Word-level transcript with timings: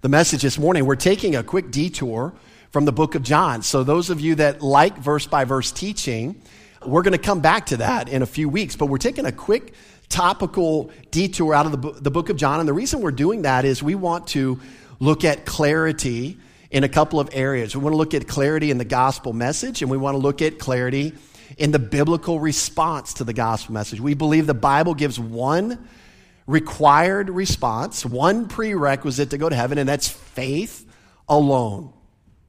the 0.00 0.08
message 0.08 0.40
this 0.40 0.58
morning, 0.58 0.86
we're 0.86 0.96
taking 0.96 1.36
a 1.36 1.42
quick 1.42 1.70
detour 1.70 2.32
from 2.70 2.86
the 2.86 2.92
book 2.92 3.14
of 3.14 3.22
John. 3.22 3.62
So, 3.62 3.84
those 3.84 4.08
of 4.08 4.18
you 4.18 4.36
that 4.36 4.62
like 4.62 4.96
verse 4.96 5.26
by 5.26 5.44
verse 5.44 5.70
teaching, 5.70 6.40
we're 6.86 7.02
going 7.02 7.12
to 7.12 7.18
come 7.18 7.40
back 7.40 7.66
to 7.66 7.76
that 7.78 8.08
in 8.08 8.22
a 8.22 8.26
few 8.26 8.48
weeks, 8.48 8.76
but 8.76 8.86
we're 8.86 8.96
taking 8.96 9.26
a 9.26 9.32
quick 9.32 9.74
topical 10.08 10.90
detour 11.10 11.52
out 11.52 11.66
of 11.66 11.82
the, 11.82 12.00
the 12.00 12.10
book 12.10 12.30
of 12.30 12.36
John. 12.36 12.60
And 12.60 12.68
the 12.68 12.72
reason 12.72 13.02
we're 13.02 13.10
doing 13.10 13.42
that 13.42 13.66
is 13.66 13.82
we 13.82 13.94
want 13.94 14.28
to 14.28 14.58
look 15.00 15.22
at 15.22 15.44
clarity 15.44 16.38
in 16.70 16.82
a 16.82 16.88
couple 16.88 17.20
of 17.20 17.28
areas. 17.32 17.76
We 17.76 17.82
want 17.82 17.92
to 17.92 17.98
look 17.98 18.14
at 18.14 18.26
clarity 18.26 18.70
in 18.70 18.78
the 18.78 18.86
gospel 18.86 19.34
message, 19.34 19.82
and 19.82 19.90
we 19.90 19.98
want 19.98 20.14
to 20.14 20.18
look 20.18 20.40
at 20.40 20.58
clarity 20.58 21.12
in 21.58 21.72
the 21.72 21.78
biblical 21.78 22.40
response 22.40 23.12
to 23.14 23.24
the 23.24 23.34
gospel 23.34 23.74
message. 23.74 24.00
We 24.00 24.14
believe 24.14 24.46
the 24.46 24.54
Bible 24.54 24.94
gives 24.94 25.20
one 25.20 25.86
required 26.50 27.30
response, 27.30 28.04
one 28.04 28.48
prerequisite 28.48 29.30
to 29.30 29.38
go 29.38 29.48
to 29.48 29.54
heaven, 29.54 29.78
and 29.78 29.88
that's 29.88 30.08
faith 30.08 30.84
alone 31.28 31.92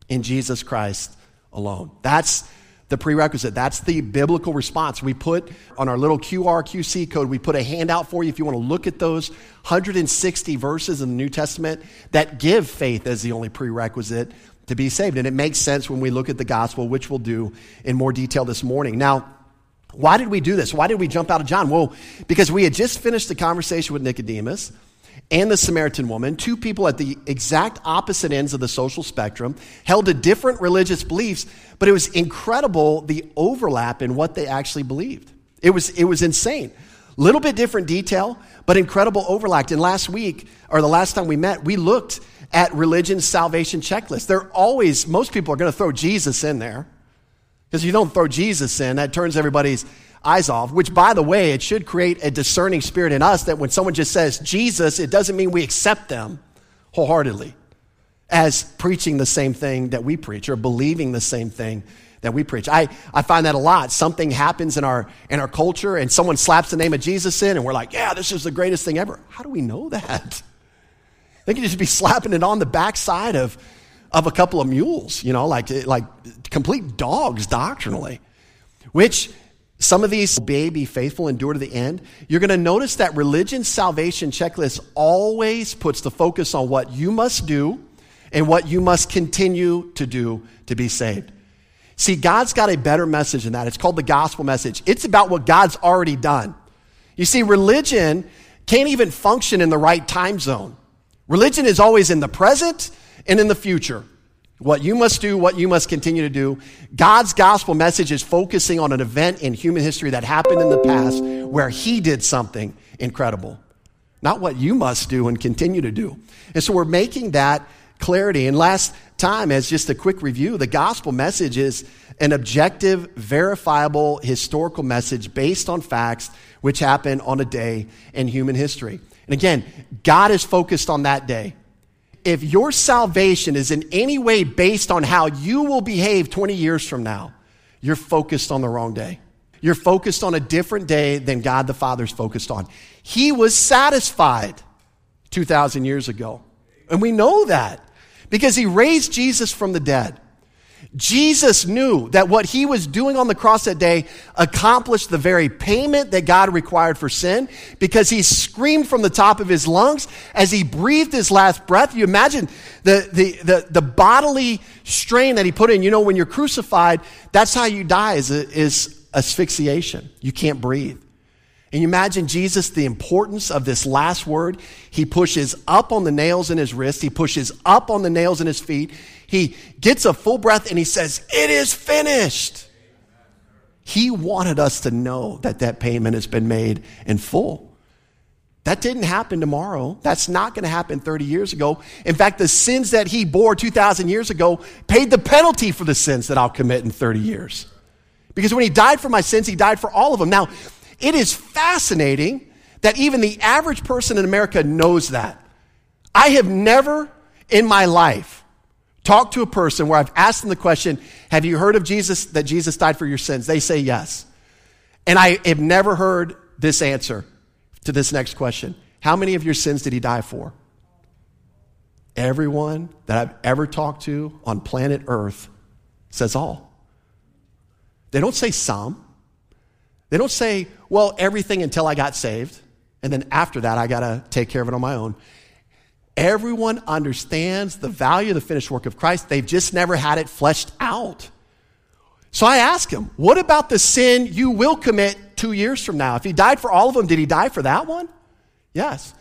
in 0.09 0.23
Jesus 0.23 0.63
Christ 0.63 1.15
alone. 1.53 1.91
That's 2.01 2.49
the 2.89 2.97
prerequisite. 2.97 3.53
That's 3.53 3.79
the 3.81 4.01
biblical 4.01 4.53
response. 4.53 5.01
We 5.01 5.13
put 5.13 5.49
on 5.77 5.87
our 5.87 5.97
little 5.97 6.19
QR 6.19 6.63
QC 6.63 7.09
code, 7.09 7.29
we 7.29 7.39
put 7.39 7.55
a 7.55 7.63
handout 7.63 8.09
for 8.09 8.23
you 8.23 8.29
if 8.29 8.39
you 8.39 8.43
want 8.43 8.55
to 8.55 8.63
look 8.63 8.87
at 8.87 8.99
those 8.99 9.29
160 9.29 10.55
verses 10.57 11.01
in 11.01 11.09
the 11.09 11.15
New 11.15 11.29
Testament 11.29 11.83
that 12.09 12.39
give 12.39 12.69
faith 12.69 13.07
as 13.07 13.21
the 13.21 13.31
only 13.31 13.49
prerequisite 13.49 14.31
to 14.67 14.75
be 14.75 14.89
saved. 14.89 15.17
And 15.17 15.27
it 15.27 15.33
makes 15.33 15.59
sense 15.59 15.89
when 15.89 15.99
we 15.99 16.09
look 16.09 16.27
at 16.27 16.37
the 16.37 16.45
gospel, 16.45 16.87
which 16.89 17.09
we'll 17.09 17.19
do 17.19 17.53
in 17.85 17.95
more 17.95 18.11
detail 18.11 18.45
this 18.45 18.63
morning. 18.63 18.97
Now, 18.97 19.37
why 19.93 20.17
did 20.17 20.29
we 20.29 20.41
do 20.41 20.55
this? 20.55 20.73
Why 20.73 20.87
did 20.87 20.99
we 20.99 21.07
jump 21.07 21.29
out 21.29 21.41
of 21.41 21.47
John? 21.47 21.69
Well, 21.69 21.93
because 22.27 22.51
we 22.51 22.63
had 22.63 22.73
just 22.73 22.99
finished 22.99 23.27
the 23.27 23.35
conversation 23.35 23.93
with 23.93 24.01
Nicodemus 24.01 24.71
and 25.29 25.49
the 25.49 25.57
Samaritan 25.57 26.09
woman, 26.09 26.35
two 26.35 26.57
people 26.57 26.87
at 26.87 26.97
the 26.97 27.17
exact 27.25 27.79
opposite 27.85 28.31
ends 28.31 28.53
of 28.53 28.59
the 28.59 28.67
social 28.67 29.03
spectrum, 29.03 29.55
held 29.85 30.05
to 30.05 30.13
different 30.13 30.61
religious 30.61 31.03
beliefs, 31.03 31.45
but 31.79 31.87
it 31.87 31.93
was 31.93 32.07
incredible 32.09 33.01
the 33.01 33.25
overlap 33.35 34.01
in 34.01 34.15
what 34.15 34.35
they 34.35 34.47
actually 34.47 34.83
believed. 34.83 35.31
It 35.61 35.69
was, 35.69 35.89
it 35.91 36.03
was 36.03 36.21
insane. 36.21 36.71
Little 37.17 37.41
bit 37.41 37.55
different 37.55 37.87
detail, 37.87 38.39
but 38.65 38.77
incredible 38.77 39.25
overlap. 39.27 39.71
And 39.71 39.81
last 39.81 40.09
week, 40.09 40.47
or 40.69 40.81
the 40.81 40.87
last 40.87 41.13
time 41.13 41.27
we 41.27 41.37
met, 41.37 41.63
we 41.63 41.75
looked 41.75 42.19
at 42.51 42.73
religion's 42.73 43.25
salvation 43.25 43.81
checklist. 43.81 44.27
They're 44.27 44.49
always, 44.51 45.07
most 45.07 45.31
people 45.31 45.53
are 45.53 45.57
going 45.57 45.71
to 45.71 45.77
throw 45.77 45.91
Jesus 45.91 46.43
in 46.43 46.59
there. 46.59 46.87
Because 47.71 47.85
you 47.85 47.93
don't 47.93 48.13
throw 48.13 48.27
Jesus 48.27 48.81
in, 48.81 48.97
that 48.97 49.13
turns 49.13 49.37
everybody's 49.37 49.85
eyes 50.25 50.49
off, 50.49 50.73
which, 50.73 50.93
by 50.93 51.13
the 51.13 51.23
way, 51.23 51.53
it 51.53 51.61
should 51.61 51.85
create 51.85 52.21
a 52.21 52.29
discerning 52.29 52.81
spirit 52.81 53.13
in 53.13 53.21
us 53.21 53.45
that 53.45 53.57
when 53.57 53.69
someone 53.69 53.93
just 53.93 54.11
says 54.11 54.39
Jesus, 54.39 54.99
it 54.99 55.09
doesn't 55.09 55.37
mean 55.37 55.51
we 55.51 55.63
accept 55.63 56.09
them 56.09 56.43
wholeheartedly 56.91 57.55
as 58.29 58.63
preaching 58.77 59.17
the 59.17 59.25
same 59.25 59.53
thing 59.53 59.89
that 59.89 60.03
we 60.03 60.17
preach 60.17 60.49
or 60.49 60.57
believing 60.57 61.13
the 61.13 61.21
same 61.21 61.49
thing 61.49 61.83
that 62.19 62.33
we 62.33 62.43
preach. 62.43 62.67
I, 62.67 62.89
I 63.13 63.21
find 63.21 63.45
that 63.45 63.55
a 63.55 63.59
lot. 63.59 63.89
Something 63.93 64.31
happens 64.31 64.77
in 64.77 64.83
our, 64.83 65.09
in 65.29 65.39
our 65.39 65.47
culture 65.47 65.95
and 65.95 66.11
someone 66.11 66.35
slaps 66.35 66.71
the 66.71 66.77
name 66.77 66.93
of 66.93 66.99
Jesus 66.99 67.41
in 67.41 67.55
and 67.55 67.65
we're 67.65 67.73
like, 67.73 67.93
yeah, 67.93 68.13
this 68.13 68.33
is 68.33 68.43
the 68.43 68.51
greatest 68.51 68.83
thing 68.83 68.97
ever. 68.97 69.17
How 69.29 69.43
do 69.43 69.49
we 69.49 69.61
know 69.61 69.87
that? 69.89 70.43
They 71.45 71.53
could 71.53 71.63
just 71.63 71.79
be 71.79 71.85
slapping 71.87 72.33
it 72.33 72.43
on 72.43 72.59
the 72.59 72.65
backside 72.65 73.35
of, 73.35 73.57
of 74.11 74.27
a 74.27 74.31
couple 74.31 74.59
of 74.59 74.67
mules, 74.67 75.23
you 75.23 75.33
know, 75.33 75.47
like, 75.47 75.69
like 75.85 76.03
complete 76.49 76.97
dogs 76.97 77.47
doctrinally, 77.47 78.19
which 78.91 79.29
some 79.79 80.03
of 80.03 80.11
these 80.11 80.39
may 80.41 80.69
be 80.69 80.85
faithful, 80.85 81.27
endure 81.27 81.53
to 81.53 81.59
the 81.59 81.73
end. 81.73 82.01
You're 82.27 82.39
going 82.39 82.49
to 82.49 82.57
notice 82.57 82.97
that 82.97 83.15
religion 83.15 83.63
salvation 83.63 84.29
checklist 84.29 84.79
always 84.95 85.73
puts 85.73 86.01
the 86.01 86.11
focus 86.11 86.53
on 86.53 86.69
what 86.69 86.91
you 86.91 87.11
must 87.11 87.47
do 87.47 87.83
and 88.31 88.47
what 88.47 88.67
you 88.67 88.79
must 88.79 89.09
continue 89.09 89.91
to 89.93 90.05
do 90.05 90.45
to 90.67 90.75
be 90.75 90.87
saved. 90.87 91.31
See, 91.95 92.15
God's 92.15 92.53
got 92.53 92.69
a 92.69 92.77
better 92.77 93.05
message 93.05 93.43
than 93.43 93.53
that. 93.53 93.67
It's 93.67 93.77
called 93.77 93.95
the 93.95 94.03
gospel 94.03 94.43
message. 94.43 94.83
It's 94.85 95.05
about 95.05 95.29
what 95.29 95.45
God's 95.45 95.77
already 95.77 96.15
done. 96.15 96.55
You 97.15 97.25
see, 97.25 97.43
religion 97.43 98.29
can't 98.65 98.89
even 98.89 99.11
function 99.11 99.61
in 99.61 99.69
the 99.69 99.77
right 99.77 100.05
time 100.07 100.39
zone. 100.39 100.75
Religion 101.27 101.65
is 101.65 101.79
always 101.79 102.09
in 102.09 102.19
the 102.19 102.27
present 102.27 102.91
and 103.27 103.39
in 103.39 103.47
the 103.47 103.55
future. 103.55 104.03
What 104.59 104.83
you 104.83 104.93
must 104.93 105.21
do, 105.21 105.39
what 105.39 105.57
you 105.57 105.67
must 105.67 105.89
continue 105.89 106.21
to 106.21 106.29
do. 106.29 106.59
God's 106.95 107.33
gospel 107.33 107.73
message 107.73 108.11
is 108.11 108.21
focusing 108.21 108.79
on 108.79 108.91
an 108.91 109.01
event 109.01 109.41
in 109.41 109.55
human 109.55 109.81
history 109.81 110.11
that 110.11 110.23
happened 110.23 110.61
in 110.61 110.69
the 110.69 110.77
past 110.77 111.23
where 111.23 111.69
He 111.69 111.99
did 111.99 112.23
something 112.23 112.77
incredible. 112.99 113.59
Not 114.21 114.39
what 114.39 114.57
you 114.57 114.75
must 114.75 115.09
do 115.09 115.27
and 115.27 115.39
continue 115.39 115.81
to 115.81 115.91
do. 115.91 116.15
And 116.53 116.63
so 116.63 116.73
we're 116.73 116.85
making 116.85 117.31
that 117.31 117.67
clarity. 117.97 118.45
And 118.45 118.55
last 118.57 118.93
time, 119.17 119.51
as 119.51 119.69
just 119.69 119.89
a 119.89 119.95
quick 119.95 120.21
review, 120.21 120.57
the 120.57 120.67
gospel 120.67 121.11
message 121.11 121.57
is 121.57 121.89
an 122.19 122.31
objective, 122.31 123.09
verifiable, 123.15 124.19
historical 124.19 124.83
message 124.83 125.33
based 125.33 125.69
on 125.69 125.81
facts 125.81 126.29
which 126.61 126.77
happened 126.77 127.21
on 127.21 127.39
a 127.39 127.45
day 127.45 127.87
in 128.13 128.27
human 128.27 128.55
history. 128.55 128.99
And 129.25 129.33
again, 129.33 129.63
God 130.03 130.29
is 130.29 130.43
focused 130.43 130.89
on 130.89 131.03
that 131.03 131.25
day. 131.25 131.55
If 132.23 132.43
your 132.43 132.71
salvation 132.71 133.55
is 133.55 133.71
in 133.71 133.89
any 133.91 134.17
way 134.17 134.43
based 134.43 134.91
on 134.91 135.03
how 135.03 135.25
you 135.27 135.63
will 135.63 135.81
behave 135.81 136.29
20 136.29 136.53
years 136.53 136.87
from 136.87 137.03
now, 137.03 137.33
you're 137.81 137.95
focused 137.95 138.51
on 138.51 138.61
the 138.61 138.69
wrong 138.69 138.93
day. 138.93 139.19
You're 139.59 139.75
focused 139.75 140.23
on 140.23 140.33
a 140.33 140.39
different 140.39 140.87
day 140.87 141.17
than 141.17 141.41
God 141.41 141.67
the 141.67 141.73
Father's 141.73 142.11
focused 142.11 142.51
on. 142.51 142.67
He 143.03 143.31
was 143.31 143.55
satisfied 143.55 144.61
2,000 145.31 145.85
years 145.85 146.09
ago. 146.09 146.43
And 146.89 147.01
we 147.01 147.11
know 147.11 147.45
that 147.45 147.83
because 148.29 148.55
he 148.55 148.65
raised 148.65 149.11
Jesus 149.11 149.51
from 149.51 149.73
the 149.73 149.79
dead. 149.79 150.20
Jesus 150.95 151.65
knew 151.65 152.09
that 152.09 152.27
what 152.27 152.45
he 152.45 152.65
was 152.65 152.85
doing 152.85 153.15
on 153.15 153.27
the 153.27 153.35
cross 153.35 153.63
that 153.63 153.79
day 153.79 154.07
accomplished 154.35 155.09
the 155.09 155.17
very 155.17 155.47
payment 155.47 156.11
that 156.11 156.25
God 156.25 156.53
required 156.53 156.97
for 156.97 157.07
sin 157.07 157.47
because 157.79 158.09
he 158.09 158.21
screamed 158.21 158.89
from 158.89 159.01
the 159.01 159.09
top 159.09 159.39
of 159.39 159.47
his 159.47 159.65
lungs 159.65 160.09
as 160.33 160.51
he 160.51 160.65
breathed 160.65 161.13
his 161.13 161.31
last 161.31 161.65
breath. 161.65 161.95
You 161.95 162.03
imagine 162.03 162.49
the, 162.83 163.07
the, 163.13 163.31
the, 163.43 163.67
the 163.69 163.81
bodily 163.81 164.59
strain 164.83 165.35
that 165.35 165.45
he 165.45 165.53
put 165.53 165.69
in. 165.69 165.81
You 165.81 165.91
know, 165.91 166.01
when 166.01 166.17
you're 166.17 166.25
crucified, 166.25 166.99
that's 167.31 167.53
how 167.53 167.65
you 167.65 167.85
die 167.85 168.15
is, 168.15 168.29
is 168.29 169.07
asphyxiation. 169.13 170.09
You 170.19 170.33
can't 170.33 170.59
breathe. 170.59 170.99
And 171.71 171.81
you 171.81 171.87
imagine 171.87 172.27
Jesus, 172.27 172.69
the 172.69 172.85
importance 172.85 173.49
of 173.49 173.63
this 173.63 173.85
last 173.85 174.27
word. 174.27 174.59
He 174.89 175.05
pushes 175.05 175.55
up 175.67 175.93
on 175.93 176.03
the 176.03 176.11
nails 176.11 176.51
in 176.51 176.57
his 176.57 176.73
wrist. 176.73 177.01
He 177.01 177.09
pushes 177.09 177.51
up 177.65 177.89
on 177.89 178.01
the 178.01 178.09
nails 178.09 178.41
in 178.41 178.47
his 178.47 178.59
feet. 178.59 178.91
He 179.25 179.55
gets 179.79 180.03
a 180.05 180.13
full 180.13 180.37
breath 180.37 180.69
and 180.69 180.77
he 180.77 180.83
says, 180.83 181.25
It 181.33 181.49
is 181.49 181.73
finished. 181.73 182.67
He 183.83 184.11
wanted 184.11 184.59
us 184.59 184.81
to 184.81 184.91
know 184.91 185.37
that 185.43 185.59
that 185.59 185.79
payment 185.79 186.15
has 186.15 186.27
been 186.27 186.47
made 186.47 186.83
in 187.05 187.17
full. 187.17 187.71
That 188.63 188.81
didn't 188.81 189.03
happen 189.03 189.39
tomorrow. 189.39 189.97
That's 190.03 190.29
not 190.29 190.53
going 190.53 190.63
to 190.63 190.69
happen 190.69 190.99
30 190.99 191.25
years 191.25 191.51
ago. 191.51 191.81
In 192.05 192.13
fact, 192.13 192.37
the 192.37 192.47
sins 192.47 192.91
that 192.91 193.07
he 193.07 193.25
bore 193.25 193.55
2,000 193.55 194.07
years 194.07 194.29
ago 194.29 194.59
paid 194.87 195.09
the 195.09 195.17
penalty 195.17 195.71
for 195.71 195.83
the 195.83 195.95
sins 195.95 196.27
that 196.27 196.37
I'll 196.37 196.49
commit 196.49 196.83
in 196.83 196.91
30 196.91 197.19
years. 197.19 197.65
Because 198.35 198.53
when 198.53 198.63
he 198.63 198.69
died 198.69 198.99
for 198.99 199.09
my 199.09 199.21
sins, 199.21 199.47
he 199.47 199.55
died 199.55 199.79
for 199.79 199.91
all 199.91 200.13
of 200.13 200.19
them. 200.19 200.29
Now, 200.29 200.47
it 201.03 201.15
is 201.15 201.33
fascinating 201.33 202.51
that 202.81 202.97
even 202.97 203.21
the 203.21 203.39
average 203.41 203.83
person 203.83 204.17
in 204.17 204.25
America 204.25 204.63
knows 204.63 205.09
that. 205.09 205.37
I 206.13 206.29
have 206.29 206.47
never 206.47 207.09
in 207.49 207.65
my 207.65 207.85
life 207.85 208.43
talked 209.03 209.33
to 209.33 209.41
a 209.41 209.47
person 209.47 209.87
where 209.87 209.99
I've 209.99 210.11
asked 210.15 210.41
them 210.41 210.49
the 210.49 210.55
question, 210.55 210.99
Have 211.29 211.45
you 211.45 211.57
heard 211.57 211.75
of 211.75 211.83
Jesus, 211.83 212.25
that 212.25 212.43
Jesus 212.43 212.77
died 212.77 212.97
for 212.97 213.05
your 213.05 213.17
sins? 213.17 213.47
They 213.47 213.59
say 213.59 213.77
yes. 213.77 214.25
And 215.07 215.17
I 215.17 215.39
have 215.45 215.59
never 215.59 215.95
heard 215.95 216.35
this 216.59 216.81
answer 216.81 217.25
to 217.85 217.91
this 217.91 218.11
next 218.11 218.35
question 218.35 218.75
How 218.99 219.15
many 219.15 219.35
of 219.35 219.43
your 219.43 219.53
sins 219.53 219.81
did 219.81 219.93
he 219.93 219.99
die 219.99 220.21
for? 220.21 220.53
Everyone 222.15 222.89
that 223.05 223.17
I've 223.17 223.35
ever 223.43 223.65
talked 223.65 224.03
to 224.03 224.39
on 224.43 224.59
planet 224.61 225.03
Earth 225.07 225.47
says 226.09 226.35
all. 226.35 226.71
They 228.11 228.19
don't 228.19 228.35
say 228.35 228.51
some. 228.51 229.05
They 230.11 230.17
don't 230.17 230.29
say, 230.29 230.67
well, 230.89 231.15
everything 231.17 231.63
until 231.63 231.87
I 231.87 231.95
got 231.95 232.15
saved, 232.17 232.59
and 233.01 233.11
then 233.11 233.29
after 233.31 233.61
that, 233.61 233.77
I 233.77 233.87
got 233.87 234.01
to 234.01 234.23
take 234.29 234.49
care 234.49 234.61
of 234.61 234.67
it 234.67 234.73
on 234.73 234.81
my 234.81 234.95
own. 234.95 235.15
Everyone 236.17 236.83
understands 236.85 237.77
the 237.77 237.87
value 237.87 238.31
of 238.31 238.35
the 238.35 238.41
finished 238.41 238.69
work 238.69 238.85
of 238.85 238.97
Christ. 238.97 239.29
They've 239.29 239.45
just 239.45 239.73
never 239.73 239.95
had 239.95 240.17
it 240.17 240.27
fleshed 240.27 240.73
out. 240.81 241.29
So 242.31 242.45
I 242.45 242.57
ask 242.57 242.91
him, 242.91 243.09
what 243.15 243.37
about 243.37 243.69
the 243.69 243.79
sin 243.79 244.27
you 244.27 244.51
will 244.51 244.75
commit 244.75 245.17
two 245.37 245.53
years 245.53 245.83
from 245.83 245.95
now? 245.95 246.17
If 246.17 246.25
he 246.25 246.33
died 246.33 246.59
for 246.59 246.69
all 246.69 246.89
of 246.89 246.95
them, 246.95 247.07
did 247.07 247.17
he 247.17 247.25
die 247.25 247.47
for 247.47 247.61
that 247.61 247.87
one? 247.87 248.09
Yes. 248.73 249.13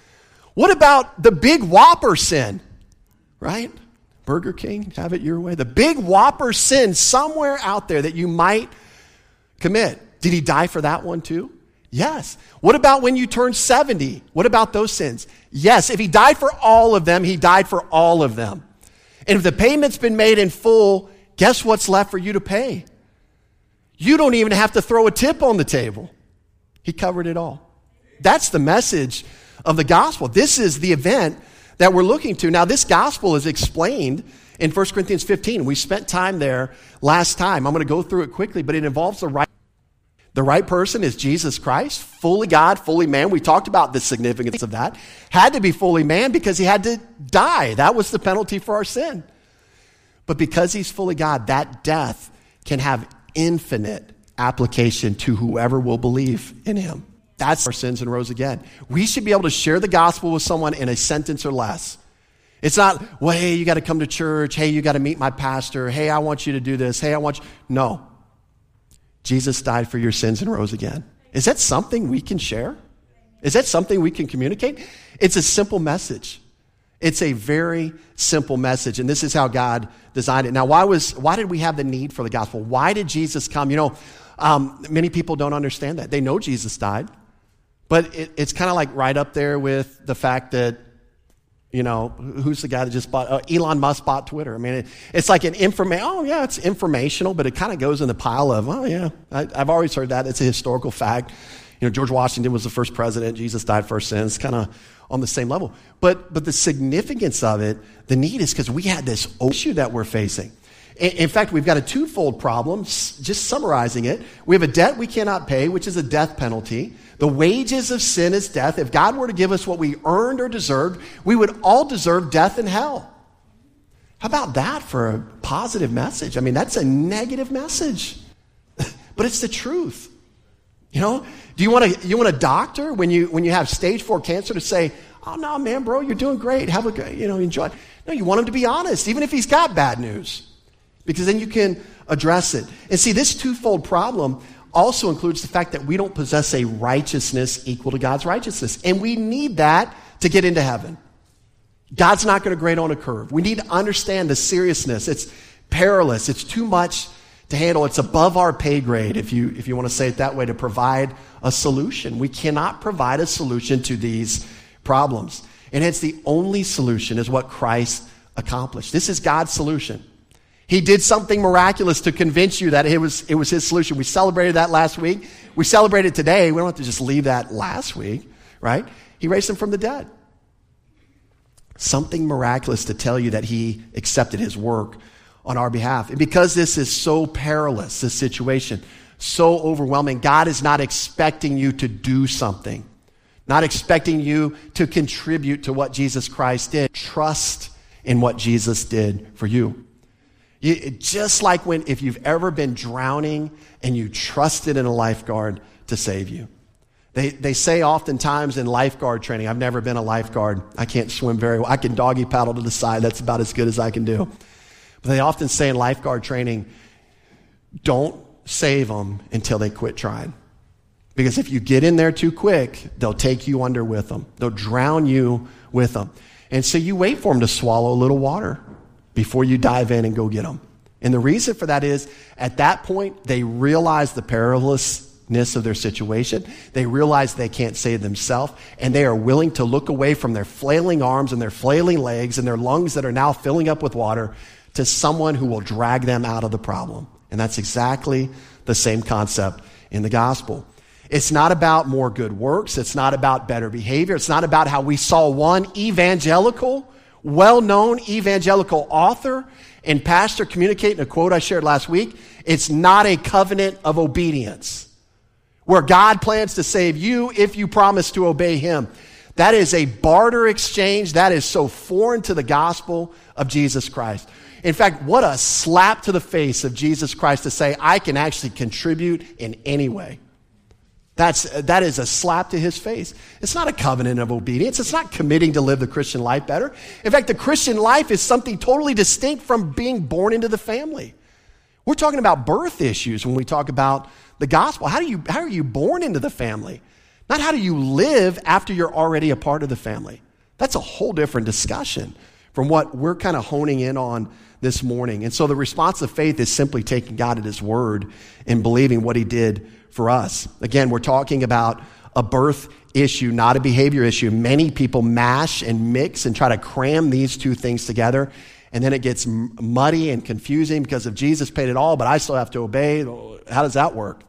What 0.55 0.73
about 0.73 1.23
the 1.23 1.31
big 1.31 1.63
whopper 1.63 2.17
sin? 2.17 2.61
Right? 3.39 3.73
Burger 4.25 4.53
King, 4.53 4.93
have 4.97 5.13
it 5.13 5.23
your 5.23 5.39
way. 5.39 5.55
The 5.55 5.65
big 5.65 5.99
whopper 5.99 6.53
sin 6.53 6.95
somewhere 6.95 7.59
out 7.63 7.87
there 7.87 8.03
that 8.03 8.17
you 8.17 8.27
might 8.27 8.69
commit. 9.61 10.01
Did 10.21 10.33
he 10.33 10.41
die 10.41 10.67
for 10.67 10.81
that 10.81 11.03
one 11.03 11.21
too? 11.21 11.51
Yes. 11.91 12.39
What 12.61 12.75
about 12.75 13.03
when 13.03 13.17
you 13.17 13.27
turn 13.27 13.53
70? 13.53 14.23
What 14.33 14.47
about 14.47 14.73
those 14.73 14.93
sins? 14.93 15.27
Yes. 15.51 15.91
If 15.91 15.99
he 15.99 16.07
died 16.07 16.39
for 16.39 16.53
all 16.63 16.95
of 16.95 17.05
them, 17.05 17.25
he 17.25 17.37
died 17.37 17.69
for 17.69 17.83
all 17.87 18.23
of 18.23 18.37
them. 18.37 18.65
And 19.27 19.37
if 19.37 19.43
the 19.43 19.53
payment's 19.53 19.99
been 19.99 20.17
made 20.17 20.39
in 20.39 20.51
full, 20.51 21.11
guess 21.37 21.65
what's 21.65 21.89
left 21.89 22.11
for 22.11 22.19
you 22.19 22.33
to 22.35 22.41
pay? 22.41 22.85
You 23.97 24.17
don't 24.17 24.35
even 24.35 24.53
have 24.53 24.73
to 24.73 24.83
throw 24.83 25.07
a 25.07 25.11
tip 25.11 25.43
on 25.43 25.57
the 25.57 25.65
table. 25.65 26.11
He 26.83 26.93
covered 26.93 27.27
it 27.27 27.37
all. 27.37 27.71
That's 28.21 28.49
the 28.49 28.59
message 28.59 29.25
of 29.65 29.77
the 29.77 29.85
gospel. 29.85 30.29
This 30.29 30.59
is 30.59 30.81
the 30.81 30.93
event 30.93 31.39
that 31.79 31.93
we're 31.93 32.03
looking 32.03 32.35
to. 32.37 32.51
Now, 32.51 32.65
this 32.65 32.85
gospel 32.85 33.37
is 33.37 33.47
explained 33.47 34.25
in 34.59 34.71
1 34.71 34.87
Corinthians 34.87 35.23
15. 35.23 35.65
We 35.65 35.75
spent 35.75 36.09
time 36.09 36.39
there 36.39 36.73
last 37.03 37.37
time. 37.37 37.67
I'm 37.67 37.75
going 37.75 37.87
to 37.87 37.89
go 37.89 38.03
through 38.03 38.23
it 38.23 38.33
quickly, 38.33 38.63
but 38.63 38.75
it 38.75 38.85
involves 38.85 39.21
the 39.21 39.29
right. 39.29 39.50
The 40.35 40.43
right 40.43 40.65
person 40.65 41.03
is 41.03 41.17
Jesus 41.17 41.59
Christ, 41.59 42.03
fully 42.03 42.47
God, 42.47 42.79
fully 42.79 43.07
man. 43.07 43.31
We 43.31 43.41
talked 43.41 43.67
about 43.67 43.93
the 43.93 44.01
significance 44.01 44.63
of 44.63 44.71
that. 44.73 44.97
Had 45.29 45.55
to 45.55 45.61
be 45.61 45.73
fully 45.73 46.05
man 46.05 46.31
because 46.31 46.57
he 46.57 46.65
had 46.65 46.85
to 46.85 47.01
die. 47.25 47.75
That 47.75 47.95
was 47.95 48.11
the 48.11 48.21
penalty 48.21 48.61
for 48.61 48.77
our 48.77 48.85
sin. 48.85 49.25
But 50.27 50.39
because 50.39 50.73
he's 50.73 50.91
fully 50.91 51.17
God, 51.17 51.49
that 51.49 51.83
death 51.83 52.31
can 52.65 52.79
have 52.79 53.09
infinite 53.35 54.09
application 54.39 55.17
to 55.17 55.35
whoever 55.35 55.81
will 55.81 55.99
believe 55.99 56.55
in 56.65 56.77
him. 56.77 57.05
That's 57.37 57.67
our 57.67 57.73
sins 57.73 58.01
and 58.01 58.13
rose 58.13 58.31
again. 58.31 58.63
We 58.89 59.07
should 59.07 59.25
be 59.25 59.33
able 59.33 59.43
to 59.43 59.51
share 59.51 59.81
the 59.81 59.89
gospel 59.89 60.31
with 60.31 60.43
someone 60.43 60.75
in 60.75 60.89
a 60.89 60.95
sentence 60.95 61.45
or 61.45 61.51
less. 61.51 61.99
It's 62.63 62.77
not, 62.77 63.03
well, 63.21 63.37
hey, 63.37 63.55
you 63.55 63.65
got 63.65 63.75
to 63.75 63.81
come 63.81 64.01
to 64.01 64.07
church. 64.07 64.55
Hey, 64.55 64.69
you 64.69 64.83
got 64.83 64.93
to 64.93 64.99
meet 64.99 65.19
my 65.19 65.31
pastor. 65.31 65.89
Hey, 65.89 66.11
I 66.11 66.19
want 66.19 66.47
you 66.47 66.53
to 66.53 66.61
do 66.61 66.77
this. 66.77 67.01
Hey, 67.01 67.15
I 67.15 67.19
want 67.19 67.39
you. 67.39 67.45
No. 67.69 68.07
Jesus 69.23 69.63
died 69.63 69.91
for 69.91 69.99
your 69.99 70.13
sins 70.13 70.43
and 70.43 70.51
rose 70.51 70.73
again. 70.73 71.05
Is 71.33 71.45
that 71.45 71.59
something 71.59 72.09
we 72.09 72.21
can 72.21 72.39
share? 72.39 72.77
Is 73.43 73.55
that 73.55 73.67
something 73.67 74.01
we 74.01 74.11
can 74.11 74.27
communicate? 74.27 74.87
It's 75.19 75.37
a 75.37 75.43
simple 75.43 75.79
message. 75.79 76.41
It's 77.01 77.23
a 77.23 77.33
very 77.33 77.95
simple 78.17 78.59
message, 78.59 79.01
and 79.01 79.09
this 79.09 79.23
is 79.23 79.33
how 79.33 79.49
God 79.49 79.89
designed 80.13 80.47
it. 80.47 80.53
Now, 80.53 80.67
why 80.67 80.85
was 80.85 81.17
why 81.17 81.37
did 81.37 81.49
we 81.51 81.59
have 81.59 81.77
the 81.77 81.85
need 81.85 82.13
for 82.13 82.23
the 82.23 82.29
gospel? 82.29 82.61
Why 82.61 82.93
did 82.93 83.09
Jesus 83.09 83.49
come? 83.49 83.71
You 83.71 83.77
know, 83.79 83.97
um, 84.39 84.85
many 84.91 85.09
people 85.09 85.35
don't 85.37 85.55
understand 85.55 85.99
that. 85.99 86.11
They 86.11 86.21
know 86.21 86.39
Jesus 86.39 86.77
died, 86.77 87.09
but 87.89 88.15
it, 88.15 88.33
it's 88.37 88.53
kind 88.53 88.69
of 88.69 88.77
like 88.77 88.95
right 88.95 89.17
up 89.17 89.33
there 89.33 89.59
with 89.59 90.05
the 90.05 90.15
fact 90.15 90.51
that 90.51 90.79
you 91.73 91.85
know, 91.85 92.09
who's 92.09 92.63
the 92.63 92.69
guy 92.69 92.85
that 92.85 92.91
just 92.91 93.11
bought, 93.11 93.31
uh, 93.31 93.41
Elon 93.49 93.79
Musk 93.79 94.05
bought 94.05 94.27
Twitter. 94.27 94.55
I 94.55 94.59
mean, 94.59 94.75
it, 94.75 94.87
it's 95.15 95.29
like 95.29 95.45
an 95.45 95.55
information, 95.55 96.05
oh 96.05 96.25
yeah, 96.25 96.43
it's 96.43 96.59
informational, 96.59 97.33
but 97.33 97.47
it 97.47 97.55
kind 97.55 97.73
of 97.73 97.79
goes 97.79 98.01
in 98.01 98.09
the 98.09 98.15
pile 98.15 98.51
of, 98.51 98.69
oh 98.69 98.85
yeah, 98.85 99.11
I, 99.31 99.47
have 99.55 99.71
always 99.71 99.95
heard 99.95 100.09
that. 100.09 100.27
It's 100.27 100.41
a 100.41 100.45
historical 100.45 100.91
fact. 100.91 101.31
You 101.81 101.87
know, 101.87 101.91
George 101.91 102.11
Washington 102.11 102.53
was 102.53 102.65
the 102.65 102.71
first 102.71 102.93
president. 102.93 103.39
Jesus 103.39 103.65
died 103.65 103.87
for 103.87 103.95
our 103.95 104.01
sins, 104.01 104.37
kind 104.37 104.55
of 104.55 104.77
on 105.11 105.21
the 105.21 105.27
same 105.27 105.49
level. 105.49 105.73
But, 106.01 106.33
but 106.35 106.45
the 106.45 106.53
significance 106.53 107.43
of 107.43 107.61
it, 107.61 107.79
the 108.09 108.17
need 108.17 108.41
is 108.41 108.53
because 108.53 108.71
we 108.71 108.83
had 108.83 109.07
this 109.07 109.29
issue 109.41 109.75
that 109.75 109.93
we're 109.93 110.05
facing. 110.05 110.53
In 111.01 111.31
fact, 111.31 111.51
we've 111.51 111.65
got 111.65 111.79
a 111.79 111.81
twofold 111.81 112.41
problem, 112.41 112.85
just 112.85 113.45
summarizing 113.45 114.05
it. 114.05 114.21
We 114.45 114.55
have 114.55 114.63
a 114.63 114.67
debt 114.67 114.99
we 114.99 115.07
cannot 115.07 115.49
pay, 115.49 115.67
which 115.69 115.87
is 115.87 115.97
a 115.97 116.03
death 116.03 116.37
penalty. 116.37 116.93
The 117.17 117.27
wages 117.27 117.91
of 117.91 118.03
sin 118.03 118.35
is 118.35 118.51
death. 118.51 118.79
If 118.79 118.93
God 118.93 119.17
were 119.17 119.27
to 119.27 119.33
give 119.33 119.51
us 119.51 119.67
what 119.67 119.79
we 119.79 119.97
earned 120.05 120.43
or 120.43 120.49
deserved, 120.51 121.01
we 121.25 121.35
would 121.35 121.59
all 121.63 121.87
deserve 121.87 122.31
death 122.31 122.59
and 122.59 122.69
hell. 122.69 123.11
How 124.19 124.29
about 124.29 124.55
that 124.55 124.83
for 124.83 125.09
a 125.09 125.19
positive 125.41 125.91
message? 125.91 126.37
I 126.37 126.41
mean, 126.41 126.53
that's 126.53 126.77
a 126.77 126.85
negative 126.85 127.51
message, 127.51 128.19
but 129.17 129.25
it's 129.25 129.41
the 129.41 129.49
truth. 129.49 130.13
You 130.91 131.01
know, 131.01 131.25
do 131.57 131.65
you 131.65 131.71
want 131.71 131.87
a, 131.87 132.07
you 132.07 132.19
want 132.19 132.29
a 132.29 132.39
doctor 132.39 132.93
when 132.93 133.09
you, 133.09 133.29
when 133.29 133.45
you 133.45 133.53
have 133.53 133.71
stage 133.71 134.03
four 134.03 134.21
cancer 134.21 134.53
to 134.53 134.61
say, 134.61 134.93
oh, 135.27 135.37
no, 135.37 135.57
man, 135.57 135.83
bro, 135.83 136.01
you're 136.01 136.15
doing 136.15 136.37
great. 136.37 136.69
Have 136.69 136.85
a 136.85 136.93
good, 136.93 137.17
you 137.17 137.27
know, 137.27 137.39
enjoy. 137.39 137.71
No, 138.07 138.13
you 138.13 138.27
want 138.27 138.41
him 138.41 138.47
to 138.47 138.53
be 138.53 138.67
honest, 138.67 139.09
even 139.09 139.23
if 139.23 139.31
he's 139.31 139.47
got 139.47 139.75
bad 139.75 139.99
news 139.99 140.47
because 141.07 141.27
then 141.27 141.39
you 141.39 141.47
can 141.47 141.83
address 142.09 142.55
it. 142.55 142.65
And 142.91 142.99
see, 142.99 143.13
this 143.13 143.35
twofold 143.35 143.85
problem 143.85 144.43
also 144.73 145.11
includes 145.11 145.43
the 145.43 145.49
fact 145.49 145.73
that 145.73 145.85
we 145.85 145.97
don't 145.97 146.15
possess 146.15 146.55
a 146.55 146.65
righteousness 146.65 147.67
equal 147.67 147.93
to 147.93 147.99
God's 147.99 148.25
righteousness. 148.25 148.81
And 148.85 149.01
we 149.01 149.17
need 149.17 149.57
that 149.57 149.95
to 150.21 150.29
get 150.29 150.45
into 150.45 150.63
heaven. 150.63 150.97
God's 151.95 152.25
not 152.25 152.45
going 152.45 152.57
to 152.57 152.61
grade 152.61 152.79
on 152.79 152.91
a 152.91 152.97
curve. 152.97 153.33
We 153.33 153.43
need 153.43 153.59
to 153.59 153.67
understand 153.69 154.31
the 154.31 154.37
seriousness. 154.37 155.09
It's 155.09 155.33
perilous. 155.71 156.29
It's 156.29 156.45
too 156.45 156.65
much 156.65 157.09
to 157.49 157.57
handle. 157.57 157.85
It's 157.85 157.99
above 157.99 158.37
our 158.37 158.53
pay 158.53 158.81
grade, 158.81 159.17
if 159.17 159.33
you, 159.33 159.53
if 159.57 159.67
you 159.67 159.75
want 159.75 159.89
to 159.89 159.95
say 159.95 160.09
it 160.09 160.19
that 160.19 160.37
way, 160.37 160.47
to 160.47 160.55
provide 160.55 161.15
a 161.43 161.51
solution. 161.51 162.19
We 162.19 162.29
cannot 162.29 162.81
provide 162.81 163.19
a 163.19 163.27
solution 163.27 163.83
to 163.85 163.97
these 163.97 164.49
problems. 164.85 165.43
And 165.73 165.83
hence, 165.83 165.99
the 165.99 166.21
only 166.25 166.63
solution 166.63 167.19
is 167.19 167.29
what 167.29 167.49
Christ 167.49 168.09
accomplished. 168.37 168.93
This 168.93 169.09
is 169.09 169.19
God's 169.19 169.53
solution. 169.53 170.05
He 170.71 170.81
did 170.81 171.03
something 171.03 171.43
miraculous 171.43 172.03
to 172.03 172.13
convince 172.13 172.61
you 172.61 172.71
that 172.71 172.87
it 172.87 172.99
was, 172.99 173.23
it 173.29 173.35
was 173.35 173.51
his 173.51 173.67
solution. 173.67 173.97
We 173.97 174.05
celebrated 174.05 174.55
that 174.55 174.71
last 174.71 174.99
week. 174.99 175.29
We 175.57 175.65
celebrated 175.65 176.15
today. 176.15 176.53
We 176.53 176.59
don't 176.59 176.69
have 176.69 176.77
to 176.77 176.85
just 176.85 177.01
leave 177.01 177.25
that 177.25 177.53
last 177.53 177.97
week, 177.97 178.31
right? 178.61 178.87
He 179.19 179.27
raised 179.27 179.51
him 179.51 179.57
from 179.57 179.73
the 179.73 179.79
dead. 179.79 180.07
Something 181.77 182.29
miraculous 182.29 182.85
to 182.85 182.95
tell 182.95 183.19
you 183.19 183.31
that 183.33 183.43
he 183.43 183.83
accepted 183.97 184.39
his 184.39 184.57
work 184.57 184.99
on 185.45 185.57
our 185.59 185.71
behalf. 185.71 186.11
And 186.11 186.21
because 186.21 186.55
this 186.55 186.79
is 186.79 186.89
so 186.89 187.27
perilous, 187.27 188.03
this 188.03 188.15
situation, 188.15 188.81
so 189.19 189.59
overwhelming, 189.59 190.21
God 190.21 190.47
is 190.47 190.63
not 190.63 190.81
expecting 190.81 191.59
you 191.59 191.73
to 191.73 191.89
do 191.89 192.29
something, 192.29 192.89
not 193.49 193.65
expecting 193.65 194.21
you 194.21 194.57
to 194.75 194.87
contribute 194.87 195.65
to 195.65 195.73
what 195.73 195.93
Jesus 195.93 196.29
Christ 196.29 196.71
did. 196.71 196.95
Trust 196.95 197.71
in 198.05 198.21
what 198.21 198.37
Jesus 198.37 198.85
did 198.85 199.33
for 199.35 199.49
you. 199.49 199.85
You, 200.61 200.91
just 200.91 201.43
like 201.43 201.65
when, 201.65 201.85
if 201.87 202.03
you've 202.03 202.25
ever 202.25 202.51
been 202.51 202.75
drowning 202.75 203.51
and 203.83 203.97
you 203.97 204.09
trusted 204.09 204.77
in 204.77 204.85
a 204.87 204.93
lifeguard 204.93 205.61
to 205.87 205.97
save 205.97 206.29
you. 206.29 206.49
They, 207.13 207.31
they 207.31 207.55
say 207.55 207.83
oftentimes 207.83 208.57
in 208.57 208.67
lifeguard 208.67 209.23
training, 209.23 209.49
I've 209.49 209.59
never 209.59 209.81
been 209.81 209.97
a 209.97 210.03
lifeguard. 210.03 210.63
I 210.79 210.85
can't 210.85 211.11
swim 211.11 211.39
very 211.39 211.59
well. 211.59 211.71
I 211.71 211.77
can 211.77 211.95
doggy 211.95 212.25
paddle 212.25 212.55
to 212.55 212.61
the 212.61 212.71
side. 212.71 213.03
That's 213.03 213.21
about 213.21 213.41
as 213.41 213.53
good 213.53 213.67
as 213.67 213.79
I 213.79 213.91
can 213.91 214.05
do. 214.05 214.31
But 215.03 215.09
they 215.09 215.21
often 215.21 215.49
say 215.49 215.71
in 215.71 215.77
lifeguard 215.77 216.23
training, 216.23 216.67
don't 217.83 218.25
save 218.45 218.89
them 218.89 219.21
until 219.33 219.59
they 219.59 219.71
quit 219.71 219.97
trying. 219.97 220.35
Because 221.17 221.39
if 221.39 221.51
you 221.51 221.59
get 221.59 221.85
in 221.85 221.97
there 221.97 222.13
too 222.13 222.31
quick, 222.31 222.91
they'll 222.99 223.15
take 223.15 223.49
you 223.49 223.63
under 223.63 223.83
with 223.83 224.09
them. 224.09 224.27
They'll 224.37 224.51
drown 224.51 225.07
you 225.07 225.49
with 225.73 225.95
them. 225.95 226.11
And 226.51 226.65
so 226.65 226.79
you 226.79 226.95
wait 226.95 227.19
for 227.19 227.33
them 227.33 227.41
to 227.41 227.49
swallow 227.49 227.93
a 227.93 227.95
little 227.95 228.19
water 228.19 228.61
before 229.15 229.45
you 229.45 229.59
dive 229.59 229.91
in 229.91 230.05
and 230.05 230.15
go 230.15 230.29
get 230.29 230.43
them. 230.43 230.61
And 231.03 231.15
the 231.15 231.19
reason 231.19 231.55
for 231.55 231.67
that 231.67 231.85
is 231.85 232.13
at 232.37 232.59
that 232.59 232.85
point, 232.85 233.25
they 233.25 233.43
realize 233.43 234.13
the 234.13 234.23
perilousness 234.23 235.57
of 235.57 235.65
their 235.65 235.75
situation. 235.75 236.45
They 236.73 236.87
realize 236.87 237.35
they 237.35 237.49
can't 237.49 237.77
save 237.77 238.03
themselves, 238.03 238.53
and 238.79 238.95
they 238.95 239.05
are 239.05 239.15
willing 239.15 239.53
to 239.53 239.65
look 239.65 239.89
away 239.89 240.15
from 240.15 240.35
their 240.35 240.45
flailing 240.45 241.03
arms 241.03 241.33
and 241.33 241.41
their 241.41 241.51
flailing 241.51 241.99
legs 241.99 242.39
and 242.39 242.47
their 242.47 242.57
lungs 242.57 242.95
that 242.95 243.05
are 243.05 243.13
now 243.13 243.33
filling 243.33 243.69
up 243.69 243.83
with 243.83 243.95
water 243.95 244.35
to 244.75 244.85
someone 244.85 245.35
who 245.35 245.47
will 245.47 245.61
drag 245.61 246.03
them 246.03 246.25
out 246.25 246.45
of 246.45 246.51
the 246.51 246.59
problem. 246.59 247.07
And 247.31 247.41
that's 247.41 247.59
exactly 247.59 248.29
the 248.67 248.75
same 248.75 249.03
concept 249.03 249.63
in 249.91 250.03
the 250.03 250.11
gospel. 250.11 250.67
It's 251.09 251.33
not 251.33 251.51
about 251.51 251.89
more 251.89 252.09
good 252.09 252.33
works. 252.33 252.79
It's 252.79 252.95
not 252.95 253.15
about 253.15 253.49
better 253.49 253.69
behavior. 253.69 254.15
It's 254.15 254.29
not 254.29 254.45
about 254.45 254.69
how 254.69 254.81
we 254.81 254.97
saw 254.97 255.29
one 255.29 255.67
evangelical 255.77 256.87
well 257.23 257.61
known 257.61 258.01
evangelical 258.09 258.87
author 258.91 259.47
and 259.85 260.05
pastor 260.05 260.45
communicate 260.45 260.93
in 260.93 261.01
a 261.01 261.07
quote 261.07 261.33
I 261.33 261.39
shared 261.39 261.65
last 261.65 261.89
week. 261.89 262.17
It's 262.45 262.71
not 262.71 263.07
a 263.07 263.17
covenant 263.17 263.79
of 263.85 263.99
obedience 263.99 264.89
where 265.65 265.83
God 265.83 266.21
plans 266.21 266.55
to 266.55 266.63
save 266.63 266.97
you 266.97 267.33
if 267.37 267.57
you 267.57 267.69
promise 267.69 268.11
to 268.13 268.27
obey 268.27 268.59
Him. 268.59 268.89
That 269.37 269.55
is 269.55 269.73
a 269.73 269.85
barter 269.85 270.49
exchange. 270.49 271.15
That 271.15 271.33
is 271.33 271.45
so 271.45 271.69
foreign 271.69 272.23
to 272.23 272.35
the 272.35 272.43
gospel 272.43 273.15
of 273.37 273.49
Jesus 273.49 273.89
Christ. 273.89 274.29
In 274.63 274.75
fact, 274.75 275.03
what 275.03 275.25
a 275.25 275.39
slap 275.39 276.03
to 276.03 276.13
the 276.13 276.21
face 276.21 276.65
of 276.65 276.75
Jesus 276.75 277.15
Christ 277.15 277.45
to 277.45 277.51
say, 277.51 277.77
I 277.79 277.99
can 277.99 278.17
actually 278.17 278.51
contribute 278.51 279.25
in 279.39 279.57
any 279.65 279.89
way. 279.89 280.19
That's, 281.21 281.43
that 281.43 281.83
is 281.83 281.99
a 281.99 282.07
slap 282.07 282.49
to 282.49 282.59
his 282.59 282.79
face. 282.79 283.13
It's 283.43 283.55
not 283.55 283.69
a 283.69 283.75
covenant 283.75 284.21
of 284.21 284.33
obedience. 284.33 284.81
It's 284.81 284.91
not 284.91 285.13
committing 285.13 285.53
to 285.53 285.61
live 285.61 285.79
the 285.79 285.87
Christian 285.87 286.23
life 286.23 286.47
better. 286.47 286.73
In 287.05 287.13
fact, 287.13 287.27
the 287.27 287.35
Christian 287.35 287.77
life 287.77 288.11
is 288.11 288.23
something 288.23 288.57
totally 288.57 288.95
distinct 288.95 289.43
from 289.43 289.73
being 289.73 290.01
born 290.01 290.33
into 290.33 290.49
the 290.49 290.57
family. 290.57 291.13
We're 291.85 291.93
talking 291.93 292.21
about 292.21 292.47
birth 292.47 292.81
issues 292.81 293.27
when 293.27 293.35
we 293.35 293.45
talk 293.45 293.69
about 293.69 294.09
the 294.39 294.47
gospel. 294.47 294.87
How, 294.87 294.99
do 294.99 295.05
you, 295.05 295.23
how 295.29 295.41
are 295.41 295.49
you 295.49 295.63
born 295.63 296.03
into 296.03 296.21
the 296.21 296.31
family? 296.31 296.81
Not 297.29 297.43
how 297.43 297.53
do 297.53 297.59
you 297.59 297.77
live 297.77 298.39
after 298.47 298.73
you're 298.73 298.95
already 298.95 299.29
a 299.29 299.37
part 299.37 299.63
of 299.63 299.69
the 299.69 299.77
family. 299.77 300.23
That's 300.57 300.75
a 300.75 300.81
whole 300.81 301.13
different 301.13 301.45
discussion. 301.45 302.15
from 302.55 302.69
what 302.69 302.97
we're 302.97 303.15
kind 303.15 303.37
of 303.37 303.45
honing 303.45 303.81
in 303.81 303.99
on 303.99 304.33
this 304.63 304.83
morning. 304.83 305.25
And 305.25 305.35
so 305.35 305.47
the 305.47 305.55
response 305.55 306.01
of 306.01 306.11
faith 306.11 306.41
is 306.41 306.51
simply 306.51 306.83
taking 306.83 307.17
God 307.17 307.39
at 307.39 307.45
His 307.45 307.61
word 307.61 308.11
and 308.47 308.63
believing 308.63 309.03
what 309.03 309.17
He 309.17 309.25
did 309.25 309.71
for 309.91 310.11
us. 310.11 310.49
Again, 310.61 310.91
we're 310.91 310.99
talking 310.99 311.43
about 311.43 311.83
a 312.15 312.23
birth 312.23 312.69
issue, 312.95 313.31
not 313.31 313.57
a 313.57 313.61
behavior 313.61 314.03
issue. 314.03 314.31
Many 314.31 314.71
people 314.71 315.03
mash 315.03 315.63
and 315.63 315.93
mix 315.93 316.27
and 316.27 316.35
try 316.35 316.49
to 316.49 316.59
cram 316.59 317.11
these 317.11 317.37
two 317.37 317.55
things 317.55 317.87
together. 317.87 318.31
And 318.73 318.83
then 318.85 318.93
it 318.93 319.03
gets 319.03 319.27
muddy 319.27 320.11
and 320.11 320.25
confusing 320.25 320.83
because 320.83 321.07
if 321.07 321.15
Jesus 321.15 321.51
paid 321.51 321.69
it 321.69 321.77
all, 321.77 321.97
but 321.97 322.07
I 322.07 322.19
still 322.19 322.37
have 322.37 322.51
to 322.53 322.61
obey, 322.61 323.03
how 323.03 323.63
does 323.63 323.75
that 323.75 323.95
work? 323.95 324.23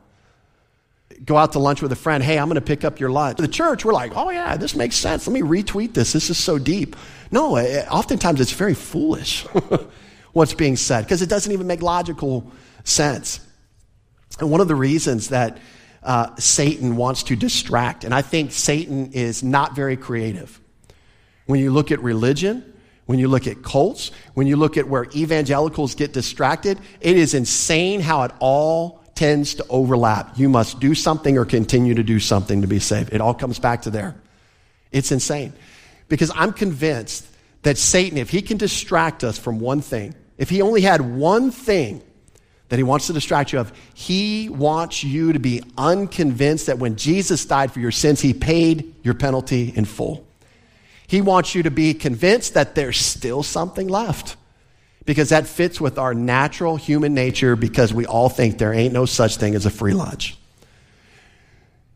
Go 1.24 1.38
out 1.38 1.52
to 1.52 1.60
lunch 1.60 1.82
with 1.84 1.92
a 1.92 1.96
friend. 1.96 2.24
Hey, 2.24 2.40
I'm 2.40 2.48
going 2.48 2.56
to 2.56 2.62
pick 2.62 2.84
up 2.84 3.00
your 3.00 3.12
lunch. 3.12 3.38
The 3.38 3.48
church, 3.48 3.86
we're 3.86 3.94
like, 3.94 4.14
oh, 4.16 4.32
yeah, 4.32 4.58
this 4.58 4.76
makes 4.76 4.96
sense. 4.96 5.28
Let 5.28 5.34
me 5.34 5.42
retweet 5.42 5.94
this. 5.94 6.14
This 6.14 6.32
is 6.32 6.38
so 6.38 6.58
deep. 6.58 6.96
No, 7.30 7.58
eh, 7.58 7.64
eh, 7.64 7.86
oftentimes 7.90 8.42
it's 8.42 8.52
very 8.52 8.74
foolish 8.74 9.46
what's 10.34 10.56
being 10.56 10.76
said 10.76 11.04
because 11.04 11.22
it 11.22 11.30
doesn't 11.30 11.52
even 11.52 11.68
make 11.68 11.84
logical 11.84 12.52
sense. 12.84 13.40
And 14.40 14.50
one 14.50 14.62
of 14.62 14.68
the 14.68 14.76
reasons 14.76 15.30
that 15.30 15.58
uh, 16.04 16.36
Satan 16.38 16.96
wants 16.96 17.24
to 17.24 17.36
distract. 17.36 18.04
And 18.04 18.14
I 18.14 18.22
think 18.22 18.52
Satan 18.52 19.12
is 19.14 19.44
not 19.44 19.76
very 19.76 19.98
creative. 19.98 20.60
When 21.46 21.60
you 21.60 21.72
look 21.72 21.92
at 21.92 22.02
religion, 22.02 22.74
when 23.06 23.20
you 23.20 23.28
look 23.28 23.48
at 23.48 23.62
cults, 23.62 24.12
when 24.34 24.48
you 24.48 24.56
look 24.56 24.78
at 24.78 24.88
where 24.88 25.06
evangelicals 25.16 25.96
get 25.96 26.14
distracted, 26.14 26.80
it 27.02 27.18
is 27.18 27.34
insane 27.34 28.00
how 28.02 28.24
it 28.24 28.32
all 28.40 29.04
tends 29.16 29.56
to 29.56 29.66
overlap. 29.70 30.38
You 30.40 30.50
must 30.50 30.80
do 30.80 30.96
something 30.96 31.38
or 31.38 31.46
continue 31.46 31.94
to 31.96 32.04
do 32.04 32.20
something 32.20 32.62
to 32.62 32.68
be 32.68 32.80
saved. 32.80 33.14
It 33.14 33.22
all 33.22 33.34
comes 33.34 33.60
back 33.60 33.84
to 33.84 33.90
there. 33.90 34.16
It's 34.92 35.12
insane. 35.12 35.54
Because 36.08 36.32
I'm 36.34 36.54
convinced 36.54 37.28
that 37.64 37.78
Satan, 37.78 38.18
if 38.18 38.30
he 38.30 38.42
can 38.42 38.58
distract 38.58 39.24
us 39.24 39.38
from 39.38 39.60
one 39.60 39.82
thing, 39.82 40.16
if 40.38 40.50
he 40.50 40.62
only 40.62 40.82
had 40.82 41.02
one 41.02 41.52
thing 41.52 42.02
that 42.72 42.78
he 42.78 42.84
wants 42.84 43.08
to 43.08 43.14
distract 43.14 43.52
you 43.52 43.60
of. 43.60 43.74
He 43.94 44.48
wants 44.48 45.04
you 45.04 45.34
to 45.34 45.40
be 45.40 45.62
unconvinced 45.78 46.68
that 46.68 46.80
when 46.80 46.96
Jesus 46.96 47.44
died 47.44 47.74
for 47.74 47.82
your 47.82 47.92
sins, 47.92 48.22
he 48.22 48.34
paid 48.34 48.96
your 49.04 49.14
penalty 49.14 49.74
in 49.76 49.84
full. 49.84 50.26
He 51.06 51.20
wants 51.20 51.54
you 51.54 51.64
to 51.64 51.70
be 51.70 51.94
convinced 51.94 52.54
that 52.54 52.74
there's 52.74 52.98
still 52.98 53.44
something 53.44 53.90
left 53.90 54.38
because 55.04 55.28
that 55.30 55.48
fits 55.48 55.82
with 55.82 55.98
our 55.98 56.14
natural 56.14 56.78
human 56.78 57.14
nature 57.14 57.58
because 57.58 57.94
we 57.94 58.06
all 58.06 58.30
think 58.30 58.58
there 58.58 58.74
ain't 58.74 58.94
no 58.94 59.06
such 59.06 59.36
thing 59.36 59.54
as 59.54 59.66
a 59.66 59.70
free 59.70 59.94
lunch. 59.94 60.38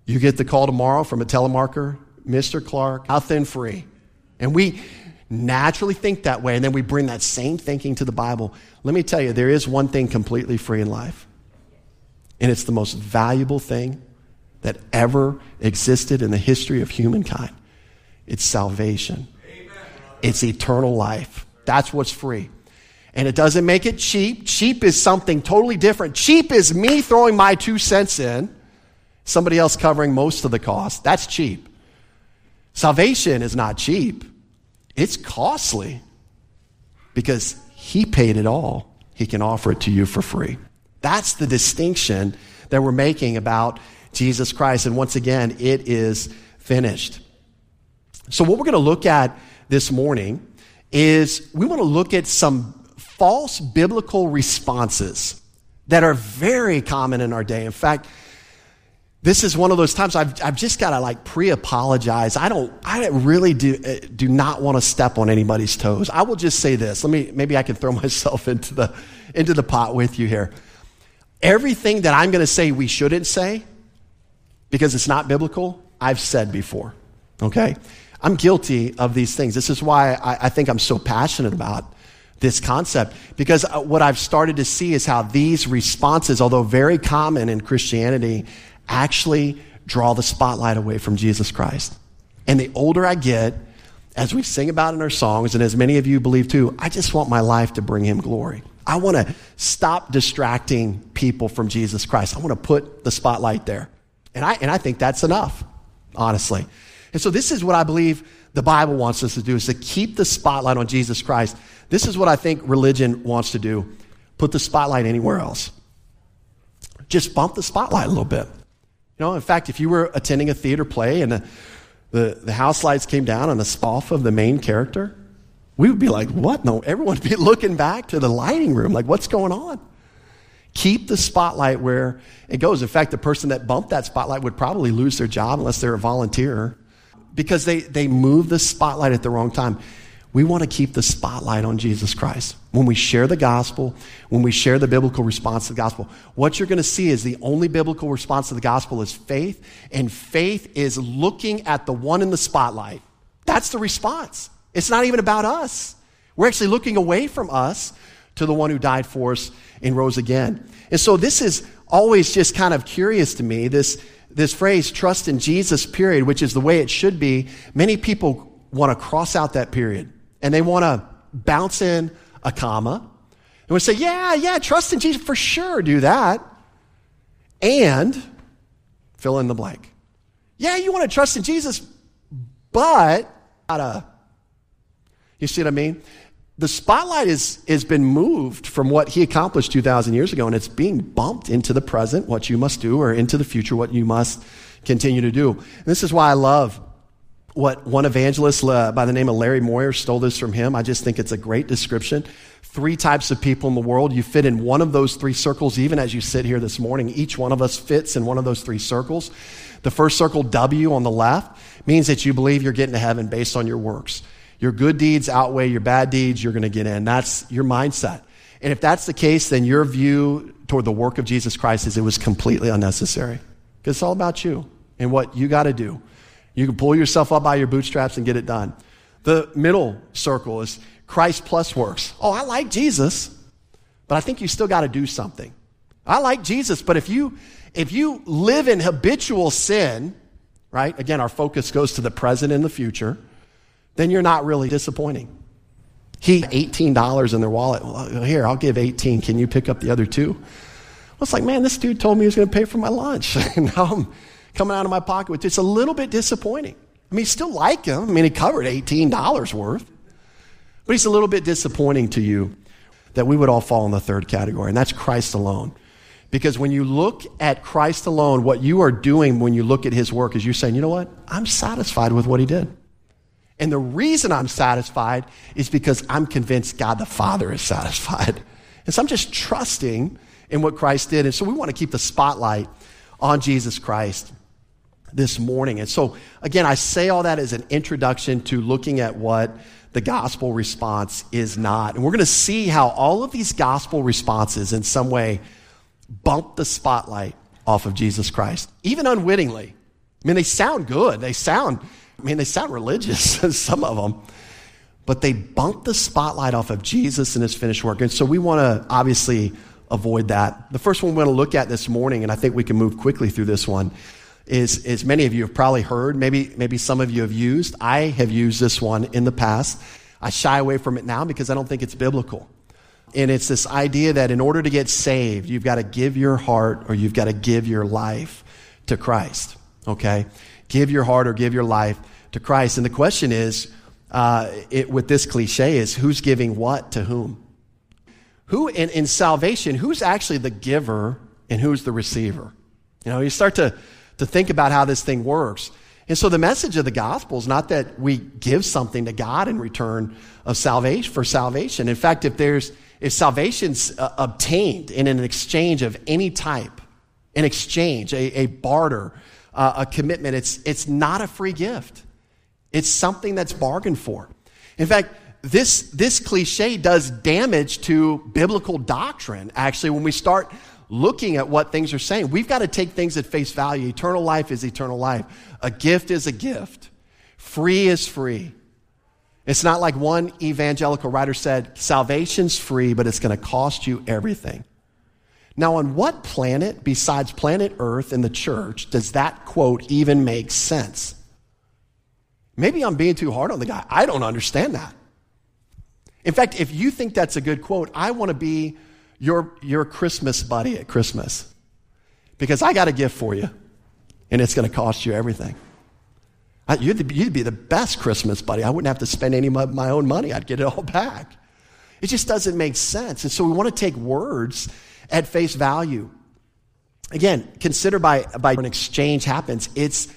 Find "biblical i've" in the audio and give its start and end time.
75.27-76.19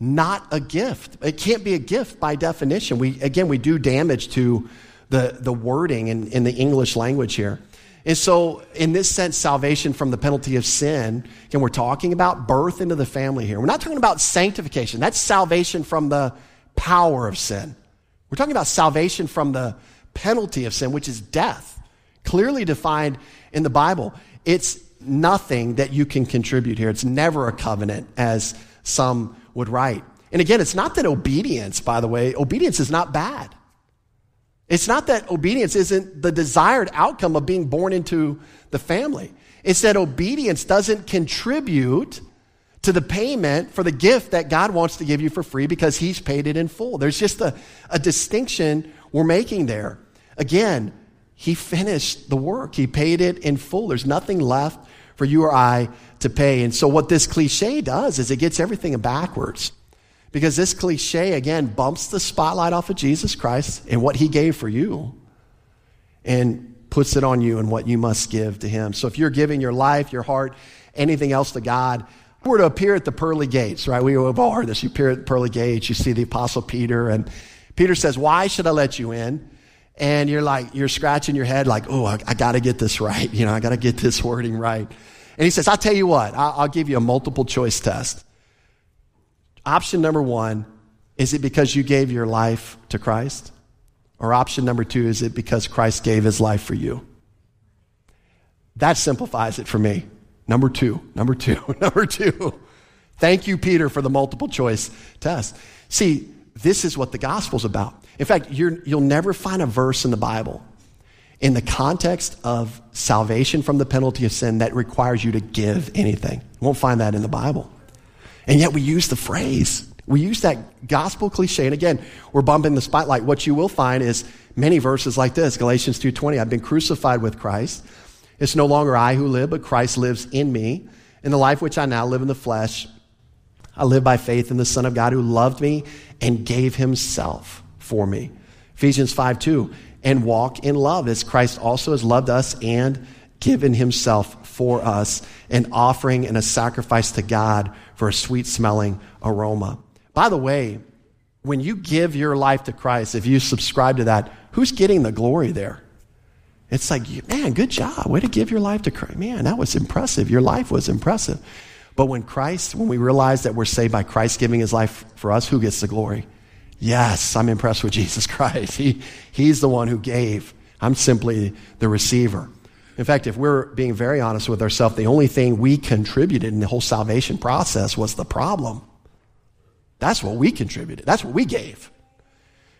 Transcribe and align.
not 0.00 0.46
a 0.50 0.58
gift. 0.58 1.16
It 1.22 1.38
can't 1.38 1.62
be 1.62 1.74
a 1.74 1.78
gift 1.78 2.18
by 2.18 2.34
definition. 2.34 2.98
We, 2.98 3.20
again, 3.22 3.46
we 3.46 3.58
do 3.58 3.78
damage 3.78 4.30
to 4.30 4.68
the, 5.08 5.36
the 5.38 5.52
wording 5.52 6.08
in, 6.08 6.28
in 6.28 6.42
the 6.42 6.52
English 6.52 6.96
language 6.96 7.34
here. 7.34 7.60
And 8.04 8.18
so, 8.18 8.62
in 8.74 8.92
this 8.92 9.08
sense, 9.08 9.36
salvation 9.36 9.92
from 9.92 10.10
the 10.10 10.18
penalty 10.18 10.56
of 10.56 10.66
sin, 10.66 11.28
and 11.52 11.62
we're 11.62 11.68
talking 11.68 12.12
about 12.12 12.48
birth 12.48 12.80
into 12.80 12.96
the 12.96 13.06
family 13.06 13.46
here. 13.46 13.60
We're 13.60 13.66
not 13.66 13.80
talking 13.80 13.98
about 13.98 14.20
sanctification. 14.20 14.98
That's 14.98 15.18
salvation 15.18 15.84
from 15.84 16.08
the 16.08 16.34
power 16.74 17.28
of 17.28 17.38
sin. 17.38 17.76
We're 18.28 18.36
talking 18.36 18.52
about 18.52 18.66
salvation 18.66 19.28
from 19.28 19.52
the 19.52 19.76
penalty 20.14 20.64
of 20.64 20.74
sin, 20.74 20.90
which 20.90 21.06
is 21.06 21.20
death, 21.20 21.80
clearly 22.24 22.64
defined 22.64 23.18
in 23.52 23.62
the 23.62 23.70
Bible. 23.70 24.14
It's 24.44 24.78
nothing 25.00 25.76
that 25.76 25.92
you 25.92 26.04
can 26.04 26.26
contribute 26.26 26.78
here. 26.78 26.90
It's 26.90 27.04
never 27.04 27.46
a 27.46 27.52
covenant, 27.52 28.08
as 28.16 28.54
some 28.82 29.36
would 29.54 29.68
write. 29.68 30.02
And 30.32 30.40
again, 30.40 30.60
it's 30.60 30.74
not 30.74 30.96
that 30.96 31.06
obedience, 31.06 31.80
by 31.80 32.00
the 32.00 32.08
way, 32.08 32.34
obedience 32.34 32.80
is 32.80 32.90
not 32.90 33.12
bad. 33.12 33.54
It's 34.72 34.88
not 34.88 35.08
that 35.08 35.30
obedience 35.30 35.76
isn't 35.76 36.22
the 36.22 36.32
desired 36.32 36.88
outcome 36.94 37.36
of 37.36 37.44
being 37.44 37.66
born 37.66 37.92
into 37.92 38.40
the 38.70 38.78
family. 38.78 39.30
It's 39.62 39.82
that 39.82 39.98
obedience 39.98 40.64
doesn't 40.64 41.06
contribute 41.06 42.22
to 42.80 42.90
the 42.90 43.02
payment 43.02 43.74
for 43.74 43.82
the 43.82 43.92
gift 43.92 44.30
that 44.30 44.48
God 44.48 44.70
wants 44.70 44.96
to 44.96 45.04
give 45.04 45.20
you 45.20 45.28
for 45.28 45.42
free 45.42 45.66
because 45.66 45.98
He's 45.98 46.20
paid 46.20 46.46
it 46.46 46.56
in 46.56 46.68
full. 46.68 46.96
There's 46.96 47.18
just 47.18 47.42
a, 47.42 47.54
a 47.90 47.98
distinction 47.98 48.90
we're 49.12 49.24
making 49.24 49.66
there. 49.66 49.98
Again, 50.38 50.94
He 51.34 51.52
finished 51.52 52.30
the 52.30 52.36
work, 52.36 52.74
He 52.74 52.86
paid 52.86 53.20
it 53.20 53.40
in 53.40 53.58
full. 53.58 53.88
There's 53.88 54.06
nothing 54.06 54.40
left 54.40 54.88
for 55.16 55.26
you 55.26 55.42
or 55.42 55.54
I 55.54 55.90
to 56.20 56.30
pay. 56.30 56.64
And 56.64 56.74
so, 56.74 56.88
what 56.88 57.10
this 57.10 57.26
cliche 57.26 57.82
does 57.82 58.18
is 58.18 58.30
it 58.30 58.38
gets 58.38 58.58
everything 58.58 58.96
backwards. 58.96 59.72
Because 60.32 60.56
this 60.56 60.74
cliche, 60.74 61.34
again, 61.34 61.66
bumps 61.66 62.08
the 62.08 62.18
spotlight 62.18 62.72
off 62.72 62.90
of 62.90 62.96
Jesus 62.96 63.34
Christ 63.34 63.84
and 63.88 64.02
what 64.02 64.16
he 64.16 64.28
gave 64.28 64.56
for 64.56 64.68
you 64.68 65.14
and 66.24 66.74
puts 66.90 67.16
it 67.16 67.24
on 67.24 67.40
you 67.40 67.58
and 67.58 67.70
what 67.70 67.86
you 67.86 67.98
must 67.98 68.30
give 68.30 68.58
to 68.60 68.68
him. 68.68 68.92
So 68.92 69.06
if 69.06 69.18
you're 69.18 69.30
giving 69.30 69.60
your 69.60 69.72
life, 69.72 70.12
your 70.12 70.22
heart, 70.22 70.54
anything 70.94 71.32
else 71.32 71.52
to 71.52 71.60
God, 71.60 72.06
we're 72.44 72.58
to 72.58 72.64
appear 72.64 72.94
at 72.94 73.04
the 73.04 73.12
pearly 73.12 73.46
gates, 73.46 73.86
right? 73.86 74.02
We 74.02 74.14
have 74.14 74.38
all 74.38 74.52
heard 74.52 74.66
this. 74.66 74.82
You 74.82 74.88
appear 74.88 75.10
at 75.10 75.18
the 75.18 75.24
pearly 75.24 75.50
gates, 75.50 75.88
you 75.88 75.94
see 75.94 76.12
the 76.12 76.22
apostle 76.22 76.62
Peter, 76.62 77.08
and 77.08 77.30
Peter 77.76 77.94
says, 77.94 78.18
Why 78.18 78.46
should 78.48 78.66
I 78.66 78.70
let 78.70 78.98
you 78.98 79.12
in? 79.12 79.48
And 79.96 80.28
you're 80.28 80.42
like, 80.42 80.74
you're 80.74 80.88
scratching 80.88 81.36
your 81.36 81.44
head, 81.44 81.66
like, 81.66 81.84
oh, 81.88 82.06
I, 82.06 82.18
I 82.26 82.34
got 82.34 82.52
to 82.52 82.60
get 82.60 82.78
this 82.78 83.00
right. 83.00 83.30
You 83.32 83.44
know, 83.46 83.52
I 83.52 83.60
got 83.60 83.70
to 83.70 83.76
get 83.76 83.98
this 83.98 84.24
wording 84.24 84.56
right. 84.56 84.90
And 85.36 85.44
he 85.44 85.50
says, 85.50 85.68
I'll 85.68 85.76
tell 85.76 85.92
you 85.92 86.06
what, 86.06 86.34
I'll, 86.34 86.54
I'll 86.56 86.68
give 86.68 86.88
you 86.88 86.96
a 86.96 87.00
multiple 87.00 87.44
choice 87.44 87.78
test. 87.80 88.24
Option 89.64 90.00
number 90.00 90.22
one 90.22 90.66
is 91.16 91.34
it 91.34 91.40
because 91.40 91.76
you 91.76 91.82
gave 91.82 92.10
your 92.10 92.26
life 92.26 92.76
to 92.88 92.98
Christ? 92.98 93.52
Or 94.18 94.32
option 94.32 94.64
number 94.64 94.84
two, 94.84 95.06
is 95.06 95.22
it 95.22 95.34
because 95.34 95.68
Christ 95.68 96.04
gave 96.04 96.24
his 96.24 96.40
life 96.40 96.62
for 96.62 96.74
you? 96.74 97.06
That 98.76 98.96
simplifies 98.96 99.58
it 99.58 99.68
for 99.68 99.78
me. 99.78 100.06
Number 100.48 100.68
two, 100.68 101.00
number 101.14 101.34
two, 101.34 101.60
number 101.80 102.06
two. 102.06 102.58
Thank 103.18 103.46
you, 103.46 103.58
Peter, 103.58 103.88
for 103.88 104.00
the 104.00 104.10
multiple 104.10 104.48
choice 104.48 104.90
test. 105.20 105.56
See, 105.88 106.28
this 106.54 106.84
is 106.84 106.96
what 106.96 107.12
the 107.12 107.18
gospel's 107.18 107.64
about. 107.64 107.94
In 108.18 108.26
fact, 108.26 108.50
you 108.50 108.82
will 108.86 109.00
never 109.00 109.32
find 109.32 109.62
a 109.62 109.66
verse 109.66 110.04
in 110.04 110.10
the 110.10 110.16
Bible 110.16 110.64
in 111.40 111.54
the 111.54 111.62
context 111.62 112.38
of 112.44 112.80
salvation 112.92 113.62
from 113.62 113.76
the 113.76 113.84
penalty 113.84 114.24
of 114.24 114.32
sin 114.32 114.58
that 114.58 114.74
requires 114.74 115.24
you 115.24 115.32
to 115.32 115.40
give 115.40 115.90
anything. 115.96 116.38
You 116.38 116.58
won't 116.60 116.78
find 116.78 117.00
that 117.00 117.16
in 117.16 117.22
the 117.22 117.28
Bible. 117.28 117.70
And 118.46 118.58
yet 118.58 118.72
we 118.72 118.80
use 118.80 119.08
the 119.08 119.16
phrase. 119.16 119.88
We 120.06 120.20
use 120.20 120.40
that 120.40 120.86
gospel 120.86 121.30
cliche. 121.30 121.66
And 121.66 121.74
again, 121.74 122.04
we're 122.32 122.42
bumping 122.42 122.74
the 122.74 122.80
spotlight. 122.80 123.24
What 123.24 123.46
you 123.46 123.54
will 123.54 123.68
find 123.68 124.02
is 124.02 124.24
many 124.56 124.78
verses 124.78 125.16
like 125.16 125.34
this 125.34 125.56
Galatians 125.56 126.00
2.20, 126.00 126.40
I've 126.40 126.50
been 126.50 126.60
crucified 126.60 127.22
with 127.22 127.38
Christ. 127.38 127.84
It's 128.38 128.56
no 128.56 128.66
longer 128.66 128.96
I 128.96 129.14
who 129.14 129.28
live, 129.28 129.50
but 129.50 129.62
Christ 129.62 129.98
lives 129.98 130.26
in 130.26 130.52
me. 130.52 130.88
In 131.22 131.30
the 131.30 131.38
life 131.38 131.62
which 131.62 131.78
I 131.78 131.86
now 131.86 132.04
live 132.04 132.22
in 132.22 132.28
the 132.28 132.34
flesh, 132.34 132.88
I 133.76 133.84
live 133.84 134.02
by 134.02 134.16
faith 134.16 134.50
in 134.50 134.56
the 134.56 134.64
Son 134.64 134.84
of 134.84 134.94
God 134.94 135.12
who 135.12 135.22
loved 135.22 135.60
me 135.60 135.84
and 136.20 136.44
gave 136.44 136.74
himself 136.74 137.62
for 137.78 138.06
me. 138.06 138.32
Ephesians 138.74 139.12
5 139.12 139.38
2, 139.38 139.72
and 140.02 140.24
walk 140.24 140.64
in 140.64 140.74
love 140.74 141.06
as 141.06 141.22
Christ 141.22 141.60
also 141.60 141.92
has 141.92 142.02
loved 142.02 142.28
us 142.28 142.60
and 142.60 143.06
given 143.38 143.74
himself 143.74 144.46
for 144.46 144.84
us, 144.84 145.22
an 145.50 145.68
offering 145.72 146.26
and 146.26 146.36
a 146.36 146.42
sacrifice 146.42 147.12
to 147.12 147.22
God 147.22 147.72
for 148.02 148.08
a 148.08 148.12
sweet 148.12 148.48
smelling 148.48 148.98
aroma. 149.22 149.78
By 150.12 150.28
the 150.28 150.36
way, 150.36 150.80
when 151.42 151.60
you 151.60 151.76
give 151.76 152.16
your 152.16 152.34
life 152.34 152.64
to 152.64 152.72
Christ, 152.72 153.14
if 153.14 153.26
you 153.26 153.38
subscribe 153.38 153.98
to 153.98 154.04
that, 154.06 154.32
who's 154.50 154.72
getting 154.72 155.04
the 155.04 155.12
glory 155.12 155.52
there? 155.52 155.84
It's 156.68 156.90
like, 156.90 157.04
man, 157.28 157.52
good 157.52 157.70
job. 157.70 158.10
Way 158.10 158.18
to 158.18 158.26
give 158.26 158.50
your 158.50 158.58
life 158.58 158.82
to 158.82 158.90
Christ. 158.90 159.14
Man, 159.14 159.44
that 159.44 159.56
was 159.56 159.76
impressive. 159.76 160.30
Your 160.30 160.40
life 160.40 160.72
was 160.72 160.88
impressive. 160.88 161.38
But 161.94 162.06
when 162.06 162.24
Christ, 162.24 162.74
when 162.74 162.88
we 162.88 162.96
realize 162.96 163.44
that 163.44 163.54
we're 163.54 163.66
saved 163.66 163.92
by 163.92 164.02
Christ 164.02 164.40
giving 164.40 164.58
his 164.58 164.72
life 164.72 165.04
for 165.14 165.30
us, 165.30 165.46
who 165.46 165.60
gets 165.60 165.80
the 165.80 165.86
glory? 165.86 166.26
Yes, 166.80 167.36
I'm 167.36 167.48
impressed 167.48 167.84
with 167.84 167.92
Jesus 168.02 168.26
Christ. 168.26 168.76
He, 168.76 169.00
he's 169.30 169.60
the 169.60 169.68
one 169.68 169.86
who 169.86 169.98
gave. 169.98 170.54
I'm 170.80 170.96
simply 170.96 171.54
the 171.78 171.88
receiver. 171.88 172.48
In 173.02 173.06
fact, 173.06 173.26
if 173.26 173.36
we're 173.36 173.66
being 173.74 173.94
very 173.94 174.20
honest 174.20 174.48
with 174.48 174.62
ourselves, 174.62 174.94
the 174.94 175.08
only 175.08 175.26
thing 175.26 175.58
we 175.58 175.76
contributed 175.76 176.52
in 176.52 176.60
the 176.60 176.68
whole 176.68 176.80
salvation 176.80 177.36
process 177.36 177.96
was 177.96 178.14
the 178.14 178.24
problem. 178.24 178.80
That's 179.98 180.22
what 180.22 180.36
we 180.36 180.52
contributed. 180.52 181.04
That's 181.04 181.24
what 181.24 181.34
we 181.34 181.44
gave. 181.44 181.90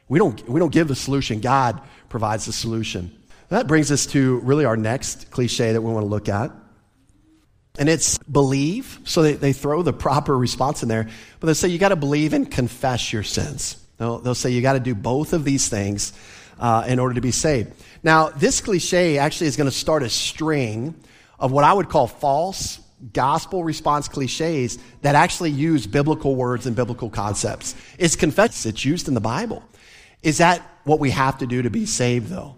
We 0.08 0.20
don't, 0.20 0.48
we 0.48 0.60
don't 0.60 0.72
give 0.72 0.86
the 0.86 0.94
solution. 0.94 1.40
God 1.40 1.80
provides 2.08 2.46
the 2.46 2.52
solution. 2.52 3.10
That 3.48 3.66
brings 3.66 3.90
us 3.90 4.06
to 4.12 4.38
really 4.44 4.64
our 4.64 4.76
next 4.76 5.32
cliche 5.32 5.72
that 5.72 5.82
we 5.82 5.92
want 5.92 6.04
to 6.04 6.08
look 6.08 6.28
at. 6.28 6.52
And 7.76 7.88
it's 7.88 8.16
believe. 8.18 9.00
So 9.02 9.22
they, 9.22 9.32
they 9.32 9.52
throw 9.52 9.82
the 9.82 9.92
proper 9.92 10.38
response 10.38 10.84
in 10.84 10.88
there. 10.88 11.08
But 11.40 11.48
they 11.48 11.54
say 11.54 11.66
you 11.66 11.78
got 11.78 11.88
to 11.88 11.96
believe 11.96 12.32
and 12.32 12.48
confess 12.48 13.12
your 13.12 13.24
sins. 13.24 13.76
They'll, 13.98 14.20
they'll 14.20 14.36
say 14.36 14.50
you 14.50 14.62
got 14.62 14.74
to 14.74 14.80
do 14.80 14.94
both 14.94 15.32
of 15.32 15.42
these 15.42 15.68
things 15.68 16.12
uh, 16.62 16.84
in 16.86 17.00
order 17.00 17.16
to 17.16 17.20
be 17.20 17.32
saved. 17.32 17.72
Now, 18.04 18.28
this 18.28 18.60
cliche 18.60 19.18
actually 19.18 19.48
is 19.48 19.56
going 19.56 19.68
to 19.68 19.76
start 19.76 20.04
a 20.04 20.08
string 20.08 20.94
of 21.38 21.50
what 21.50 21.64
I 21.64 21.72
would 21.72 21.88
call 21.88 22.06
false 22.06 22.80
gospel 23.12 23.64
response 23.64 24.06
cliches 24.06 24.78
that 25.02 25.16
actually 25.16 25.50
use 25.50 25.88
biblical 25.88 26.36
words 26.36 26.66
and 26.66 26.76
biblical 26.76 27.10
concepts. 27.10 27.74
It's 27.98 28.14
confess, 28.14 28.64
it's 28.64 28.84
used 28.84 29.08
in 29.08 29.14
the 29.14 29.20
Bible. 29.20 29.64
Is 30.22 30.38
that 30.38 30.62
what 30.84 31.00
we 31.00 31.10
have 31.10 31.38
to 31.38 31.46
do 31.46 31.62
to 31.62 31.70
be 31.70 31.84
saved, 31.84 32.28
though? 32.28 32.54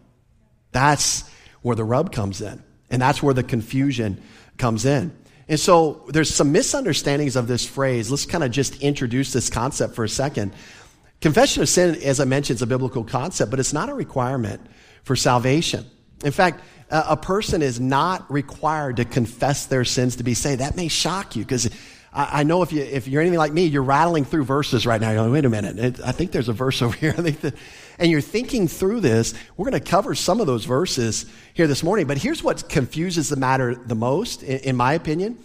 That's 0.72 1.24
where 1.62 1.74
the 1.74 1.84
rub 1.84 2.12
comes 2.12 2.42
in. 2.42 2.62
And 2.90 3.00
that's 3.00 3.22
where 3.22 3.32
the 3.32 3.42
confusion 3.42 4.22
comes 4.58 4.84
in. 4.84 5.16
And 5.48 5.58
so 5.58 6.04
there's 6.08 6.32
some 6.32 6.52
misunderstandings 6.52 7.36
of 7.36 7.46
this 7.46 7.66
phrase. 7.66 8.10
Let's 8.10 8.26
kind 8.26 8.44
of 8.44 8.50
just 8.50 8.82
introduce 8.82 9.32
this 9.32 9.48
concept 9.48 9.94
for 9.94 10.04
a 10.04 10.08
second. 10.10 10.52
Confession 11.24 11.62
of 11.62 11.70
sin, 11.70 11.94
as 12.02 12.20
I 12.20 12.26
mentioned, 12.26 12.56
is 12.56 12.60
a 12.60 12.66
biblical 12.66 13.02
concept, 13.02 13.50
but 13.50 13.58
it's 13.58 13.72
not 13.72 13.88
a 13.88 13.94
requirement 13.94 14.60
for 15.04 15.16
salvation. 15.16 15.86
In 16.22 16.32
fact, 16.32 16.60
a 16.90 17.16
person 17.16 17.62
is 17.62 17.80
not 17.80 18.30
required 18.30 18.98
to 18.98 19.06
confess 19.06 19.64
their 19.64 19.86
sins 19.86 20.16
to 20.16 20.22
be 20.22 20.34
saved. 20.34 20.60
That 20.60 20.76
may 20.76 20.88
shock 20.88 21.34
you 21.34 21.42
because 21.42 21.70
I 22.12 22.42
know 22.42 22.60
if, 22.60 22.74
you, 22.74 22.82
if 22.82 23.08
you're 23.08 23.22
anything 23.22 23.38
like 23.38 23.54
me, 23.54 23.64
you're 23.64 23.82
rattling 23.82 24.26
through 24.26 24.44
verses 24.44 24.84
right 24.84 25.00
now. 25.00 25.12
You're 25.12 25.22
like, 25.22 25.32
wait 25.32 25.46
a 25.46 25.48
minute. 25.48 25.98
I 26.04 26.12
think 26.12 26.30
there's 26.30 26.50
a 26.50 26.52
verse 26.52 26.82
over 26.82 26.94
here. 26.94 27.14
And 27.16 28.10
you're 28.10 28.20
thinking 28.20 28.68
through 28.68 29.00
this. 29.00 29.32
We're 29.56 29.70
going 29.70 29.82
to 29.82 29.90
cover 29.90 30.14
some 30.14 30.42
of 30.42 30.46
those 30.46 30.66
verses 30.66 31.24
here 31.54 31.66
this 31.66 31.82
morning. 31.82 32.06
But 32.06 32.18
here's 32.18 32.42
what 32.42 32.68
confuses 32.68 33.30
the 33.30 33.36
matter 33.36 33.74
the 33.74 33.94
most, 33.94 34.42
in 34.42 34.76
my 34.76 34.92
opinion, 34.92 35.38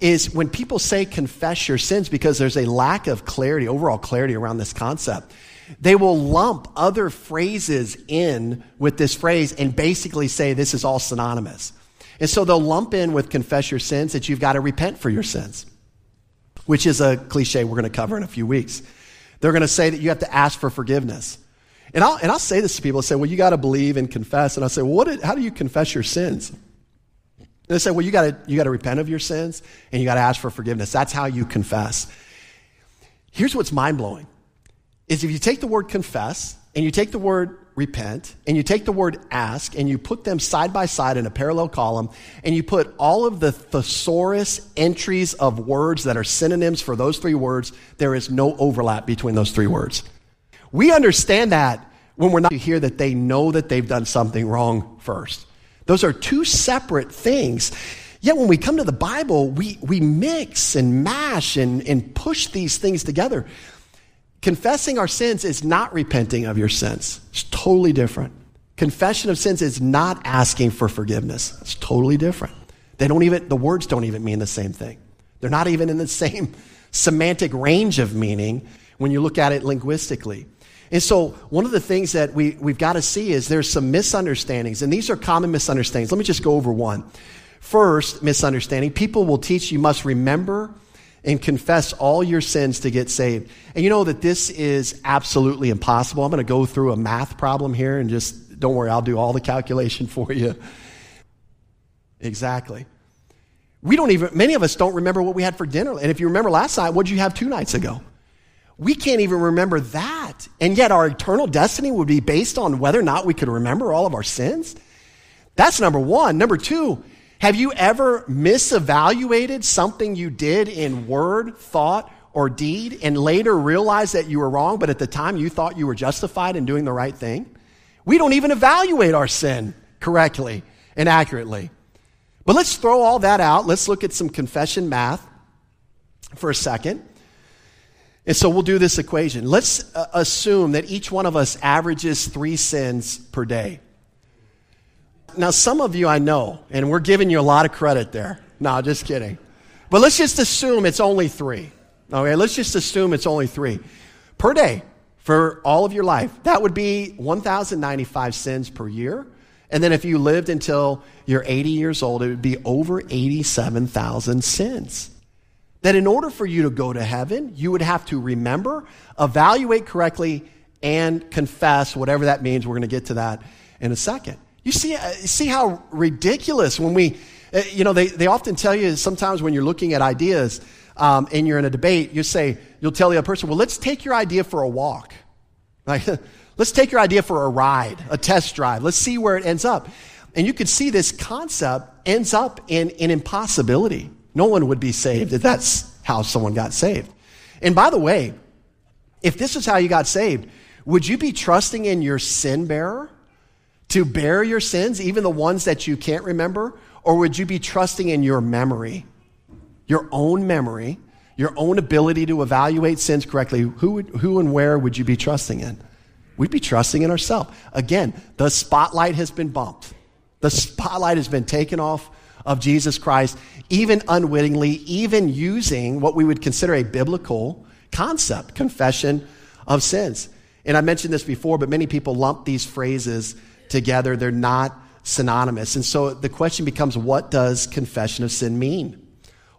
is 0.00 0.34
when 0.34 0.48
people 0.48 0.78
say 0.78 1.04
confess 1.04 1.68
your 1.68 1.78
sins 1.78 2.08
because 2.08 2.38
there's 2.38 2.56
a 2.56 2.66
lack 2.70 3.06
of 3.06 3.24
clarity, 3.24 3.68
overall 3.68 3.98
clarity 3.98 4.34
around 4.34 4.58
this 4.58 4.72
concept. 4.72 5.32
They 5.80 5.96
will 5.96 6.18
lump 6.18 6.68
other 6.76 7.10
phrases 7.10 7.96
in 8.08 8.64
with 8.78 8.98
this 8.98 9.14
phrase 9.14 9.52
and 9.52 9.74
basically 9.74 10.28
say 10.28 10.52
this 10.52 10.74
is 10.74 10.84
all 10.84 10.98
synonymous. 10.98 11.72
And 12.20 12.28
so 12.28 12.44
they'll 12.44 12.60
lump 12.60 12.94
in 12.94 13.12
with 13.12 13.30
confess 13.30 13.70
your 13.70 13.80
sins 13.80 14.12
that 14.12 14.28
you've 14.28 14.40
got 14.40 14.52
to 14.52 14.60
repent 14.60 14.98
for 14.98 15.10
your 15.10 15.22
sins, 15.22 15.66
which 16.66 16.86
is 16.86 17.00
a 17.00 17.16
cliche 17.16 17.64
we're 17.64 17.70
going 17.70 17.84
to 17.84 17.90
cover 17.90 18.16
in 18.16 18.22
a 18.22 18.28
few 18.28 18.46
weeks. 18.46 18.82
They're 19.40 19.52
going 19.52 19.62
to 19.62 19.68
say 19.68 19.90
that 19.90 20.00
you 20.00 20.10
have 20.10 20.20
to 20.20 20.32
ask 20.32 20.58
for 20.58 20.70
forgiveness. 20.70 21.38
And 21.92 22.02
I'll, 22.02 22.16
and 22.16 22.30
I'll 22.30 22.38
say 22.38 22.60
this 22.60 22.76
to 22.76 22.82
people. 22.82 22.98
I 22.98 23.02
say, 23.02 23.14
well, 23.14 23.30
you 23.30 23.36
got 23.36 23.50
to 23.50 23.56
believe 23.56 23.96
and 23.96 24.10
confess. 24.10 24.56
And 24.56 24.64
I'll 24.64 24.70
say, 24.70 24.82
well, 24.82 24.92
what 24.92 25.06
did, 25.06 25.22
how 25.22 25.34
do 25.34 25.40
you 25.40 25.50
confess 25.50 25.94
your 25.94 26.04
sins? 26.04 26.52
They 27.66 27.78
say, 27.78 27.90
well, 27.90 28.04
you 28.04 28.10
got 28.10 28.22
to 28.22 28.36
you 28.46 28.56
got 28.56 28.64
to 28.64 28.70
repent 28.70 29.00
of 29.00 29.08
your 29.08 29.18
sins 29.18 29.62
and 29.90 30.00
you 30.00 30.06
got 30.06 30.14
to 30.14 30.20
ask 30.20 30.40
for 30.40 30.50
forgiveness. 30.50 30.92
That's 30.92 31.12
how 31.12 31.26
you 31.26 31.44
confess. 31.44 32.10
Here's 33.32 33.54
what's 33.54 33.72
mind 33.72 33.98
blowing 33.98 34.26
is 35.08 35.24
if 35.24 35.30
you 35.30 35.38
take 35.38 35.60
the 35.60 35.66
word 35.66 35.88
confess 35.88 36.56
and 36.74 36.84
you 36.84 36.90
take 36.90 37.10
the 37.10 37.18
word 37.18 37.58
repent 37.74 38.34
and 38.46 38.56
you 38.56 38.62
take 38.62 38.84
the 38.84 38.92
word 38.92 39.18
ask 39.30 39.76
and 39.76 39.88
you 39.88 39.98
put 39.98 40.24
them 40.24 40.38
side 40.38 40.72
by 40.72 40.86
side 40.86 41.16
in 41.16 41.26
a 41.26 41.30
parallel 41.30 41.68
column 41.68 42.08
and 42.44 42.54
you 42.54 42.62
put 42.62 42.94
all 42.98 43.26
of 43.26 43.40
the 43.40 43.50
thesaurus 43.50 44.70
entries 44.76 45.34
of 45.34 45.58
words 45.58 46.04
that 46.04 46.16
are 46.16 46.24
synonyms 46.24 46.80
for 46.80 46.94
those 46.94 47.18
three 47.18 47.34
words, 47.34 47.72
there 47.98 48.14
is 48.14 48.30
no 48.30 48.56
overlap 48.56 49.06
between 49.06 49.34
those 49.34 49.50
three 49.50 49.66
words. 49.66 50.04
We 50.70 50.92
understand 50.92 51.52
that 51.52 51.84
when 52.16 52.30
we're 52.30 52.40
not 52.40 52.52
hear 52.52 52.78
that 52.78 52.98
they 52.98 53.14
know 53.14 53.50
that 53.50 53.68
they've 53.68 53.86
done 53.86 54.04
something 54.04 54.46
wrong 54.46 54.98
first. 55.00 55.46
Those 55.86 56.04
are 56.04 56.12
two 56.12 56.44
separate 56.44 57.12
things. 57.12 57.72
Yet 58.20 58.36
when 58.36 58.48
we 58.48 58.56
come 58.56 58.78
to 58.78 58.84
the 58.84 58.92
Bible, 58.92 59.50
we, 59.50 59.78
we 59.82 60.00
mix 60.00 60.76
and 60.76 61.04
mash 61.04 61.56
and, 61.56 61.86
and 61.86 62.14
push 62.14 62.48
these 62.48 62.78
things 62.78 63.04
together. 63.04 63.46
Confessing 64.40 64.98
our 64.98 65.08
sins 65.08 65.44
is 65.44 65.62
not 65.62 65.92
repenting 65.92 66.46
of 66.46 66.56
your 66.56 66.68
sins. 66.68 67.20
It's 67.30 67.44
totally 67.44 67.92
different. 67.92 68.32
Confession 68.76 69.30
of 69.30 69.38
sins 69.38 69.62
is 69.62 69.80
not 69.80 70.20
asking 70.24 70.70
for 70.70 70.88
forgiveness. 70.88 71.56
It's 71.60 71.74
totally 71.76 72.16
different. 72.16 72.54
They 72.98 73.08
don't 73.08 73.22
even, 73.22 73.48
the 73.48 73.56
words 73.56 73.86
don't 73.86 74.04
even 74.04 74.24
mean 74.24 74.38
the 74.38 74.46
same 74.46 74.72
thing. 74.72 74.98
They're 75.40 75.50
not 75.50 75.68
even 75.68 75.88
in 75.88 75.98
the 75.98 76.08
same 76.24 76.54
semantic 76.90 77.52
range 77.52 77.98
of 77.98 78.14
meaning 78.14 78.66
when 78.98 79.10
you 79.10 79.20
look 79.20 79.38
at 79.38 79.52
it 79.52 79.64
linguistically. 79.64 80.46
And 80.94 81.02
so, 81.02 81.30
one 81.50 81.64
of 81.64 81.72
the 81.72 81.80
things 81.80 82.12
that 82.12 82.34
we, 82.34 82.52
we've 82.60 82.78
got 82.78 82.92
to 82.92 83.02
see 83.02 83.32
is 83.32 83.48
there's 83.48 83.68
some 83.68 83.90
misunderstandings, 83.90 84.80
and 84.80 84.92
these 84.92 85.10
are 85.10 85.16
common 85.16 85.50
misunderstandings. 85.50 86.12
Let 86.12 86.18
me 86.18 86.24
just 86.24 86.44
go 86.44 86.52
over 86.52 86.72
one. 86.72 87.02
First, 87.58 88.22
misunderstanding 88.22 88.92
people 88.92 89.24
will 89.24 89.38
teach 89.38 89.72
you 89.72 89.80
must 89.80 90.04
remember 90.04 90.72
and 91.24 91.42
confess 91.42 91.92
all 91.94 92.22
your 92.22 92.40
sins 92.40 92.78
to 92.80 92.92
get 92.92 93.10
saved. 93.10 93.50
And 93.74 93.82
you 93.82 93.90
know 93.90 94.04
that 94.04 94.22
this 94.22 94.50
is 94.50 95.00
absolutely 95.04 95.70
impossible. 95.70 96.24
I'm 96.24 96.30
going 96.30 96.38
to 96.38 96.48
go 96.48 96.64
through 96.64 96.92
a 96.92 96.96
math 96.96 97.38
problem 97.38 97.74
here 97.74 97.98
and 97.98 98.08
just 98.08 98.60
don't 98.60 98.76
worry, 98.76 98.88
I'll 98.88 99.02
do 99.02 99.18
all 99.18 99.32
the 99.32 99.40
calculation 99.40 100.06
for 100.06 100.32
you. 100.32 100.54
Exactly. 102.20 102.86
We 103.82 103.96
don't 103.96 104.12
even, 104.12 104.30
many 104.32 104.54
of 104.54 104.62
us 104.62 104.76
don't 104.76 104.94
remember 104.94 105.22
what 105.22 105.34
we 105.34 105.42
had 105.42 105.56
for 105.58 105.66
dinner. 105.66 105.98
And 105.98 106.12
if 106.12 106.20
you 106.20 106.28
remember 106.28 106.50
last 106.50 106.78
night, 106.78 106.90
what 106.90 107.06
did 107.06 107.12
you 107.14 107.18
have 107.18 107.34
two 107.34 107.48
nights 107.48 107.74
ago? 107.74 108.00
We 108.76 108.94
can't 108.94 109.20
even 109.20 109.38
remember 109.40 109.80
that. 109.80 110.48
And 110.60 110.76
yet 110.76 110.90
our 110.90 111.06
eternal 111.06 111.46
destiny 111.46 111.90
would 111.90 112.08
be 112.08 112.20
based 112.20 112.58
on 112.58 112.78
whether 112.78 112.98
or 112.98 113.04
not 113.04 113.26
we 113.26 113.34
could 113.34 113.48
remember 113.48 113.92
all 113.92 114.06
of 114.06 114.14
our 114.14 114.22
sins. 114.22 114.74
That's 115.56 115.80
number 115.80 116.00
one. 116.00 116.38
Number 116.38 116.56
two, 116.56 117.02
have 117.38 117.54
you 117.54 117.72
ever 117.72 118.22
misevaluated 118.22 119.62
something 119.64 120.16
you 120.16 120.30
did 120.30 120.68
in 120.68 121.06
word, 121.06 121.56
thought, 121.56 122.12
or 122.32 122.50
deed 122.50 122.98
and 123.02 123.16
later 123.16 123.56
realized 123.56 124.14
that 124.14 124.28
you 124.28 124.40
were 124.40 124.50
wrong, 124.50 124.78
but 124.78 124.90
at 124.90 124.98
the 124.98 125.06
time 125.06 125.36
you 125.36 125.48
thought 125.48 125.78
you 125.78 125.86
were 125.86 125.94
justified 125.94 126.56
in 126.56 126.64
doing 126.64 126.84
the 126.84 126.92
right 126.92 127.14
thing? 127.14 127.54
We 128.04 128.18
don't 128.18 128.32
even 128.32 128.50
evaluate 128.50 129.14
our 129.14 129.28
sin 129.28 129.74
correctly 130.00 130.64
and 130.96 131.08
accurately. 131.08 131.70
But 132.44 132.56
let's 132.56 132.76
throw 132.76 133.02
all 133.02 133.20
that 133.20 133.40
out. 133.40 133.66
Let's 133.66 133.88
look 133.88 134.04
at 134.04 134.12
some 134.12 134.28
confession 134.28 134.88
math 134.88 135.26
for 136.34 136.50
a 136.50 136.54
second. 136.54 137.06
And 138.26 138.36
so 138.36 138.48
we'll 138.48 138.62
do 138.62 138.78
this 138.78 138.98
equation. 138.98 139.46
Let's 139.46 139.94
uh, 139.94 140.06
assume 140.14 140.72
that 140.72 140.90
each 140.90 141.12
one 141.12 141.26
of 141.26 141.36
us 141.36 141.58
averages 141.62 142.26
three 142.26 142.56
sins 142.56 143.18
per 143.18 143.44
day. 143.44 143.80
Now, 145.36 145.50
some 145.50 145.80
of 145.80 145.94
you 145.94 146.08
I 146.08 146.18
know, 146.18 146.60
and 146.70 146.90
we're 146.90 147.00
giving 147.00 147.28
you 147.28 147.40
a 147.40 147.42
lot 147.42 147.66
of 147.66 147.72
credit 147.72 148.12
there. 148.12 148.40
No, 148.60 148.80
just 148.80 149.04
kidding. 149.04 149.36
But 149.90 150.00
let's 150.00 150.16
just 150.16 150.38
assume 150.38 150.86
it's 150.86 151.00
only 151.00 151.28
three. 151.28 151.70
Okay, 152.12 152.34
let's 152.34 152.54
just 152.54 152.74
assume 152.74 153.12
it's 153.12 153.26
only 153.26 153.46
three 153.46 153.80
per 154.38 154.54
day 154.54 154.82
for 155.18 155.60
all 155.64 155.84
of 155.84 155.92
your 155.92 156.04
life. 156.04 156.30
That 156.44 156.62
would 156.62 156.74
be 156.74 157.10
1,095 157.16 158.34
sins 158.34 158.70
per 158.70 158.88
year. 158.88 159.26
And 159.70 159.82
then 159.82 159.92
if 159.92 160.04
you 160.04 160.18
lived 160.18 160.48
until 160.48 161.02
you're 161.26 161.44
80 161.44 161.70
years 161.70 162.02
old, 162.02 162.22
it 162.22 162.28
would 162.28 162.42
be 162.42 162.58
over 162.64 163.00
87,000 163.00 164.44
sins. 164.44 165.10
That 165.84 165.94
in 165.94 166.06
order 166.06 166.30
for 166.30 166.46
you 166.46 166.62
to 166.62 166.70
go 166.70 166.94
to 166.94 167.04
heaven, 167.04 167.52
you 167.54 167.70
would 167.70 167.82
have 167.82 168.06
to 168.06 168.18
remember, 168.18 168.86
evaluate 169.20 169.84
correctly, 169.84 170.50
and 170.82 171.30
confess, 171.30 171.94
whatever 171.94 172.24
that 172.24 172.42
means. 172.42 172.66
We're 172.66 172.72
going 172.72 172.88
to 172.88 172.88
get 172.88 173.04
to 173.06 173.14
that 173.14 173.42
in 173.80 173.92
a 173.92 173.96
second. 173.96 174.38
You 174.62 174.72
see, 174.72 174.94
uh, 174.94 175.10
see 175.10 175.46
how 175.46 175.82
ridiculous 175.90 176.80
when 176.80 176.94
we, 176.94 177.18
uh, 177.52 177.60
you 177.70 177.84
know, 177.84 177.92
they, 177.92 178.06
they 178.06 178.28
often 178.28 178.54
tell 178.54 178.74
you 178.74 178.96
sometimes 178.96 179.42
when 179.42 179.52
you're 179.52 179.62
looking 179.62 179.92
at 179.92 180.00
ideas 180.00 180.62
um, 180.96 181.28
and 181.30 181.46
you're 181.46 181.58
in 181.58 181.66
a 181.66 181.70
debate, 181.70 182.12
you 182.12 182.22
say, 182.22 182.56
you'll 182.80 182.90
tell 182.90 183.10
the 183.10 183.18
other 183.18 183.26
person, 183.26 183.50
well, 183.50 183.58
let's 183.58 183.76
take 183.76 184.06
your 184.06 184.14
idea 184.14 184.42
for 184.42 184.62
a 184.62 184.68
walk. 184.68 185.12
Like, 185.86 186.06
let's 186.56 186.72
take 186.72 186.92
your 186.92 187.00
idea 187.02 187.20
for 187.20 187.44
a 187.44 187.48
ride, 187.50 188.02
a 188.08 188.16
test 188.16 188.56
drive. 188.56 188.82
Let's 188.82 188.96
see 188.96 189.18
where 189.18 189.36
it 189.36 189.44
ends 189.44 189.66
up. 189.66 189.86
And 190.34 190.46
you 190.46 190.54
can 190.54 190.66
see 190.66 190.88
this 190.88 191.12
concept 191.12 191.90
ends 192.06 192.32
up 192.32 192.62
in 192.68 192.90
an 192.92 193.10
impossibility. 193.10 194.10
No 194.34 194.46
one 194.46 194.66
would 194.68 194.80
be 194.80 194.92
saved 194.92 195.32
if 195.32 195.42
that's 195.42 195.90
how 196.02 196.22
someone 196.22 196.54
got 196.54 196.72
saved. 196.72 197.10
And 197.62 197.74
by 197.74 197.90
the 197.90 197.98
way, 197.98 198.34
if 199.22 199.38
this 199.38 199.56
is 199.56 199.64
how 199.64 199.76
you 199.76 199.88
got 199.88 200.06
saved, 200.06 200.48
would 200.84 201.06
you 201.06 201.16
be 201.16 201.32
trusting 201.32 201.84
in 201.84 202.02
your 202.02 202.18
sin 202.18 202.66
bearer 202.66 203.10
to 203.88 204.04
bear 204.04 204.42
your 204.42 204.60
sins, 204.60 205.00
even 205.00 205.22
the 205.22 205.30
ones 205.30 205.64
that 205.64 205.86
you 205.86 205.96
can't 205.96 206.24
remember? 206.24 206.74
Or 207.02 207.16
would 207.18 207.38
you 207.38 207.46
be 207.46 207.58
trusting 207.58 208.08
in 208.08 208.22
your 208.22 208.40
memory, 208.40 209.06
your 209.86 210.08
own 210.10 210.46
memory, 210.46 210.98
your 211.36 211.52
own 211.56 211.78
ability 211.78 212.26
to 212.26 212.42
evaluate 212.42 212.98
sins 212.98 213.24
correctly? 213.24 213.60
Who, 213.60 213.92
would, 213.92 214.08
who 214.08 214.40
and 214.40 214.52
where 214.52 214.78
would 214.78 214.98
you 214.98 215.04
be 215.04 215.16
trusting 215.16 215.60
in? 215.60 215.80
We'd 216.36 216.50
be 216.50 216.60
trusting 216.60 217.02
in 217.02 217.10
ourselves. 217.10 217.54
Again, 217.72 218.12
the 218.36 218.50
spotlight 218.50 219.14
has 219.14 219.30
been 219.30 219.50
bumped. 219.50 219.94
The 220.40 220.50
spotlight 220.50 221.16
has 221.16 221.28
been 221.28 221.44
taken 221.44 221.78
off 221.80 222.10
of 222.44 222.60
Jesus 222.60 222.98
Christ, 222.98 223.38
even 223.70 224.02
unwittingly, 224.08 224.70
even 224.86 225.28
using 225.28 226.00
what 226.00 226.14
we 226.14 226.24
would 226.24 226.42
consider 226.42 226.74
a 226.74 226.82
biblical 226.82 227.66
concept, 227.90 228.54
confession 228.54 229.26
of 229.66 229.82
sins. 229.82 230.28
And 230.64 230.76
I 230.76 230.80
mentioned 230.80 231.12
this 231.12 231.24
before, 231.24 231.58
but 231.58 231.68
many 231.68 231.86
people 231.86 232.14
lump 232.14 232.44
these 232.44 232.64
phrases 232.64 233.36
together. 233.68 234.16
They're 234.16 234.30
not 234.30 234.76
synonymous. 235.02 235.76
And 235.76 235.84
so 235.84 236.14
the 236.14 236.28
question 236.28 236.64
becomes 236.64 236.96
what 236.96 237.30
does 237.30 237.66
confession 237.66 238.24
of 238.24 238.32
sin 238.32 238.58
mean? 238.58 239.06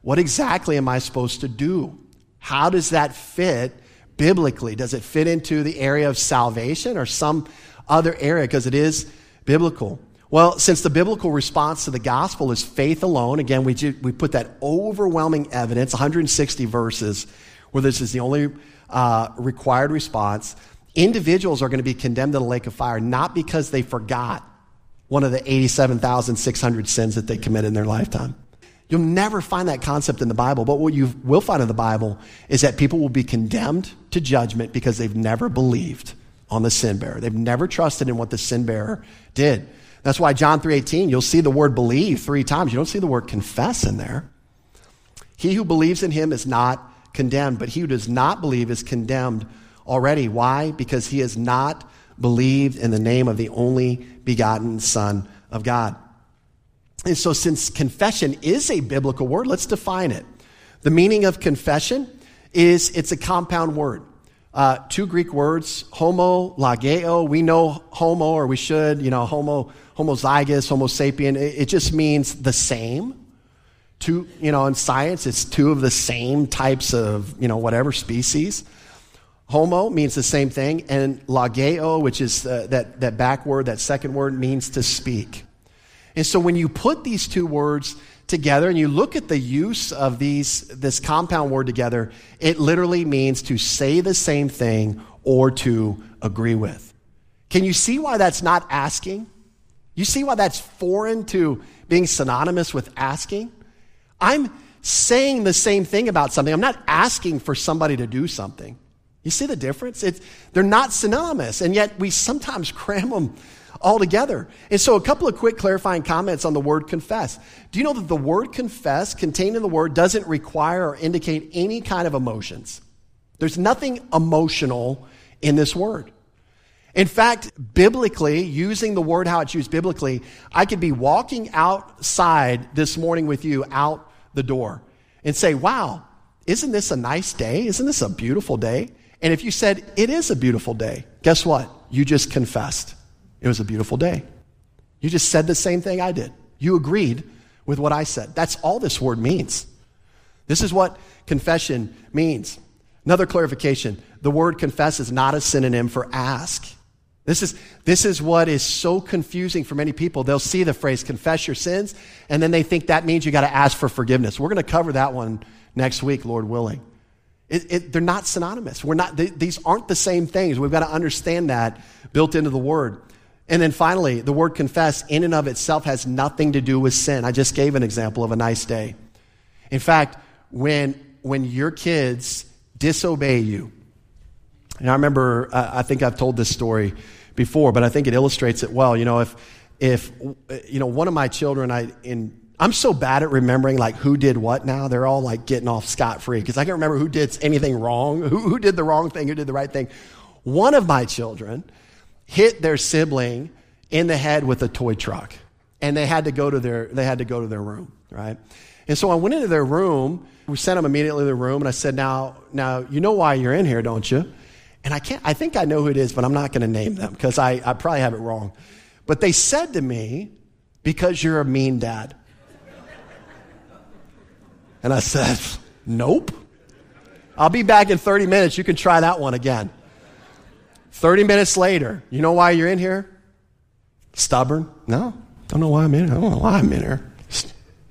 What 0.01 0.19
exactly 0.19 0.77
am 0.77 0.87
I 0.87 0.99
supposed 0.99 1.41
to 1.41 1.47
do? 1.47 1.97
How 2.39 2.69
does 2.69 2.91
that 2.91 3.15
fit 3.15 3.73
biblically? 4.17 4.75
Does 4.75 4.93
it 4.93 5.01
fit 5.01 5.27
into 5.27 5.63
the 5.63 5.79
area 5.79 6.09
of 6.09 6.17
salvation 6.17 6.97
or 6.97 7.05
some 7.05 7.47
other 7.87 8.15
area? 8.19 8.43
Because 8.43 8.67
it 8.67 8.75
is 8.75 9.11
biblical. 9.45 9.99
Well, 10.29 10.59
since 10.59 10.81
the 10.81 10.89
biblical 10.89 11.31
response 11.31 11.85
to 11.85 11.91
the 11.91 11.99
gospel 11.99 12.51
is 12.51 12.63
faith 12.63 13.03
alone, 13.03 13.39
again, 13.39 13.63
we, 13.63 13.75
we 14.01 14.11
put 14.11 14.31
that 14.31 14.57
overwhelming 14.61 15.53
evidence, 15.53 15.93
160 15.93 16.65
verses, 16.65 17.27
where 17.71 17.81
this 17.81 18.01
is 18.01 18.11
the 18.11 18.21
only 18.21 18.51
uh, 18.89 19.29
required 19.37 19.91
response 19.91 20.55
individuals 20.95 21.61
are 21.61 21.69
going 21.69 21.79
to 21.79 21.83
be 21.83 21.93
condemned 21.93 22.33
to 22.33 22.39
the 22.39 22.45
lake 22.45 22.67
of 22.67 22.73
fire 22.73 22.99
not 22.99 23.35
because 23.35 23.69
they 23.69 23.81
forgot 23.81 24.43
one 25.07 25.23
of 25.23 25.31
the 25.31 25.51
87,600 25.51 26.87
sins 26.87 27.15
that 27.15 27.27
they 27.27 27.37
committed 27.37 27.67
in 27.67 27.73
their 27.73 27.85
lifetime. 27.85 28.35
You'll 28.89 29.01
never 29.01 29.41
find 29.41 29.67
that 29.69 29.81
concept 29.81 30.21
in 30.21 30.27
the 30.29 30.33
Bible, 30.33 30.65
but 30.65 30.79
what 30.79 30.93
you 30.93 31.13
will 31.23 31.41
find 31.41 31.61
in 31.61 31.67
the 31.67 31.73
Bible 31.73 32.17
is 32.49 32.61
that 32.61 32.77
people 32.77 32.99
will 32.99 33.09
be 33.09 33.23
condemned 33.23 33.91
to 34.11 34.21
judgment 34.21 34.73
because 34.73 34.97
they've 34.97 35.15
never 35.15 35.49
believed 35.49 36.13
on 36.49 36.63
the 36.63 36.71
sin 36.71 36.97
bearer. 36.97 37.19
They've 37.19 37.33
never 37.33 37.67
trusted 37.67 38.09
in 38.09 38.17
what 38.17 38.29
the 38.29 38.37
sin 38.37 38.65
bearer 38.65 39.03
did. 39.33 39.67
That's 40.05 40.19
why 40.19 40.33
John 40.33 40.61
3:18, 40.61 41.09
you'll 41.09 41.19
see 41.23 41.41
the 41.41 41.49
word 41.49 41.73
believe 41.73 42.19
3 42.19 42.43
times. 42.43 42.71
You 42.71 42.77
don't 42.77 42.85
see 42.85 42.99
the 42.99 43.07
word 43.07 43.27
confess 43.27 43.83
in 43.83 43.97
there. 43.97 44.29
He 45.35 45.55
who 45.55 45.65
believes 45.65 46.03
in 46.03 46.11
him 46.11 46.31
is 46.31 46.45
not 46.45 46.93
condemned, 47.11 47.57
but 47.57 47.69
he 47.69 47.79
who 47.79 47.87
does 47.87 48.07
not 48.07 48.39
believe 48.39 48.69
is 48.69 48.83
condemned 48.83 49.47
already. 49.87 50.27
Why? 50.27 50.69
Because 50.69 51.07
he 51.07 51.19
has 51.21 51.35
not 51.35 51.89
believed 52.21 52.77
in 52.77 52.91
the 52.91 52.99
name 52.99 53.27
of 53.27 53.37
the 53.37 53.49
only 53.49 53.95
begotten 53.95 54.79
Son 54.79 55.27
of 55.49 55.63
God. 55.63 55.95
And 57.03 57.17
so, 57.17 57.33
since 57.33 57.71
confession 57.71 58.37
is 58.43 58.69
a 58.69 58.81
biblical 58.81 59.27
word, 59.27 59.47
let's 59.47 59.65
define 59.65 60.11
it. 60.11 60.25
The 60.83 60.91
meaning 60.91 61.25
of 61.25 61.39
confession 61.39 62.07
is 62.53 62.91
it's 62.91 63.11
a 63.11 63.17
compound 63.17 63.75
word. 63.75 64.03
Uh, 64.55 64.77
two 64.87 65.05
Greek 65.05 65.33
words, 65.33 65.83
homo, 65.91 66.55
logeo. 66.55 67.27
We 67.27 67.41
know 67.41 67.83
homo, 67.91 68.31
or 68.31 68.47
we 68.47 68.55
should, 68.55 69.01
you 69.01 69.11
know, 69.11 69.25
homo, 69.25 69.73
homozygous, 69.97 70.69
homo 70.69 70.87
sapien. 70.87 71.35
It, 71.35 71.55
it 71.57 71.65
just 71.65 71.91
means 71.91 72.35
the 72.35 72.53
same. 72.53 73.25
Two, 73.99 74.29
you 74.39 74.53
know, 74.53 74.65
in 74.67 74.73
science, 74.73 75.27
it's 75.27 75.43
two 75.43 75.71
of 75.71 75.81
the 75.81 75.91
same 75.91 76.47
types 76.47 76.93
of, 76.93 77.35
you 77.41 77.49
know, 77.49 77.57
whatever 77.57 77.91
species. 77.91 78.63
Homo 79.47 79.89
means 79.89 80.15
the 80.15 80.23
same 80.23 80.49
thing, 80.49 80.85
and 80.87 81.19
logeo, 81.27 82.01
which 82.01 82.21
is 82.21 82.45
uh, 82.47 82.67
that, 82.69 83.01
that 83.01 83.17
back 83.17 83.45
word, 83.45 83.65
that 83.65 83.81
second 83.81 84.13
word, 84.13 84.39
means 84.39 84.69
to 84.69 84.83
speak. 84.83 85.43
And 86.15 86.25
so 86.25 86.39
when 86.39 86.55
you 86.55 86.69
put 86.69 87.03
these 87.03 87.27
two 87.27 87.45
words 87.45 87.97
together 88.27 88.69
and 88.69 88.77
you 88.77 88.87
look 88.87 89.15
at 89.15 89.27
the 89.27 89.37
use 89.37 89.91
of 89.91 90.19
these, 90.19 90.61
this 90.67 90.99
compound 90.99 91.51
word 91.51 91.67
together, 91.67 92.11
it 92.39 92.59
literally 92.59 93.05
means 93.05 93.41
to 93.43 93.57
say 93.57 94.01
the 94.01 94.13
same 94.13 94.49
thing 94.49 95.01
or 95.23 95.51
to 95.51 96.01
agree 96.21 96.55
with. 96.55 96.93
Can 97.49 97.63
you 97.63 97.73
see 97.73 97.99
why 97.99 98.17
that's 98.17 98.41
not 98.41 98.65
asking? 98.69 99.27
You 99.93 100.05
see 100.05 100.23
why 100.23 100.35
that's 100.35 100.59
foreign 100.59 101.25
to 101.27 101.61
being 101.87 102.07
synonymous 102.07 102.73
with 102.73 102.91
asking? 102.97 103.51
I'm 104.19 104.51
saying 104.81 105.43
the 105.43 105.53
same 105.53 105.85
thing 105.85 106.09
about 106.09 106.33
something. 106.33 106.53
I'm 106.53 106.59
not 106.59 106.81
asking 106.87 107.39
for 107.39 107.55
somebody 107.55 107.97
to 107.97 108.07
do 108.07 108.27
something. 108.27 108.77
You 109.23 109.31
see 109.31 109.47
the 109.47 109.55
difference? 109.55 110.03
It's, 110.03 110.21
they're 110.53 110.63
not 110.63 110.93
synonymous, 110.93 111.61
and 111.61 111.73
yet 111.73 111.97
we 111.99 112.11
sometimes 112.11 112.71
cram 112.71 113.09
them 113.09 113.35
all 113.81 113.99
together. 113.99 114.47
And 114.69 114.79
so, 114.79 114.95
a 114.95 115.01
couple 115.01 115.27
of 115.27 115.37
quick 115.37 115.57
clarifying 115.57 116.03
comments 116.03 116.45
on 116.45 116.53
the 116.53 116.59
word 116.59 116.87
confess. 116.87 117.39
Do 117.71 117.79
you 117.79 117.85
know 117.85 117.93
that 117.93 118.07
the 118.07 118.15
word 118.15 118.51
confess 118.53 119.13
contained 119.13 119.55
in 119.55 119.61
the 119.61 119.67
word 119.67 119.93
doesn't 119.93 120.27
require 120.27 120.89
or 120.89 120.95
indicate 120.95 121.49
any 121.53 121.81
kind 121.81 122.07
of 122.07 122.13
emotions? 122.13 122.81
There's 123.39 123.57
nothing 123.57 124.07
emotional 124.13 125.07
in 125.41 125.55
this 125.55 125.75
word. 125.75 126.11
In 126.95 127.07
fact, 127.07 127.51
biblically, 127.73 128.43
using 128.43 128.95
the 128.95 129.01
word 129.01 129.27
how 129.27 129.41
it's 129.41 129.53
used 129.53 129.69
biblically, 129.69 130.21
I 130.53 130.65
could 130.65 130.79
be 130.79 130.93
walking 130.93 131.49
outside 131.51 132.73
this 132.73 132.97
morning 132.97 133.27
with 133.27 133.43
you 133.43 133.65
out 133.69 134.09
the 134.33 134.43
door 134.43 134.81
and 135.23 135.35
say, 135.35 135.53
Wow, 135.53 136.03
isn't 136.47 136.71
this 136.71 136.91
a 136.91 136.95
nice 136.95 137.33
day? 137.33 137.67
Isn't 137.67 137.85
this 137.85 138.01
a 138.01 138.09
beautiful 138.09 138.55
day? 138.55 138.91
And 139.21 139.33
if 139.33 139.43
you 139.43 139.51
said, 139.51 139.83
It 139.97 140.09
is 140.09 140.31
a 140.31 140.35
beautiful 140.37 140.73
day, 140.73 141.05
guess 141.21 141.45
what? 141.45 141.69
You 141.89 142.05
just 142.05 142.31
confessed. 142.31 142.95
It 143.45 143.47
was 143.47 143.59
a 143.59 143.63
beautiful 143.63 143.95
day. 143.95 144.23
You 145.01 145.09
just 145.11 145.29
said 145.29 145.45
the 145.45 145.53
same 145.53 145.79
thing 145.79 146.01
I 146.01 146.11
did. 146.11 146.33
You 146.57 146.75
agreed 146.77 147.23
with 147.67 147.77
what 147.77 147.91
I 147.91 148.03
said. 148.03 148.33
That's 148.33 148.55
all 148.57 148.79
this 148.79 148.99
word 148.99 149.19
means. 149.19 149.67
This 150.47 150.61
is 150.61 150.73
what 150.73 150.97
confession 151.27 151.95
means. 152.11 152.59
Another 153.05 153.27
clarification 153.27 154.01
the 154.23 154.31
word 154.31 154.57
confess 154.57 154.99
is 154.99 155.11
not 155.11 155.35
a 155.35 155.41
synonym 155.41 155.89
for 155.89 156.09
ask. 156.11 156.75
This 157.25 157.43
is, 157.43 157.53
this 157.83 158.03
is 158.03 158.19
what 158.19 158.49
is 158.49 158.63
so 158.63 158.99
confusing 158.99 159.63
for 159.63 159.75
many 159.75 159.91
people. 159.91 160.23
They'll 160.23 160.39
see 160.39 160.63
the 160.63 160.73
phrase 160.73 161.03
confess 161.03 161.47
your 161.47 161.53
sins, 161.53 161.93
and 162.29 162.41
then 162.41 162.49
they 162.49 162.63
think 162.63 162.87
that 162.87 163.05
means 163.05 163.27
you 163.27 163.31
got 163.31 163.41
to 163.41 163.53
ask 163.53 163.77
for 163.77 163.89
forgiveness. 163.89 164.39
We're 164.39 164.49
going 164.49 164.57
to 164.57 164.63
cover 164.63 164.93
that 164.93 165.13
one 165.13 165.43
next 165.75 166.01
week, 166.01 166.25
Lord 166.25 166.49
willing. 166.49 166.81
It, 167.47 167.71
it, 167.71 167.91
they're 167.93 168.01
not 168.01 168.25
synonymous. 168.25 168.83
We're 168.83 168.95
not, 168.95 169.15
they, 169.15 169.27
these 169.27 169.63
aren't 169.63 169.87
the 169.87 169.95
same 169.95 170.25
things. 170.25 170.57
We've 170.57 170.71
got 170.71 170.79
to 170.79 170.91
understand 170.91 171.51
that 171.51 171.79
built 172.11 172.33
into 172.33 172.49
the 172.49 172.57
word. 172.57 173.03
And 173.47 173.61
then 173.61 173.71
finally, 173.71 174.21
the 174.21 174.33
word 174.33 174.55
confess 174.55 175.05
in 175.07 175.23
and 175.23 175.33
of 175.33 175.47
itself 175.47 175.85
has 175.85 176.07
nothing 176.07 176.53
to 176.53 176.61
do 176.61 176.79
with 176.79 176.93
sin. 176.93 177.25
I 177.25 177.31
just 177.31 177.55
gave 177.55 177.75
an 177.75 177.83
example 177.83 178.23
of 178.23 178.31
a 178.31 178.35
nice 178.35 178.65
day. 178.65 178.95
In 179.69 179.79
fact, 179.79 180.17
when, 180.51 180.93
when 181.21 181.45
your 181.45 181.71
kids 181.71 182.45
disobey 182.77 183.39
you, 183.39 183.71
and 184.79 184.89
I 184.89 184.93
remember, 184.93 185.49
uh, 185.53 185.71
I 185.73 185.83
think 185.83 186.01
I've 186.03 186.17
told 186.17 186.37
this 186.37 186.49
story 186.49 186.93
before, 187.35 187.71
but 187.71 187.83
I 187.83 187.89
think 187.89 188.07
it 188.07 188.13
illustrates 188.13 188.63
it 188.63 188.71
well. 188.71 188.97
You 188.97 189.05
know, 189.05 189.19
if, 189.19 189.35
if, 189.79 190.11
you 190.67 190.79
know, 190.79 190.87
one 190.87 191.07
of 191.07 191.13
my 191.13 191.27
children, 191.27 191.71
I, 191.71 191.91
in 192.03 192.45
I'm 192.59 192.71
so 192.71 192.93
bad 192.93 193.23
at 193.23 193.31
remembering 193.31 193.77
like 193.77 193.95
who 193.95 194.17
did 194.17 194.37
what 194.37 194.65
now. 194.65 194.87
They're 194.87 195.05
all 195.05 195.21
like 195.21 195.45
getting 195.45 195.67
off 195.67 195.85
scot 195.85 196.21
free 196.21 196.39
because 196.39 196.57
I 196.57 196.63
can't 196.63 196.73
remember 196.73 196.97
who 196.97 197.09
did 197.09 197.37
anything 197.41 197.77
wrong, 197.79 198.21
who, 198.29 198.39
who 198.39 198.59
did 198.59 198.75
the 198.75 198.83
wrong 198.83 199.09
thing, 199.09 199.27
who 199.27 199.35
did 199.35 199.47
the 199.47 199.53
right 199.53 199.71
thing. 199.71 199.89
One 200.43 200.73
of 200.73 200.87
my 200.87 201.05
children 201.05 201.63
hit 202.25 202.61
their 202.61 202.77
sibling 202.77 203.51
in 203.89 204.07
the 204.07 204.17
head 204.17 204.43
with 204.43 204.61
a 204.63 204.67
toy 204.67 204.93
truck 204.93 205.33
and 205.81 205.95
they 205.95 206.05
had 206.05 206.25
to 206.25 206.31
go 206.31 206.49
to 206.49 206.59
their, 206.59 206.87
they 206.87 207.05
had 207.05 207.19
to 207.19 207.25
go 207.25 207.41
to 207.41 207.47
their 207.47 207.61
room, 207.61 207.91
right? 208.09 208.37
And 208.87 208.97
so 208.97 209.11
I 209.11 209.15
went 209.15 209.35
into 209.35 209.47
their 209.47 209.65
room. 209.65 210.27
We 210.47 210.57
sent 210.57 210.77
them 210.77 210.85
immediately 210.85 211.21
to 211.21 211.27
the 211.27 211.35
room 211.35 211.61
and 211.61 211.67
I 211.67 211.71
said, 211.71 211.95
now, 211.95 212.37
now, 212.53 212.79
you 212.89 212.99
know 212.99 213.13
why 213.13 213.35
you're 213.35 213.53
in 213.53 213.65
here, 213.65 213.81
don't 213.81 214.09
you? 214.09 214.31
And 214.83 214.93
I 214.93 214.99
can't, 214.99 215.21
I 215.25 215.33
think 215.33 215.55
I 215.55 215.65
know 215.65 215.81
who 215.81 215.87
it 215.87 215.97
is, 215.97 216.13
but 216.13 216.23
I'm 216.23 216.33
not 216.33 216.51
going 216.51 216.61
to 216.61 216.67
name 216.67 216.95
them 216.95 217.11
because 217.11 217.39
I, 217.39 217.61
I 217.65 217.73
probably 217.73 218.01
have 218.01 218.13
it 218.13 218.19
wrong. 218.19 218.53
But 219.05 219.21
they 219.21 219.31
said 219.31 219.73
to 219.73 219.81
me, 219.81 220.31
because 220.85 221.21
you're 221.21 221.41
a 221.41 221.45
mean 221.45 221.79
dad. 221.79 222.15
And 224.81 224.93
I 224.93 224.99
said, 224.99 225.39
Nope. 225.85 226.31
I'll 227.37 227.49
be 227.49 227.63
back 227.63 227.89
in 227.89 227.97
30 227.97 228.27
minutes. 228.27 228.57
You 228.57 228.63
can 228.63 228.77
try 228.77 229.01
that 229.01 229.19
one 229.19 229.33
again. 229.33 229.69
30 230.95 231.25
minutes 231.25 231.57
later, 231.57 232.01
you 232.09 232.21
know 232.21 232.31
why 232.31 232.51
you're 232.51 232.69
in 232.69 232.79
here? 232.79 233.09
Stubborn? 234.13 234.71
No. 234.87 235.13
Don't 235.49 235.59
know 235.59 235.67
why 235.67 235.83
I'm 235.83 235.93
in 235.93 236.07
here. 236.07 236.17
I 236.17 236.21
don't 236.21 236.31
know 236.31 236.37
why 236.37 236.53
I'm 236.59 236.71
in 236.71 236.79
here. 236.79 237.11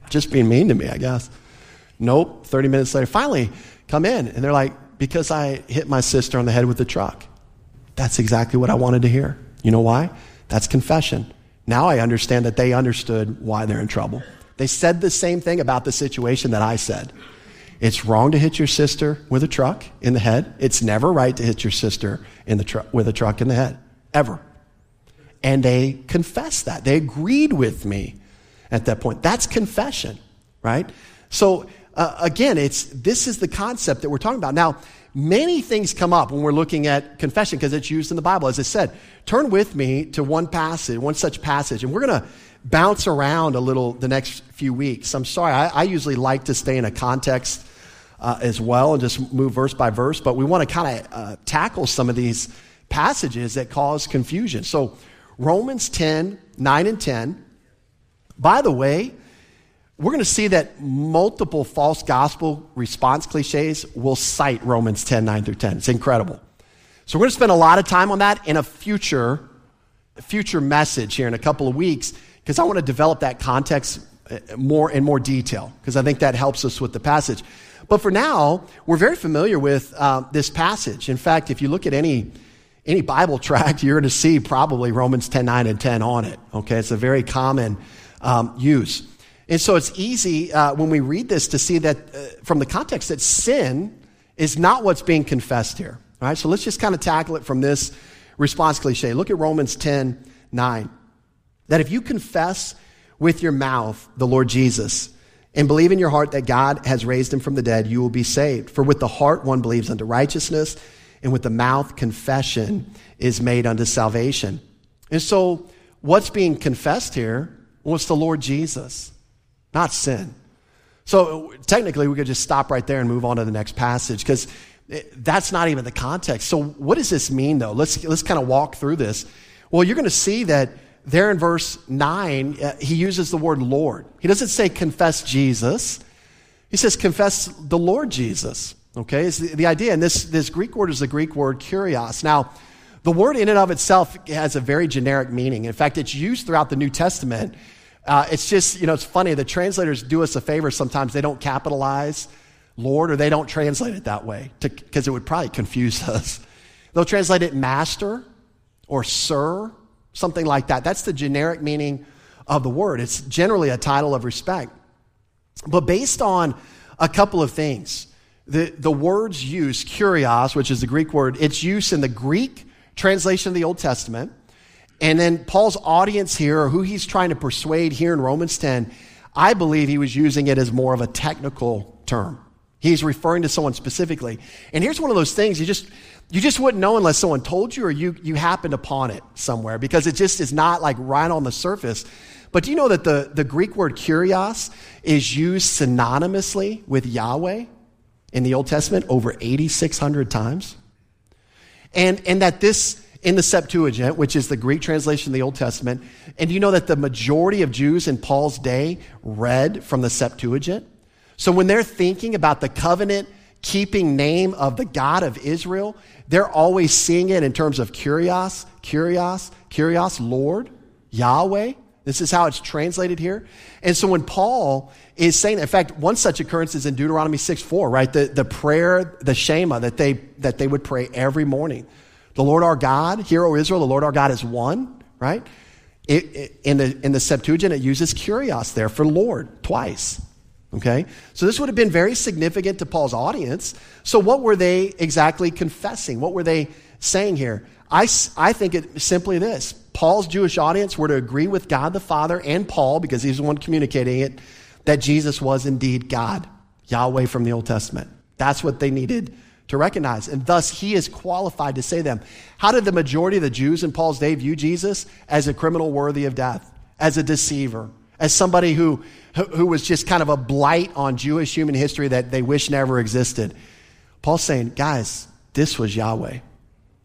Just 0.09 0.33
being 0.33 0.49
mean 0.49 0.69
to 0.69 0.75
me, 0.75 0.88
I 0.88 0.97
guess. 0.97 1.29
Nope. 1.99 2.47
30 2.47 2.69
minutes 2.69 2.95
later, 2.95 3.07
finally 3.07 3.51
come 3.88 4.07
in. 4.07 4.29
And 4.29 4.43
they're 4.43 4.55
like, 4.55 4.73
Because 4.97 5.31
I 5.31 5.57
hit 5.69 5.87
my 5.87 6.01
sister 6.01 6.38
on 6.38 6.47
the 6.47 6.53
head 6.53 6.64
with 6.64 6.79
the 6.79 6.87
truck. 6.87 7.27
That's 7.95 8.19
exactly 8.19 8.59
what 8.59 8.71
I 8.71 8.75
wanted 8.75 9.03
to 9.03 9.09
hear. 9.09 9.38
You 9.62 9.71
know 9.71 9.81
why? 9.81 10.09
That's 10.49 10.67
confession. 10.67 11.31
Now 11.67 11.88
I 11.88 11.99
understand 11.99 12.47
that 12.47 12.57
they 12.57 12.73
understood 12.73 13.43
why 13.43 13.67
they're 13.67 13.81
in 13.81 13.88
trouble. 13.88 14.23
They 14.57 14.67
said 14.67 15.03
the 15.03 15.11
same 15.11 15.43
thing 15.43 15.61
about 15.61 15.85
the 15.85 15.93
situation 15.93 16.53
that 16.53 16.62
I 16.62 16.77
said. 16.77 17.12
It's 17.85 18.07
wrong 18.07 18.31
to 18.31 18.38
hit 18.38 18.59
your 18.59 18.66
sister 18.66 19.18
with 19.29 19.44
a 19.44 19.47
truck 19.47 19.85
in 20.01 20.14
the 20.14 20.18
head. 20.18 20.55
It's 20.59 20.81
never 20.81 21.12
right 21.12 21.37
to 21.37 21.42
hit 21.42 21.64
your 21.64 21.70
sister 21.70 22.25
in 22.47 22.57
the 22.57 22.64
tr- 22.64 22.79
with 22.92 23.07
a 23.09 23.12
truck 23.12 23.42
in 23.42 23.49
the 23.49 23.55
head, 23.55 23.79
ever. 24.14 24.40
And 25.42 25.62
they 25.62 25.99
confessed 26.09 26.64
that. 26.64 26.87
They 26.87 26.97
agreed 26.97 27.53
with 27.53 27.85
me 27.85 28.14
at 28.70 28.87
that 28.87 29.01
point. 29.01 29.23
That's 29.23 29.47
confession, 29.47 30.18
right? 30.62 30.88
So 31.29 31.66
uh, 31.92 32.16
again, 32.23 32.57
it's 32.57 32.85
this 32.85 33.27
is 33.27 33.38
the 33.38 33.49
concept 33.49 34.01
that 34.01 34.09
we're 34.09 34.16
talking 34.16 34.38
about. 34.38 34.55
Now, 34.55 34.79
many 35.12 35.61
things 35.61 35.92
come 35.92 36.14
up 36.14 36.33
when 36.33 36.40
we're 36.40 36.53
looking 36.53 36.87
at 36.87 37.18
confession 37.18 37.59
because 37.59 37.75
it's 37.75 37.90
used 37.90 38.11
in 38.11 38.16
the 38.16 38.23
Bible. 38.23 38.49
As 38.49 38.59
I 38.59 38.62
said, 38.62 38.92
turn 39.27 39.51
with 39.51 39.75
me 39.75 40.07
to 40.12 40.25
one 40.25 40.47
passage, 40.47 40.97
one 40.97 41.16
such 41.16 41.42
passage, 41.42 41.85
and 41.85 41.92
we're 41.92 42.07
going 42.07 42.23
to 42.23 42.27
bounce 42.64 43.07
around 43.07 43.57
a 43.57 43.61
little 43.61 43.92
the 43.92 44.09
next 44.09 44.42
few 44.55 44.73
weeks. 44.73 45.12
I'm 45.12 45.27
sorry, 45.27 45.53
I, 45.53 45.68
I 45.68 45.83
usually 45.83 46.16
like 46.16 46.44
to 46.44 46.55
stay 46.55 46.79
in 46.79 46.87
a 46.87 46.90
context 46.90 47.66
uh, 48.25 48.39
as 48.41 48.59
well 48.59 48.95
and 48.95 49.03
just 49.03 49.33
move 49.35 49.53
verse 49.53 49.75
by 49.75 49.91
verse, 49.91 50.19
but 50.19 50.35
we 50.35 50.47
want 50.47 50.67
to 50.67 50.75
kind 50.75 50.99
of 50.99 51.13
uh, 51.13 51.37
tackle 51.45 51.87
some 51.87 52.09
of 52.09 52.17
these 52.17 52.49
passages 52.89 53.55
that 53.55 53.69
cause 53.69 54.07
confusion. 54.07 54.65
So, 54.65 54.97
Romans 55.37 55.91
10, 55.91 56.39
9 56.57 56.87
and 56.87 56.99
10. 56.99 57.45
By 58.39 58.63
the 58.63 58.71
way, 58.71 59.13
we're 59.99 60.13
going 60.13 60.21
to 60.21 60.25
see 60.25 60.49
that 60.49 60.81
multiple 60.81 61.65
false 61.65 62.03
gospel 62.03 62.71
response 62.75 63.27
cliches 63.27 63.85
will 63.95 64.17
cite 64.17 64.65
Romans 64.65 65.05
10, 65.05 65.25
9 65.27 65.45
through 65.45 65.55
10. 65.57 65.77
It's 65.77 65.89
incredible. 65.89 66.41
So 67.05 67.19
we're 67.19 67.25
going 67.25 67.31
to 67.31 67.37
spend 67.37 67.53
a 67.53 67.57
lot 67.57 67.79
of 67.79 67.85
time 67.85 68.11
on 68.11 68.21
that 68.21 68.49
in 68.49 68.57
a 68.57 68.63
future, 68.63 69.51
future 70.23 70.63
message 70.63 71.15
here 71.15 71.29
in 71.29 71.35
a 71.35 71.39
couple 71.39 71.69
of 71.69 71.77
weeks 71.77 72.15
because 72.43 72.59
I 72.59 72.65
want 72.65 72.79
to 72.79 72.85
develop 72.85 73.21
that 73.21 73.39
context 73.39 74.01
uh, 74.31 74.39
more 74.57 74.91
in 74.91 75.05
more 75.05 75.21
detail 75.21 75.73
because 75.81 75.97
I 75.97 76.03
think 76.03 76.21
that 76.21 76.35
helps 76.35 76.65
us 76.65 76.81
with 76.81 76.95
the 76.95 77.01
passage. 77.01 77.43
But 77.88 77.99
for 77.99 78.11
now, 78.11 78.64
we're 78.87 78.97
very 78.97 79.16
familiar 79.16 79.59
with 79.59 79.92
uh, 79.97 80.25
this 80.33 80.51
passage. 80.51 81.09
In 81.09 81.16
fact, 81.16 81.51
if 81.51 81.61
you 81.62 81.68
look 81.68 81.87
at 81.87 81.94
any 81.94 82.33
any 82.87 83.01
Bible 83.01 83.38
tract, 83.38 83.83
you're 83.83 83.94
going 83.94 84.09
to 84.09 84.11
see 84.11 84.40
probably 84.40 84.92
Romans 84.92 85.29
10, 85.29 85.44
9, 85.47 85.66
and 85.66 85.81
10 85.81 86.03
on 86.03 86.25
it. 86.25 86.38
Okay, 86.53 86.77
it's 86.77 86.90
a 86.90 86.97
very 86.97 87.23
common 87.23 87.79
um, 88.20 88.55
use. 88.59 89.09
And 89.49 89.61
so 89.61 89.77
it's 89.77 89.92
easy 89.99 90.53
uh, 90.53 90.75
when 90.75 90.90
we 90.90 91.01
read 91.01 91.29
this 91.29 91.49
to 91.49 91.59
see 91.59 91.79
that 91.79 91.97
uh, 92.14 92.18
from 92.44 92.59
the 92.59 92.66
context 92.66 93.09
that 93.11 93.20
sin 93.20 93.99
is 94.37 94.59
not 94.59 94.85
what's 94.85 95.03
being 95.03 95.25
confessed 95.25 95.79
here. 95.79 95.99
All 96.20 96.29
right, 96.29 96.38
so 96.38 96.49
let's 96.49 96.64
just 96.64 96.81
kind 96.81 96.94
of 96.94 97.01
tackle 97.01 97.37
it 97.37 97.44
from 97.44 97.61
this 97.61 97.92
response 98.38 98.79
cliche. 98.79 99.12
Look 99.12 99.31
at 99.31 99.38
Romans 99.38 99.77
10 99.77 100.25
9. 100.53 100.90
That 101.68 101.81
if 101.81 101.90
you 101.90 102.01
confess 102.01 102.75
with 103.18 103.42
your 103.42 103.53
mouth 103.53 104.09
the 104.16 104.27
Lord 104.27 104.49
Jesus 104.49 105.13
and 105.55 105.69
believe 105.69 105.93
in 105.93 105.99
your 105.99 106.11
heart 106.11 106.33
that 106.33 106.47
God 106.47 106.85
has 106.87 107.05
raised 107.05 107.33
him 107.33 107.40
from 107.40 107.55
the 107.55 107.62
dead, 107.62 107.87
you 107.87 108.01
will 108.01 108.11
be 108.11 108.23
saved. 108.23 108.71
For 108.71 108.83
with 108.83 109.01
the 109.01 109.09
heart 109.09 109.45
one 109.45 109.62
believes 109.62 109.90
unto 109.90 110.05
righteousness, 110.05 110.77
and 111.23 111.33
with 111.33 111.43
the 111.43 111.51
mouth 111.51 111.97
confession 111.97 112.93
is 113.19 113.40
made 113.40 113.67
unto 113.67 113.85
salvation. 113.85 114.61
And 115.11 115.23
so, 115.23 115.67
what's 116.01 116.31
being 116.31 116.57
confessed 116.57 117.14
here? 117.14 117.57
It's 117.85 118.07
the 118.07 118.17
Lord 118.17 118.40
Jesus 118.40 119.12
not 119.75 119.93
sin. 119.93 120.35
So 121.05 121.53
technically, 121.67 122.09
we 122.09 122.14
could 122.14 122.27
just 122.27 122.43
stop 122.43 122.71
right 122.71 122.87
there 122.87 123.01
and 123.01 123.09
move 123.09 123.25
on 123.25 123.37
to 123.37 123.45
the 123.45 123.51
next 123.51 123.77
passage 123.77 124.21
because 124.21 124.47
that's 125.17 125.53
not 125.53 125.69
even 125.69 125.85
the 125.85 125.90
context. 125.90 126.49
So, 126.49 126.62
what 126.62 126.97
does 126.97 127.11
this 127.11 127.31
mean, 127.31 127.59
though? 127.59 127.73
Let's, 127.73 128.03
let's 128.05 128.23
kind 128.23 128.40
of 128.40 128.47
walk 128.47 128.77
through 128.77 128.97
this. 128.97 129.27
Well, 129.71 129.85
you're 129.85 129.97
going 129.97 130.05
to 130.05 130.11
see 130.11 130.45
that 130.45 130.71
there 131.07 131.31
in 131.31 131.38
verse 131.38 131.79
9, 131.88 132.62
uh, 132.62 132.77
he 132.81 132.95
uses 132.95 133.31
the 133.31 133.37
word 133.37 133.61
Lord. 133.61 134.07
He 134.21 134.29
doesn't 134.29 134.49
say 134.49 134.69
confess 134.69 135.23
Jesus, 135.23 136.01
he 136.71 136.77
says 136.77 136.97
confess 136.97 137.47
the 137.47 137.79
Lord 137.79 138.11
Jesus. 138.11 138.75
Okay, 138.97 139.27
it's 139.27 139.38
the, 139.38 139.55
the 139.55 139.67
idea. 139.67 139.93
And 139.93 140.03
this, 140.03 140.25
this 140.25 140.51
Greek 140.51 140.77
word 140.77 140.90
is 140.90 141.01
the 141.01 141.09
Greek 141.09 141.35
word 141.35 141.59
kurios. 141.59 142.23
Now, 142.23 142.51
the 143.03 143.12
word 143.12 143.37
in 143.37 143.49
and 143.49 143.59
of 143.59 143.71
itself 143.71 144.17
has 144.29 144.57
a 144.57 144.61
very 144.61 144.87
generic 144.88 145.31
meaning. 145.31 145.64
In 145.64 145.73
fact, 145.73 145.99
it's 145.99 146.14
used 146.14 146.47
throughout 146.47 146.71
the 146.71 146.77
New 146.77 146.90
Testament 146.90 147.55
uh, 148.07 148.27
it's 148.31 148.49
just, 148.49 148.81
you 148.81 148.87
know, 148.87 148.95
it's 148.95 149.05
funny. 149.05 149.35
The 149.35 149.45
translators 149.45 150.03
do 150.03 150.23
us 150.23 150.37
a 150.37 150.40
favor 150.40 150.71
sometimes. 150.71 151.12
They 151.12 151.21
don't 151.21 151.40
capitalize 151.40 152.29
Lord 152.77 153.11
or 153.11 153.17
they 153.17 153.31
don't 153.31 153.47
translate 153.47 153.95
it 153.95 154.05
that 154.05 154.25
way 154.25 154.51
because 154.61 155.09
it 155.09 155.11
would 155.11 155.25
probably 155.25 155.49
confuse 155.49 156.03
us. 156.09 156.40
They'll 156.93 157.05
translate 157.05 157.43
it 157.43 157.55
master 157.55 158.25
or 158.87 159.05
sir, 159.05 159.73
something 160.14 160.46
like 160.46 160.68
that. 160.68 160.83
That's 160.83 161.03
the 161.03 161.12
generic 161.12 161.61
meaning 161.61 162.07
of 162.46 162.62
the 162.62 162.70
word. 162.70 163.00
It's 163.00 163.20
generally 163.20 163.68
a 163.68 163.77
title 163.77 164.14
of 164.14 164.24
respect. 164.24 164.72
But 165.66 165.83
based 165.83 166.22
on 166.22 166.55
a 166.98 167.09
couple 167.09 167.42
of 167.42 167.50
things, 167.50 168.07
the, 168.46 168.74
the 168.79 168.90
word's 168.90 169.44
use, 169.44 169.85
kurios, 169.85 170.57
which 170.57 170.70
is 170.70 170.81
the 170.81 170.87
Greek 170.87 171.12
word, 171.12 171.37
its 171.38 171.62
use 171.62 171.92
in 171.92 172.00
the 172.00 172.09
Greek 172.09 172.66
translation 172.96 173.50
of 173.50 173.55
the 173.55 173.64
Old 173.64 173.77
Testament 173.77 174.33
and 175.00 175.18
then 175.18 175.44
Paul's 175.44 175.77
audience 175.83 176.37
here, 176.37 176.61
or 176.61 176.68
who 176.68 176.83
he's 176.83 177.07
trying 177.07 177.31
to 177.31 177.37
persuade 177.37 177.92
here 177.92 178.12
in 178.12 178.20
Romans 178.20 178.59
10, 178.59 178.90
I 179.35 179.55
believe 179.55 179.88
he 179.88 179.98
was 179.98 180.14
using 180.14 180.46
it 180.46 180.59
as 180.59 180.72
more 180.72 180.94
of 180.94 181.00
a 181.00 181.07
technical 181.07 182.00
term. 182.07 182.40
He's 182.79 183.03
referring 183.03 183.42
to 183.42 183.48
someone 183.48 183.74
specifically. 183.74 184.38
And 184.72 184.85
here's 184.85 185.00
one 185.00 185.11
of 185.11 185.16
those 185.16 185.33
things 185.33 185.59
you 185.59 185.66
just 185.66 185.88
you 186.31 186.41
just 186.41 186.59
wouldn't 186.59 186.81
know 186.81 186.97
unless 186.97 187.19
someone 187.19 187.43
told 187.43 187.77
you 187.77 187.85
or 187.85 187.91
you 187.91 188.17
you 188.23 188.35
happened 188.35 188.75
upon 188.75 189.11
it 189.11 189.23
somewhere 189.35 189.79
because 189.79 190.07
it 190.07 190.15
just 190.15 190.41
is 190.41 190.53
not 190.53 190.83
like 190.83 190.97
right 190.99 191.31
on 191.31 191.45
the 191.45 191.53
surface. 191.53 192.05
But 192.51 192.65
do 192.65 192.71
you 192.71 192.77
know 192.77 192.89
that 192.89 193.03
the, 193.03 193.31
the 193.35 193.43
Greek 193.43 193.75
word 193.75 193.97
kurios 193.97 194.71
is 195.03 195.37
used 195.37 195.81
synonymously 195.81 196.87
with 196.87 197.05
Yahweh 197.05 197.65
in 198.33 198.43
the 198.45 198.55
Old 198.55 198.69
Testament 198.69 199.07
over 199.09 199.33
8,600 199.41 200.31
times? 200.31 200.77
And, 201.95 202.23
and 202.27 202.43
that 202.43 202.61
this 202.61 203.05
in 203.25 203.37
the 203.37 203.43
Septuagint, 203.43 204.17
which 204.17 204.37
is 204.37 204.49
the 204.49 204.57
Greek 204.57 204.83
translation 204.83 205.31
of 205.31 205.35
the 205.35 205.43
Old 205.43 205.55
Testament. 205.55 206.03
And 206.39 206.49
do 206.49 206.55
you 206.55 206.61
know 206.61 206.71
that 206.71 206.87
the 206.87 206.95
majority 206.95 207.63
of 207.63 207.73
Jews 207.73 208.07
in 208.07 208.19
Paul's 208.19 208.59
day 208.59 208.99
read 209.23 209.83
from 209.83 210.03
the 210.03 210.11
Septuagint? 210.11 210.87
So 211.37 211.51
when 211.51 211.67
they're 211.67 211.83
thinking 211.83 212.35
about 212.35 212.61
the 212.61 212.69
covenant 212.69 213.29
keeping 213.64 214.14
name 214.14 214.53
of 214.55 214.77
the 214.77 214.85
God 214.85 215.22
of 215.22 215.38
Israel, 215.38 215.96
they're 216.29 216.48
always 216.48 216.92
seeing 216.92 217.31
it 217.31 217.42
in 217.42 217.53
terms 217.53 217.79
of 217.79 217.92
kurios, 217.92 218.66
kurios, 218.83 219.50
kurios, 219.70 220.20
Lord, 220.20 220.70
Yahweh. 221.11 221.72
This 222.05 222.20
is 222.20 222.31
how 222.31 222.44
it's 222.44 222.61
translated 222.61 223.18
here. 223.18 223.48
And 223.83 223.96
so 223.96 224.07
when 224.07 224.22
Paul 224.22 224.92
is 225.16 225.38
saying, 225.38 225.59
in 225.59 225.66
fact, 225.66 225.96
one 225.96 226.16
such 226.16 226.40
occurrence 226.40 226.74
is 226.74 226.85
in 226.85 226.94
Deuteronomy 226.94 227.38
6 227.38 227.62
4, 227.62 227.88
right? 227.88 228.12
The, 228.12 228.27
the 228.27 228.44
prayer, 228.44 229.16
the 229.22 229.35
Shema 229.35 229.79
that 229.79 229.96
they, 229.96 230.14
that 230.39 230.59
they 230.59 230.66
would 230.66 230.84
pray 230.84 231.09
every 231.14 231.47
morning. 231.47 231.86
The 232.34 232.45
Lord 232.45 232.62
our 232.62 232.76
God, 232.76 233.20
hear, 233.20 233.45
O 233.45 233.55
Israel, 233.55 233.80
the 233.80 233.86
Lord 233.86 234.05
our 234.05 234.12
God 234.12 234.30
is 234.30 234.45
one, 234.45 235.03
right? 235.18 235.45
It, 236.07 236.24
it, 236.36 236.61
in, 236.64 236.76
the, 236.76 237.01
in 237.03 237.12
the 237.12 237.20
Septuagint, 237.20 237.72
it 237.72 237.80
uses 237.80 238.12
kurios 238.12 238.74
there 238.74 238.91
for 238.91 239.07
Lord 239.07 239.62
twice. 239.62 240.20
Okay? 240.75 241.07
So 241.33 241.47
this 241.47 241.61
would 241.61 241.68
have 241.68 241.77
been 241.77 241.91
very 241.91 242.14
significant 242.14 242.81
to 242.81 242.87
Paul's 242.87 243.14
audience. 243.14 243.75
So 244.03 244.18
what 244.18 244.41
were 244.41 244.57
they 244.57 244.95
exactly 244.99 245.51
confessing? 245.51 246.20
What 246.20 246.33
were 246.33 246.43
they 246.43 246.68
saying 246.99 247.37
here? 247.37 247.66
I, 247.91 248.09
I 248.37 248.53
think 248.53 248.75
it 248.75 249.01
simply 249.01 249.39
this. 249.39 249.72
Paul's 249.72 250.27
Jewish 250.27 250.59
audience 250.59 250.99
were 250.99 251.09
to 251.09 251.14
agree 251.14 251.47
with 251.47 251.68
God 251.68 251.93
the 251.93 252.01
Father 252.01 252.41
and 252.41 252.68
Paul, 252.68 252.99
because 252.99 253.22
he's 253.22 253.37
the 253.37 253.45
one 253.45 253.59
communicating 253.59 254.20
it, 254.20 254.41
that 254.85 254.97
Jesus 254.97 255.41
was 255.41 255.66
indeed 255.66 256.09
God, 256.09 256.49
Yahweh 256.87 257.27
from 257.27 257.45
the 257.45 257.53
Old 257.53 257.66
Testament. 257.66 258.11
That's 258.37 258.64
what 258.64 258.81
they 258.81 258.91
needed 258.91 259.37
to 259.68 259.77
recognize. 259.77 260.27
And 260.27 260.45
thus, 260.45 260.81
he 260.81 260.95
is 260.95 261.09
qualified 261.09 261.77
to 261.77 261.83
say 261.83 262.01
them. 262.01 262.20
How 262.59 262.72
did 262.72 262.85
the 262.85 262.93
majority 262.93 263.37
of 263.37 263.45
the 263.45 263.51
Jews 263.51 263.85
in 263.85 263.93
Paul's 263.93 264.18
day 264.18 264.35
view 264.35 264.57
Jesus? 264.57 265.07
As 265.29 265.47
a 265.47 265.55
criminal 265.55 265.93
worthy 265.93 266.25
of 266.25 266.35
death, 266.35 266.70
as 266.99 267.16
a 267.16 267.22
deceiver, 267.22 267.91
as 268.25 268.33
somebody 268.33 268.72
who, 268.72 269.05
who 269.35 269.66
was 269.66 269.83
just 269.83 270.07
kind 270.07 270.22
of 270.22 270.31
a 270.31 270.37
blight 270.37 270.91
on 270.97 271.18
Jewish 271.18 271.55
human 271.55 271.75
history 271.75 272.09
that 272.09 272.31
they 272.31 272.41
wish 272.41 272.70
never 272.70 272.99
existed. 272.99 273.55
Paul's 274.22 274.43
saying, 274.43 274.70
guys, 274.70 275.29
this 275.53 275.79
was 275.79 275.95
Yahweh. 275.95 276.39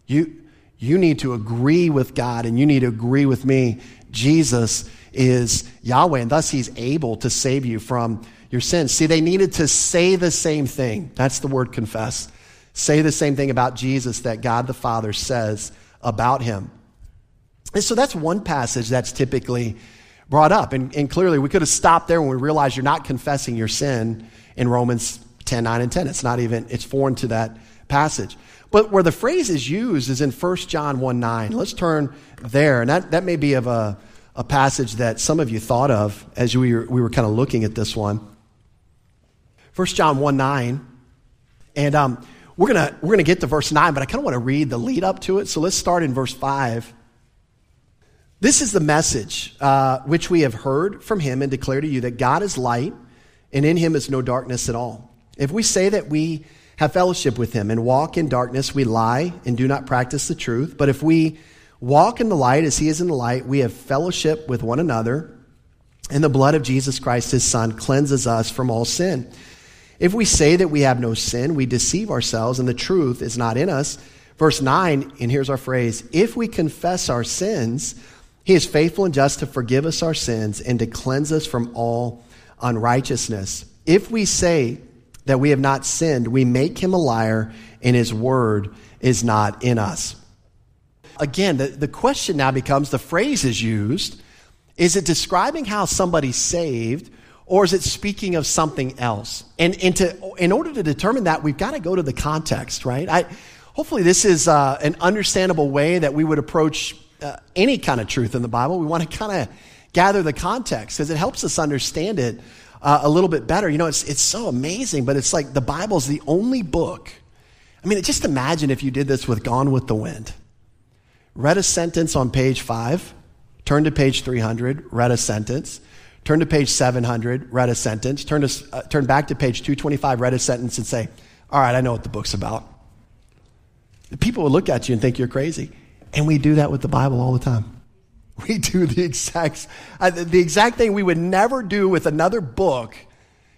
You, 0.07 0.41
you 0.77 0.97
need 0.97 1.19
to 1.19 1.33
agree 1.33 1.89
with 1.89 2.15
God 2.15 2.45
and 2.45 2.57
you 2.57 2.65
need 2.65 2.79
to 2.79 2.87
agree 2.87 3.25
with 3.25 3.43
me. 3.43 3.81
Jesus 4.11 4.89
is 5.11 5.69
Yahweh, 5.83 6.21
and 6.21 6.31
thus 6.31 6.49
he's 6.49 6.71
able 6.77 7.17
to 7.17 7.29
save 7.29 7.65
you 7.65 7.79
from 7.79 8.25
your 8.49 8.61
sins. 8.61 8.93
See, 8.93 9.05
they 9.05 9.19
needed 9.19 9.51
to 9.55 9.67
say 9.67 10.15
the 10.15 10.31
same 10.31 10.67
thing. 10.67 11.11
That's 11.15 11.39
the 11.39 11.47
word 11.47 11.73
confess. 11.73 12.31
Say 12.71 13.01
the 13.01 13.11
same 13.11 13.35
thing 13.35 13.49
about 13.49 13.75
Jesus 13.75 14.21
that 14.21 14.39
God 14.39 14.67
the 14.67 14.73
Father 14.73 15.11
says 15.11 15.73
about 16.01 16.41
him. 16.41 16.71
And 17.73 17.83
so 17.83 17.93
that's 17.93 18.15
one 18.15 18.41
passage 18.41 18.87
that's 18.87 19.11
typically 19.11 19.75
brought 20.29 20.51
up. 20.51 20.73
And, 20.73 20.95
and 20.95 21.09
clearly, 21.09 21.39
we 21.39 21.49
could 21.49 21.61
have 21.61 21.69
stopped 21.69 22.07
there 22.07 22.21
when 22.21 22.29
we 22.29 22.37
realized 22.37 22.77
you're 22.77 22.83
not 22.83 23.03
confessing 23.03 23.55
your 23.55 23.67
sin 23.67 24.29
in 24.55 24.67
Romans 24.67 25.19
10, 25.45 25.63
9, 25.63 25.81
and 25.81 25.91
10. 25.91 26.07
It's 26.07 26.23
not 26.23 26.39
even, 26.39 26.67
it's 26.69 26.83
foreign 26.83 27.15
to 27.15 27.27
that 27.27 27.57
passage. 27.87 28.37
But 28.71 28.91
where 28.91 29.01
the 29.01 29.11
phrase 29.11 29.49
is 29.49 29.67
used 29.67 30.09
is 30.09 30.21
in 30.21 30.31
1 30.31 30.55
John 30.57 30.99
1 30.99 31.19
9. 31.19 31.51
Let's 31.51 31.73
turn 31.73 32.13
there. 32.41 32.81
And 32.81 32.89
that, 32.89 33.11
that 33.11 33.23
may 33.23 33.35
be 33.35 33.53
of 33.53 33.65
a, 33.65 33.97
a 34.35 34.43
passage 34.43 34.93
that 34.95 35.19
some 35.19 35.39
of 35.39 35.49
you 35.49 35.59
thought 35.59 35.89
of 35.89 36.23
as 36.35 36.55
we 36.55 36.73
were, 36.73 36.85
we 36.85 37.01
were 37.01 37.09
kind 37.09 37.25
of 37.25 37.33
looking 37.33 37.63
at 37.63 37.73
this 37.73 37.95
one. 37.95 38.35
1 39.75 39.87
John 39.87 40.19
1 40.19 40.37
9. 40.37 40.87
And 41.75 41.95
um, 41.95 42.25
we're 42.57 42.71
going 42.71 42.87
to 42.87 42.95
we're 43.01 43.13
gonna 43.13 43.23
get 43.23 43.39
to 43.39 43.47
verse 43.47 43.71
9, 43.71 43.93
but 43.93 44.03
I 44.03 44.05
kind 44.05 44.19
of 44.19 44.25
want 44.25 44.35
to 44.35 44.39
read 44.39 44.69
the 44.69 44.77
lead 44.77 45.03
up 45.03 45.21
to 45.21 45.39
it. 45.39 45.47
So 45.47 45.61
let's 45.61 45.75
start 45.75 46.03
in 46.03 46.13
verse 46.13 46.33
5. 46.33 46.93
This 48.41 48.61
is 48.61 48.71
the 48.71 48.79
message 48.79 49.53
uh, 49.59 49.99
which 49.99 50.29
we 50.29 50.41
have 50.41 50.53
heard 50.53 51.03
from 51.03 51.19
him 51.19 51.41
and 51.41 51.51
declare 51.51 51.81
to 51.81 51.87
you 51.87 52.01
that 52.01 52.17
God 52.17 52.41
is 52.41 52.57
light, 52.57 52.93
and 53.51 53.65
in 53.65 53.75
him 53.75 53.95
is 53.95 54.09
no 54.09 54.21
darkness 54.21 54.69
at 54.69 54.75
all. 54.75 55.13
If 55.37 55.51
we 55.51 55.61
say 55.61 55.89
that 55.89 56.07
we 56.07 56.45
have 56.77 56.93
fellowship 56.93 57.37
with 57.37 57.51
him 57.51 57.69
and 57.69 57.83
walk 57.83 58.17
in 58.17 58.29
darkness, 58.29 58.73
we 58.73 58.85
lie 58.85 59.33
and 59.45 59.57
do 59.57 59.67
not 59.67 59.87
practice 59.87 60.29
the 60.29 60.35
truth. 60.35 60.75
But 60.77 60.87
if 60.87 61.03
we 61.03 61.37
walk 61.81 62.21
in 62.21 62.29
the 62.29 62.35
light 62.35 62.63
as 62.63 62.77
he 62.77 62.87
is 62.87 63.01
in 63.01 63.07
the 63.07 63.13
light, 63.13 63.45
we 63.45 63.59
have 63.59 63.73
fellowship 63.73 64.47
with 64.47 64.63
one 64.63 64.79
another, 64.79 65.37
and 66.09 66.23
the 66.23 66.29
blood 66.29 66.55
of 66.55 66.63
Jesus 66.63 66.97
Christ, 66.97 67.31
his 67.31 67.43
son, 67.43 67.73
cleanses 67.73 68.25
us 68.25 68.49
from 68.49 68.71
all 68.71 68.85
sin. 68.85 69.29
If 69.99 70.13
we 70.13 70.23
say 70.23 70.55
that 70.55 70.69
we 70.69 70.81
have 70.81 71.01
no 71.01 71.13
sin, 71.13 71.55
we 71.55 71.65
deceive 71.65 72.09
ourselves, 72.09 72.57
and 72.57 72.69
the 72.69 72.73
truth 72.73 73.21
is 73.21 73.37
not 73.37 73.57
in 73.57 73.67
us. 73.67 73.97
Verse 74.37 74.61
9, 74.61 75.11
and 75.19 75.29
here's 75.29 75.49
our 75.49 75.57
phrase 75.57 76.07
If 76.13 76.37
we 76.37 76.47
confess 76.47 77.09
our 77.09 77.25
sins, 77.25 77.95
he 78.49 78.55
is 78.55 78.65
faithful 78.65 79.05
and 79.05 79.13
just 79.13 79.41
to 79.41 79.45
forgive 79.45 79.85
us 79.85 80.01
our 80.01 80.15
sins 80.15 80.59
and 80.59 80.79
to 80.79 80.87
cleanse 80.87 81.31
us 81.31 81.45
from 81.45 81.69
all 81.75 82.23
unrighteousness. 82.59 83.63
If 83.85 84.09
we 84.09 84.25
say 84.25 84.81
that 85.25 85.39
we 85.39 85.51
have 85.51 85.59
not 85.59 85.85
sinned, 85.85 86.27
we 86.27 86.45
make 86.45 86.79
him 86.79 86.95
a 86.95 86.97
liar, 86.97 87.53
and 87.83 87.95
his 87.95 88.11
word 88.11 88.73
is 89.01 89.23
not 89.23 89.63
in 89.63 89.77
us. 89.77 90.15
Again, 91.19 91.57
the, 91.57 91.67
the 91.67 91.87
question 91.87 92.37
now 92.37 92.49
becomes 92.49 92.89
the 92.89 92.97
phrase 92.97 93.45
is 93.45 93.61
used. 93.61 94.19
Is 94.77 94.95
it 94.95 95.05
describing 95.05 95.65
how 95.65 95.85
somebody's 95.85 96.35
saved, 96.35 97.11
or 97.45 97.65
is 97.65 97.73
it 97.73 97.83
speaking 97.83 98.33
of 98.33 98.47
something 98.47 98.97
else? 98.97 99.43
And, 99.59 99.77
and 99.83 99.95
to, 99.97 100.33
in 100.39 100.51
order 100.51 100.73
to 100.73 100.81
determine 100.81 101.25
that, 101.25 101.43
we've 101.43 101.55
got 101.55 101.75
to 101.75 101.79
go 101.79 101.95
to 101.95 102.01
the 102.01 102.13
context, 102.13 102.83
right? 102.83 103.07
I, 103.07 103.25
hopefully, 103.73 104.01
this 104.01 104.25
is 104.25 104.47
uh, 104.47 104.79
an 104.81 104.95
understandable 105.01 105.69
way 105.69 105.99
that 105.99 106.15
we 106.15 106.23
would 106.23 106.39
approach 106.39 106.95
uh, 107.21 107.37
any 107.55 107.77
kind 107.77 108.01
of 108.01 108.07
truth 108.07 108.35
in 108.35 108.41
the 108.41 108.47
Bible. 108.47 108.79
We 108.79 108.85
want 108.85 109.09
to 109.09 109.17
kind 109.17 109.41
of 109.41 109.55
gather 109.93 110.23
the 110.23 110.33
context 110.33 110.97
because 110.97 111.09
it 111.09 111.17
helps 111.17 111.43
us 111.43 111.59
understand 111.59 112.19
it 112.19 112.39
uh, 112.81 113.01
a 113.03 113.09
little 113.09 113.29
bit 113.29 113.47
better. 113.47 113.69
You 113.69 113.77
know, 113.77 113.87
it's, 113.87 114.03
it's 114.03 114.21
so 114.21 114.47
amazing, 114.47 115.05
but 115.05 115.17
it's 115.17 115.33
like 115.33 115.53
the 115.53 115.61
Bible's 115.61 116.07
the 116.07 116.21
only 116.27 116.61
book. 116.61 117.11
I 117.83 117.87
mean, 117.87 118.01
just 118.03 118.25
imagine 118.25 118.71
if 118.71 118.83
you 118.83 118.91
did 118.91 119.07
this 119.07 119.27
with 119.27 119.43
Gone 119.43 119.71
with 119.71 119.87
the 119.87 119.95
Wind. 119.95 120.33
Read 121.35 121.57
a 121.57 121.63
sentence 121.63 122.15
on 122.15 122.31
page 122.31 122.61
five, 122.61 123.13
turn 123.65 123.85
to 123.85 123.91
page 123.91 124.23
300, 124.23 124.91
read 124.91 125.11
a 125.11 125.17
sentence, 125.17 125.79
turn 126.25 126.39
to 126.41 126.45
page 126.45 126.69
700, 126.69 127.53
read 127.53 127.69
a 127.69 127.75
sentence, 127.75 128.25
turn, 128.25 128.41
to, 128.41 128.65
uh, 128.73 128.81
turn 128.83 129.05
back 129.05 129.27
to 129.27 129.35
page 129.35 129.61
225, 129.61 130.19
read 130.19 130.33
a 130.33 130.39
sentence, 130.39 130.77
and 130.77 130.85
say, 130.85 131.07
All 131.49 131.61
right, 131.61 131.75
I 131.75 131.81
know 131.81 131.93
what 131.93 132.03
the 132.03 132.09
book's 132.09 132.33
about. 132.33 132.67
People 134.19 134.43
will 134.43 134.51
look 134.51 134.69
at 134.69 134.89
you 134.89 134.93
and 134.93 135.01
think 135.01 135.19
you're 135.19 135.27
crazy. 135.27 135.71
And 136.13 136.27
we 136.27 136.37
do 136.37 136.55
that 136.55 136.71
with 136.71 136.81
the 136.81 136.87
Bible 136.87 137.19
all 137.21 137.33
the 137.33 137.39
time. 137.39 137.75
We 138.47 138.57
do 138.57 138.85
the 138.85 139.03
exact, 139.03 139.67
the 139.99 140.39
exact 140.39 140.77
thing 140.77 140.93
we 140.93 141.03
would 141.03 141.17
never 141.17 141.61
do 141.61 141.89
with 141.89 142.05
another 142.05 142.39
book 142.39 142.95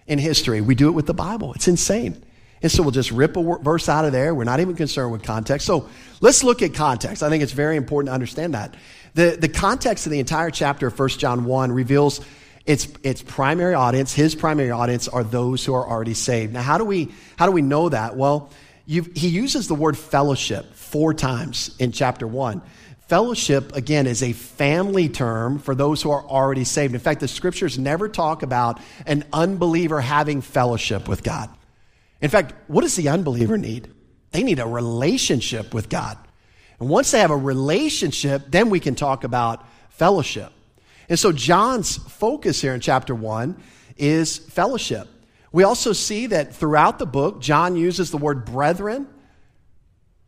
in 0.08 0.18
history. 0.18 0.60
We 0.60 0.74
do 0.74 0.88
it 0.88 0.94
with 0.94 1.06
the 1.06 1.14
Bible. 1.14 1.54
It's 1.54 1.68
insane. 1.68 2.24
And 2.64 2.72
so 2.72 2.84
we'll 2.84 2.92
just 2.92 3.12
rip 3.12 3.38
a 3.38 3.58
verse 3.60 3.90
out 3.90 4.06
of 4.06 4.12
there. 4.12 4.36
We're 4.36 4.44
not 4.44 4.60
even 4.60 4.76
concerned 4.76 5.12
with 5.12 5.24
context. 5.24 5.66
So 5.66 5.88
let's 6.20 6.44
look 6.44 6.62
at 6.62 6.74
context. 6.74 7.24
I 7.24 7.30
think 7.30 7.44
it's 7.44 7.52
very 7.54 7.76
important 7.76 8.10
to 8.10 8.14
understand 8.14 8.54
that. 8.54 8.76
The, 9.14 9.38
the 9.40 9.50
context 9.50 10.06
of 10.06 10.12
the 10.12 10.20
entire 10.20 10.52
chapter 10.52 10.88
of 10.88 10.98
1 10.98 11.10
John 11.10 11.46
1 11.46 11.72
reveals 11.72 12.22
its, 12.66 12.88
its 13.04 13.24
primary 13.24 13.74
audience, 13.74 14.14
his 14.14 14.36
primary 14.36 14.72
audience, 14.72 15.08
are 15.08 15.24
those 15.24 15.66
who 15.66 15.74
are 15.74 15.88
already 15.88 16.14
saved. 16.14 16.54
Now, 16.54 16.62
how 16.62 16.78
do 16.78 16.86
we, 16.86 17.12
how 17.36 17.48
do 17.48 17.52
we 17.52 17.64
know 17.64 17.90
that? 17.90 18.16
Well, 18.16 18.52
he 18.92 19.30
uses 19.30 19.68
the 19.68 19.76
word 19.76 19.98
fellowship 19.98 20.76
four 20.76 21.14
times 21.14 21.76
in 21.80 21.94
chapter 21.94 22.28
1. 22.28 22.62
Fellowship, 23.08 23.76
again, 23.76 24.06
is 24.06 24.22
a 24.22 24.34
family 24.34 25.08
term 25.08 25.60
for 25.60 25.76
those 25.76 26.02
who 26.02 26.12
are 26.12 26.24
already 26.24 26.64
saved. 26.64 26.94
In 26.94 27.00
fact, 27.00 27.22
the 27.22 27.28
scriptures 27.28 27.80
never 27.80 28.10
talk 28.10 28.44
about 28.44 28.80
an 29.06 29.24
unbeliever 29.32 30.02
having 30.02 30.42
fellowship 30.42 31.08
with 31.08 31.24
God. 31.24 31.50
In 32.22 32.30
fact, 32.30 32.54
what 32.68 32.82
does 32.82 32.96
the 32.96 33.10
unbeliever 33.10 33.58
need? 33.58 33.90
They 34.32 34.44
need 34.44 34.60
a 34.60 34.68
relationship 34.68 35.74
with 35.74 35.90
God. 35.90 36.18
And 36.80 36.90
once 36.90 37.12
they 37.12 37.20
have 37.20 37.32
a 37.32 37.38
relationship, 37.38 38.44
then 38.50 38.70
we 38.70 38.80
can 38.80 38.96
talk 38.96 39.24
about 39.24 39.66
fellowship. 39.90 40.52
And 41.10 41.20
so 41.20 41.32
John's 41.32 41.98
focus 41.98 42.62
here 42.62 42.74
in 42.74 42.80
chapter 42.80 43.14
1 43.14 43.56
is 43.98 44.38
fellowship. 44.38 45.08
We 45.52 45.64
also 45.64 45.94
see 45.94 46.28
that 46.28 46.56
throughout 46.56 47.00
the 47.00 47.06
book, 47.06 47.42
John 47.42 47.76
uses 47.76 48.12
the 48.12 48.18
word 48.18 48.46
brethren 48.46 49.08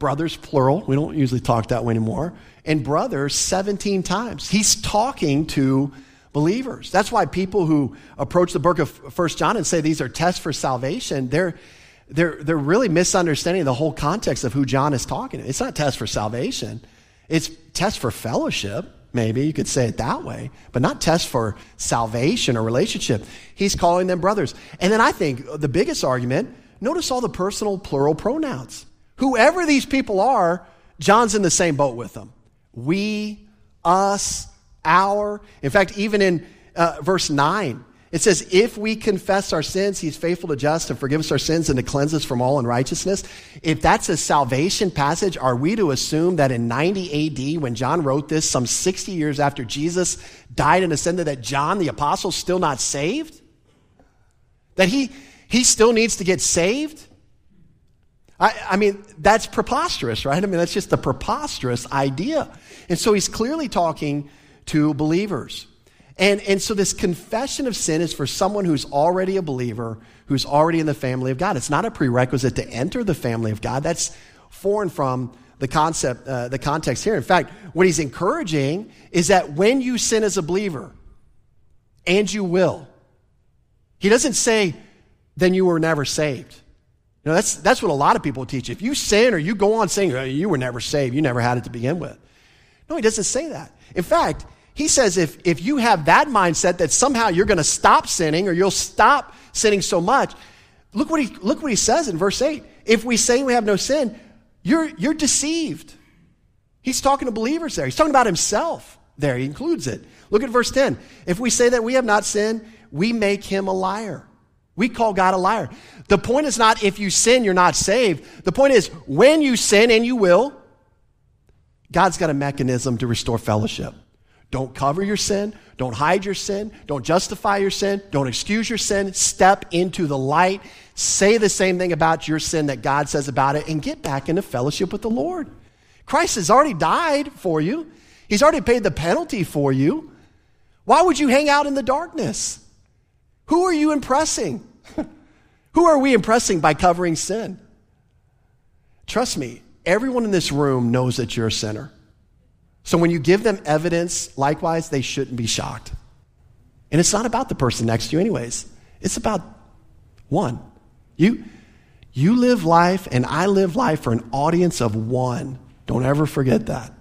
brothers, 0.03 0.35
plural. 0.35 0.83
We 0.85 0.97
don't 0.97 1.17
usually 1.17 1.39
talk 1.39 1.67
that 1.67 1.85
way 1.85 1.91
anymore. 1.91 2.33
And 2.65 2.83
brothers 2.83 3.33
17 3.35 4.03
times. 4.03 4.49
He's 4.49 4.75
talking 4.75 5.47
to 5.47 5.93
believers. 6.33 6.91
That's 6.91 7.09
why 7.09 7.25
people 7.25 7.65
who 7.65 7.95
approach 8.17 8.51
the 8.51 8.59
book 8.59 8.79
of 8.79 8.89
First 8.89 9.37
John 9.37 9.55
and 9.55 9.65
say 9.65 9.79
these 9.79 10.01
are 10.01 10.09
tests 10.09 10.41
for 10.41 10.51
salvation, 10.51 11.29
they're, 11.29 11.55
they're, 12.09 12.43
they're 12.43 12.57
really 12.57 12.89
misunderstanding 12.89 13.63
the 13.63 13.73
whole 13.73 13.93
context 13.93 14.43
of 14.43 14.51
who 14.51 14.65
John 14.65 14.93
is 14.93 15.05
talking 15.05 15.41
to. 15.41 15.47
It's 15.47 15.61
not 15.61 15.73
tests 15.73 15.97
for 15.97 16.05
salvation. 16.05 16.81
It's 17.29 17.49
tests 17.71 17.97
for 17.97 18.11
fellowship, 18.11 18.93
maybe 19.13 19.45
you 19.45 19.53
could 19.53 19.67
say 19.67 19.87
it 19.87 19.97
that 19.97 20.23
way, 20.23 20.51
but 20.71 20.81
not 20.81 21.01
test 21.01 21.27
for 21.27 21.55
salvation 21.77 22.57
or 22.57 22.63
relationship. 22.63 23.23
He's 23.55 23.75
calling 23.75 24.07
them 24.07 24.19
brothers. 24.19 24.55
And 24.79 24.91
then 24.91 25.01
I 25.01 25.11
think 25.11 25.45
the 25.55 25.69
biggest 25.69 26.03
argument, 26.03 26.55
notice 26.81 27.11
all 27.11 27.21
the 27.21 27.29
personal 27.29 27.77
plural 27.77 28.15
pronouns. 28.15 28.85
Whoever 29.17 29.65
these 29.65 29.85
people 29.85 30.19
are, 30.19 30.65
John's 30.99 31.35
in 31.35 31.41
the 31.41 31.51
same 31.51 31.75
boat 31.75 31.95
with 31.95 32.13
them. 32.13 32.33
We, 32.73 33.47
us, 33.85 34.47
our. 34.83 35.41
In 35.61 35.69
fact, 35.69 35.97
even 35.97 36.21
in 36.21 36.45
uh, 36.75 36.97
verse 37.01 37.29
9, 37.29 37.83
it 38.13 38.21
says, 38.21 38.47
If 38.51 38.77
we 38.77 38.95
confess 38.95 39.53
our 39.53 39.63
sins, 39.63 39.99
he's 39.99 40.15
faithful 40.15 40.49
to 40.49 40.55
just 40.55 40.91
and 40.91 40.99
forgive 40.99 41.19
us 41.19 41.31
our 41.31 41.39
sins 41.39 41.69
and 41.69 41.77
to 41.77 41.83
cleanse 41.83 42.13
us 42.13 42.23
from 42.23 42.43
all 42.43 42.59
unrighteousness. 42.59 43.23
If 43.63 43.81
that's 43.81 44.07
a 44.07 44.15
salvation 44.15 44.91
passage, 44.91 45.35
are 45.35 45.55
we 45.55 45.75
to 45.75 45.89
assume 45.89 46.35
that 46.35 46.51
in 46.51 46.67
90 46.67 47.55
AD, 47.55 47.61
when 47.63 47.73
John 47.73 48.03
wrote 48.03 48.29
this, 48.29 48.47
some 48.47 48.67
60 48.67 49.13
years 49.13 49.39
after 49.39 49.65
Jesus 49.65 50.17
died 50.53 50.83
and 50.83 50.93
ascended, 50.93 51.25
that 51.25 51.41
John 51.41 51.79
the 51.79 51.87
apostle 51.87 52.31
still 52.31 52.59
not 52.59 52.79
saved? 52.79 53.41
That 54.75 54.89
he, 54.89 55.09
he 55.47 55.63
still 55.63 55.91
needs 55.91 56.17
to 56.17 56.23
get 56.23 56.39
saved? 56.39 57.03
I, 58.39 58.53
I, 58.69 58.77
mean, 58.77 59.03
that's 59.17 59.47
preposterous, 59.47 60.23
right? 60.23 60.43
I 60.43 60.45
mean, 60.45 60.59
that's 60.59 60.73
just 60.73 60.93
a 60.93 60.97
preposterous 60.97 61.91
idea. 61.91 62.55
And 62.89 62.99
so 62.99 63.13
he's 63.13 63.27
clearly 63.27 63.69
talking 63.69 64.29
to 64.67 64.93
believers. 64.93 65.65
And, 66.17 66.41
and 66.41 66.61
so 66.61 66.73
this 66.73 66.93
confession 66.93 67.65
of 67.67 67.75
sin 67.75 68.01
is 68.01 68.13
for 68.13 68.27
someone 68.27 68.65
who's 68.65 68.85
already 68.85 69.37
a 69.37 69.41
believer, 69.41 69.97
who's 70.27 70.45
already 70.45 70.79
in 70.79 70.85
the 70.85 70.93
family 70.93 71.31
of 71.31 71.37
God. 71.37 71.57
It's 71.57 71.69
not 71.69 71.85
a 71.85 71.91
prerequisite 71.91 72.55
to 72.57 72.67
enter 72.69 73.03
the 73.03 73.15
family 73.15 73.51
of 73.51 73.61
God. 73.61 73.83
That's 73.83 74.15
foreign 74.49 74.89
from 74.89 75.35
the 75.59 75.67
concept, 75.67 76.27
uh, 76.27 76.49
the 76.49 76.59
context 76.59 77.03
here. 77.03 77.15
In 77.15 77.23
fact, 77.23 77.51
what 77.73 77.85
he's 77.85 77.99
encouraging 77.99 78.91
is 79.11 79.29
that 79.29 79.53
when 79.53 79.81
you 79.81 79.97
sin 79.97 80.23
as 80.23 80.37
a 80.37 80.41
believer, 80.41 80.91
and 82.05 82.31
you 82.31 82.43
will, 82.43 82.87
he 83.97 84.09
doesn't 84.09 84.33
say, 84.33 84.75
then 85.37 85.53
you 85.53 85.65
were 85.65 85.79
never 85.79 86.05
saved. 86.05 86.53
You 87.23 87.29
know, 87.29 87.35
that's, 87.35 87.55
that's 87.55 87.81
what 87.81 87.89
a 87.89 87.93
lot 87.93 88.17
of 88.17 88.23
people 88.23 88.45
teach. 88.45 88.69
If 88.69 88.81
you 88.81 88.93
sin 88.93 89.33
or 89.33 89.37
you 89.37 89.55
go 89.55 89.75
on 89.75 89.87
saying, 89.87 90.13
oh, 90.13 90.23
you 90.23 90.49
were 90.49 90.57
never 90.57 90.81
saved, 90.81 91.15
you 91.15 91.21
never 91.21 91.39
had 91.39 91.57
it 91.57 91.63
to 91.63 91.69
begin 91.69 91.97
with. 91.97 92.19
No, 92.89 92.97
he 92.97 93.01
doesn't 93.01 93.23
say 93.23 93.47
that. 93.49 93.71
In 93.95 94.03
fact, 94.03 94.45
he 94.73 94.87
says 94.87 95.17
if, 95.17 95.37
if 95.45 95.61
you 95.61 95.77
have 95.77 96.05
that 96.05 96.27
mindset 96.27 96.77
that 96.77 96.91
somehow 96.91 97.27
you're 97.27 97.45
going 97.45 97.57
to 97.57 97.63
stop 97.63 98.07
sinning 98.07 98.47
or 98.47 98.51
you'll 98.51 98.71
stop 98.71 99.35
sinning 99.51 99.81
so 99.81 100.01
much, 100.01 100.33
look 100.93 101.09
what 101.09 101.21
he, 101.21 101.35
look 101.41 101.61
what 101.61 101.69
he 101.69 101.75
says 101.75 102.07
in 102.07 102.17
verse 102.17 102.41
8. 102.41 102.63
If 102.85 103.05
we 103.05 103.17
say 103.17 103.43
we 103.43 103.53
have 103.53 103.65
no 103.65 103.75
sin, 103.75 104.19
you're, 104.63 104.89
you're 104.97 105.13
deceived. 105.13 105.93
He's 106.81 107.01
talking 107.01 107.27
to 107.27 107.31
believers 107.31 107.75
there. 107.75 107.85
He's 107.85 107.95
talking 107.95 108.11
about 108.11 108.25
himself 108.25 108.97
there. 109.17 109.37
He 109.37 109.45
includes 109.45 109.87
it. 109.87 110.03
Look 110.31 110.43
at 110.43 110.49
verse 110.49 110.71
10. 110.71 110.97
If 111.27 111.39
we 111.39 111.49
say 111.49 111.69
that 111.69 111.83
we 111.83 111.93
have 111.93 112.05
not 112.05 112.25
sinned, 112.25 112.65
we 112.91 113.13
make 113.13 113.43
him 113.43 113.67
a 113.67 113.73
liar. 113.73 114.27
We 114.75 114.89
call 114.89 115.13
God 115.13 115.35
a 115.35 115.37
liar. 115.37 115.69
The 116.07 116.17
point 116.17 116.47
is 116.47 116.57
not 116.57 116.83
if 116.83 116.97
you 116.97 117.11
sin, 117.11 117.43
you're 117.43 117.53
not 117.53 117.75
saved. 117.75 118.43
The 118.43 118.51
point 118.51 118.73
is 118.73 118.87
when 119.05 119.43
you 119.43 119.55
sin, 119.55 119.91
and 119.91 120.03
you 120.03 120.15
will, 120.15 120.59
God's 121.91 122.17
got 122.17 122.31
a 122.31 122.33
mechanism 122.33 122.97
to 122.97 123.07
restore 123.07 123.37
fellowship. 123.37 123.93
Don't 124.53 124.75
cover 124.75 125.01
your 125.01 125.17
sin. 125.17 125.51
Don't 125.77 125.95
hide 125.95 126.23
your 126.23 126.35
sin. 126.35 126.71
Don't 126.85 127.03
justify 127.03 127.57
your 127.57 127.71
sin. 127.71 128.03
Don't 128.11 128.27
excuse 128.27 128.69
your 128.69 128.77
sin. 128.77 129.11
Step 129.15 129.65
into 129.71 130.05
the 130.05 130.15
light. 130.15 130.61
Say 130.93 131.39
the 131.39 131.49
same 131.49 131.79
thing 131.79 131.91
about 131.91 132.27
your 132.27 132.37
sin 132.37 132.67
that 132.67 132.83
God 132.83 133.09
says 133.09 133.27
about 133.27 133.55
it 133.55 133.67
and 133.67 133.81
get 133.81 134.03
back 134.03 134.29
into 134.29 134.43
fellowship 134.43 134.93
with 134.93 135.01
the 135.01 135.09
Lord. 135.09 135.49
Christ 136.05 136.35
has 136.35 136.51
already 136.51 136.75
died 136.75 137.31
for 137.31 137.61
you, 137.61 137.89
He's 138.29 138.43
already 138.43 138.61
paid 138.61 138.83
the 138.83 138.91
penalty 138.91 139.43
for 139.43 139.71
you. 139.71 140.11
Why 140.85 141.01
would 141.01 141.17
you 141.17 141.29
hang 141.29 141.49
out 141.49 141.65
in 141.65 141.73
the 141.73 141.81
darkness? 141.81 142.63
Who 143.47 143.63
are 143.63 143.73
you 143.73 143.91
impressing? 143.91 144.67
Who 145.71 145.85
are 145.85 145.97
we 145.97 146.13
impressing 146.13 146.59
by 146.59 146.75
covering 146.75 147.15
sin? 147.15 147.59
Trust 149.07 149.35
me, 149.35 149.63
everyone 149.83 150.25
in 150.25 150.31
this 150.31 150.51
room 150.51 150.91
knows 150.91 151.17
that 151.17 151.35
you're 151.35 151.47
a 151.47 151.51
sinner. 151.51 151.91
So 152.83 152.97
when 152.97 153.11
you 153.11 153.19
give 153.19 153.43
them 153.43 153.61
evidence, 153.65 154.37
likewise, 154.37 154.89
they 154.89 155.01
shouldn't 155.01 155.37
be 155.37 155.47
shocked. 155.47 155.93
And 156.91 156.99
it's 156.99 157.13
not 157.13 157.25
about 157.25 157.49
the 157.49 157.55
person 157.55 157.87
next 157.87 158.09
to 158.09 158.15
you, 158.15 158.19
anyways. 158.19 158.67
It's 159.01 159.17
about 159.17 159.41
one. 160.29 160.59
You, 161.15 161.43
you 162.11 162.35
live 162.35 162.65
life, 162.65 163.07
and 163.11 163.25
I 163.25 163.47
live 163.47 163.75
life 163.75 164.01
for 164.01 164.13
an 164.13 164.29
audience 164.31 164.81
of 164.81 164.95
one. 164.95 165.59
Don't 165.87 166.05
ever 166.05 166.25
forget 166.25 166.67
that. 166.67 166.93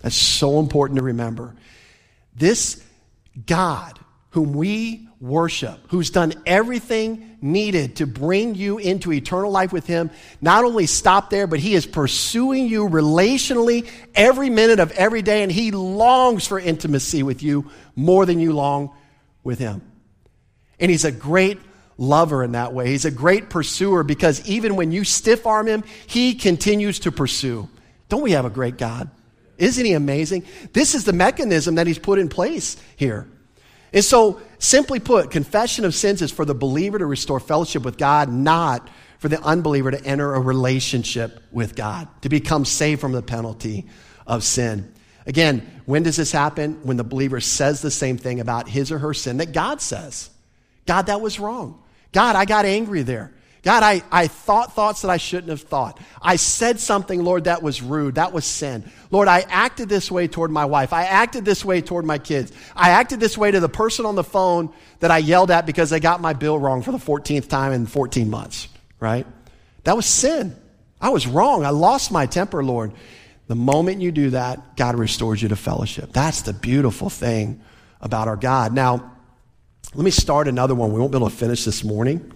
That's 0.00 0.16
so 0.16 0.58
important 0.58 0.98
to 0.98 1.04
remember. 1.04 1.54
This 2.36 2.82
God, 3.46 3.98
whom 4.30 4.52
we 4.52 5.08
worship, 5.22 5.78
who's 5.88 6.10
done 6.10 6.34
everything 6.44 7.38
needed 7.40 7.96
to 7.96 8.06
bring 8.06 8.56
you 8.56 8.78
into 8.78 9.12
eternal 9.12 9.52
life 9.52 9.72
with 9.72 9.86
Him, 9.86 10.10
not 10.40 10.64
only 10.64 10.86
stop 10.86 11.30
there, 11.30 11.46
but 11.46 11.60
He 11.60 11.74
is 11.74 11.86
pursuing 11.86 12.66
you 12.66 12.88
relationally 12.88 13.88
every 14.16 14.50
minute 14.50 14.80
of 14.80 14.90
every 14.92 15.22
day, 15.22 15.44
and 15.44 15.52
He 15.52 15.70
longs 15.70 16.46
for 16.48 16.58
intimacy 16.58 17.22
with 17.22 17.42
you 17.42 17.70
more 17.94 18.26
than 18.26 18.40
you 18.40 18.52
long 18.52 18.90
with 19.44 19.60
Him. 19.60 19.80
And 20.80 20.90
He's 20.90 21.04
a 21.04 21.12
great 21.12 21.60
lover 21.96 22.42
in 22.42 22.52
that 22.52 22.72
way. 22.72 22.88
He's 22.88 23.04
a 23.04 23.10
great 23.12 23.48
pursuer 23.48 24.02
because 24.02 24.44
even 24.48 24.74
when 24.74 24.90
you 24.90 25.04
stiff 25.04 25.46
arm 25.46 25.68
Him, 25.68 25.84
He 26.08 26.34
continues 26.34 26.98
to 27.00 27.12
pursue. 27.12 27.68
Don't 28.08 28.22
we 28.22 28.32
have 28.32 28.44
a 28.44 28.50
great 28.50 28.76
God? 28.76 29.08
Isn't 29.56 29.86
He 29.86 29.92
amazing? 29.92 30.44
This 30.72 30.96
is 30.96 31.04
the 31.04 31.12
mechanism 31.12 31.76
that 31.76 31.86
He's 31.86 32.00
put 32.00 32.18
in 32.18 32.28
place 32.28 32.76
here. 32.96 33.28
And 33.92 34.04
so, 34.04 34.40
simply 34.62 35.00
put, 35.00 35.30
confession 35.30 35.84
of 35.84 35.94
sins 35.94 36.22
is 36.22 36.30
for 36.30 36.44
the 36.44 36.54
believer 36.54 36.98
to 36.98 37.06
restore 37.06 37.40
fellowship 37.40 37.82
with 37.82 37.98
God, 37.98 38.30
not 38.30 38.88
for 39.18 39.28
the 39.28 39.40
unbeliever 39.42 39.90
to 39.90 40.04
enter 40.04 40.34
a 40.34 40.40
relationship 40.40 41.42
with 41.50 41.74
God, 41.74 42.08
to 42.22 42.28
become 42.28 42.64
saved 42.64 43.00
from 43.00 43.12
the 43.12 43.22
penalty 43.22 43.86
of 44.26 44.44
sin. 44.44 44.92
Again, 45.26 45.82
when 45.84 46.02
does 46.02 46.16
this 46.16 46.32
happen? 46.32 46.80
When 46.82 46.96
the 46.96 47.04
believer 47.04 47.40
says 47.40 47.82
the 47.82 47.90
same 47.90 48.16
thing 48.18 48.40
about 48.40 48.68
his 48.68 48.90
or 48.90 48.98
her 48.98 49.14
sin 49.14 49.36
that 49.38 49.52
God 49.52 49.80
says. 49.80 50.30
God, 50.86 51.06
that 51.06 51.20
was 51.20 51.38
wrong. 51.38 51.82
God, 52.12 52.36
I 52.36 52.44
got 52.44 52.64
angry 52.64 53.02
there. 53.02 53.32
God, 53.62 53.84
I, 53.84 54.02
I 54.10 54.26
thought 54.26 54.74
thoughts 54.74 55.02
that 55.02 55.10
I 55.10 55.18
shouldn't 55.18 55.50
have 55.50 55.62
thought. 55.62 56.00
I 56.20 56.34
said 56.34 56.80
something, 56.80 57.22
Lord, 57.22 57.44
that 57.44 57.62
was 57.62 57.80
rude. 57.80 58.16
That 58.16 58.32
was 58.32 58.44
sin. 58.44 58.90
Lord, 59.12 59.28
I 59.28 59.40
acted 59.48 59.88
this 59.88 60.10
way 60.10 60.26
toward 60.26 60.50
my 60.50 60.64
wife. 60.64 60.92
I 60.92 61.04
acted 61.04 61.44
this 61.44 61.64
way 61.64 61.80
toward 61.80 62.04
my 62.04 62.18
kids. 62.18 62.52
I 62.74 62.90
acted 62.90 63.20
this 63.20 63.38
way 63.38 63.52
to 63.52 63.60
the 63.60 63.68
person 63.68 64.04
on 64.04 64.16
the 64.16 64.24
phone 64.24 64.72
that 64.98 65.12
I 65.12 65.18
yelled 65.18 65.52
at 65.52 65.64
because 65.64 65.90
they 65.90 66.00
got 66.00 66.20
my 66.20 66.32
bill 66.32 66.58
wrong 66.58 66.82
for 66.82 66.90
the 66.90 66.98
14th 66.98 67.48
time 67.48 67.72
in 67.72 67.86
14 67.86 68.28
months, 68.28 68.66
right? 68.98 69.26
That 69.84 69.94
was 69.94 70.06
sin. 70.06 70.56
I 71.00 71.10
was 71.10 71.28
wrong. 71.28 71.64
I 71.64 71.70
lost 71.70 72.10
my 72.10 72.26
temper, 72.26 72.64
Lord. 72.64 72.92
The 73.46 73.54
moment 73.54 74.00
you 74.00 74.10
do 74.10 74.30
that, 74.30 74.76
God 74.76 74.96
restores 74.96 75.40
you 75.40 75.50
to 75.50 75.56
fellowship. 75.56 76.12
That's 76.12 76.42
the 76.42 76.52
beautiful 76.52 77.10
thing 77.10 77.60
about 78.00 78.26
our 78.26 78.36
God. 78.36 78.72
Now, 78.72 79.12
let 79.94 80.04
me 80.04 80.10
start 80.10 80.48
another 80.48 80.74
one. 80.74 80.92
We 80.92 80.98
won't 80.98 81.12
be 81.12 81.18
able 81.18 81.30
to 81.30 81.36
finish 81.36 81.64
this 81.64 81.84
morning. 81.84 82.32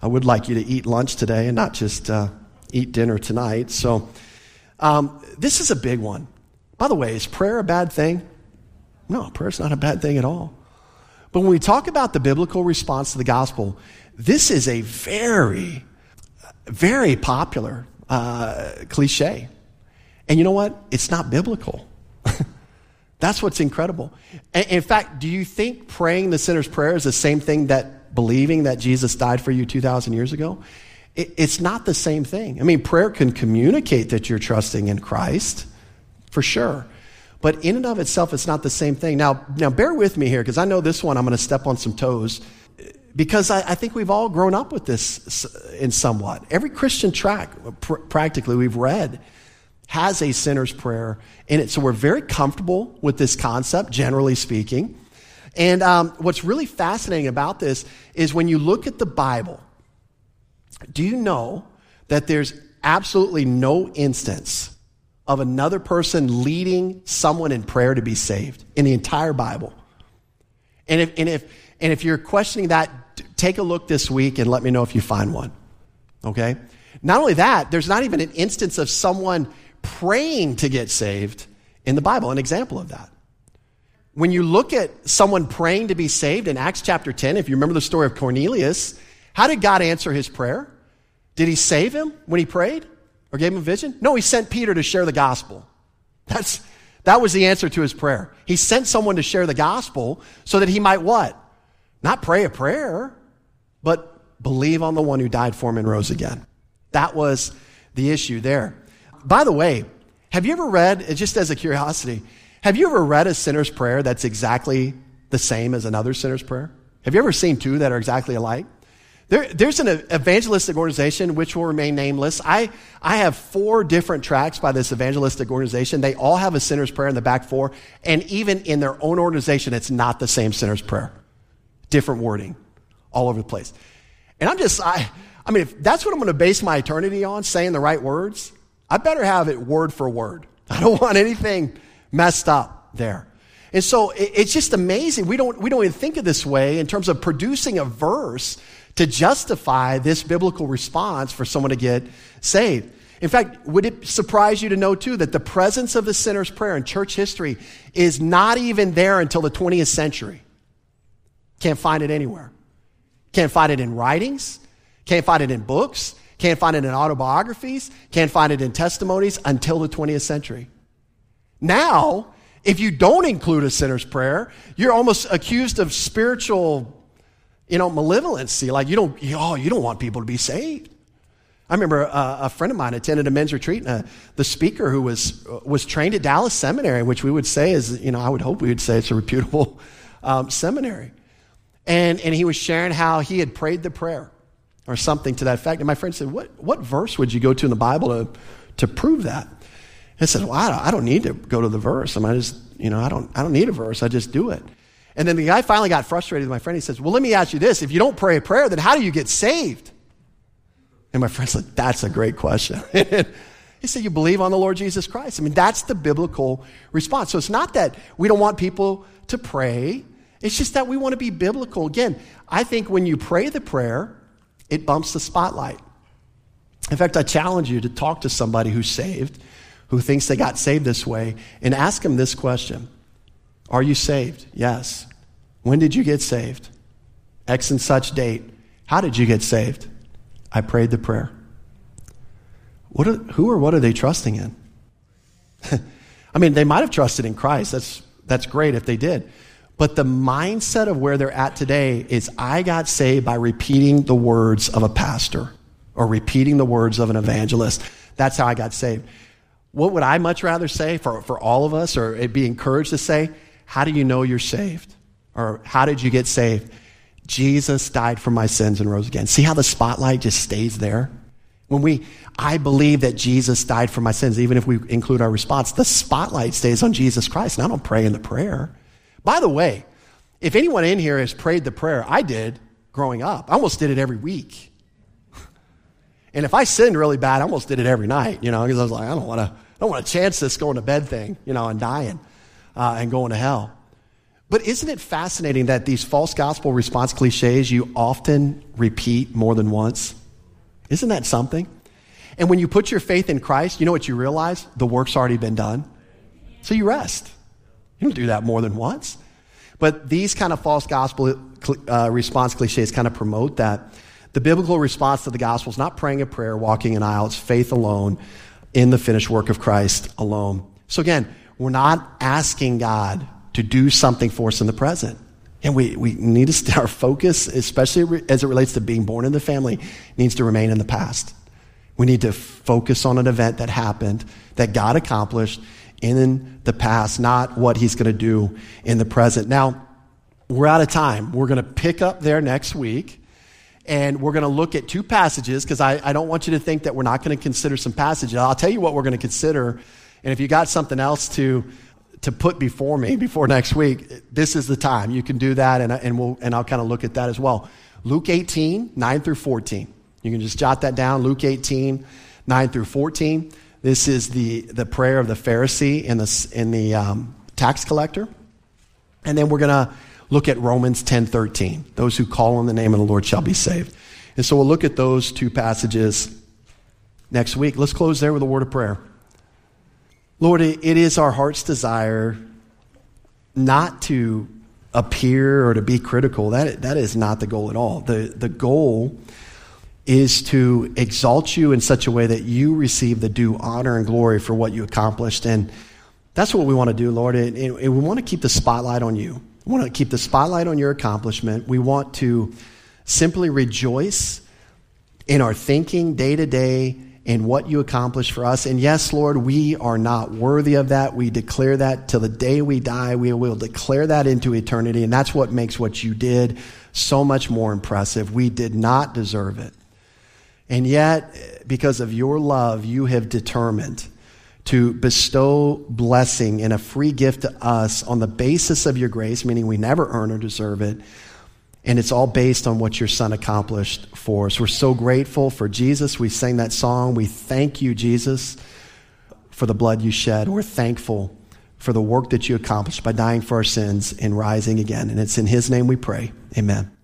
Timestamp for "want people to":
179.82-180.26, 218.38-219.38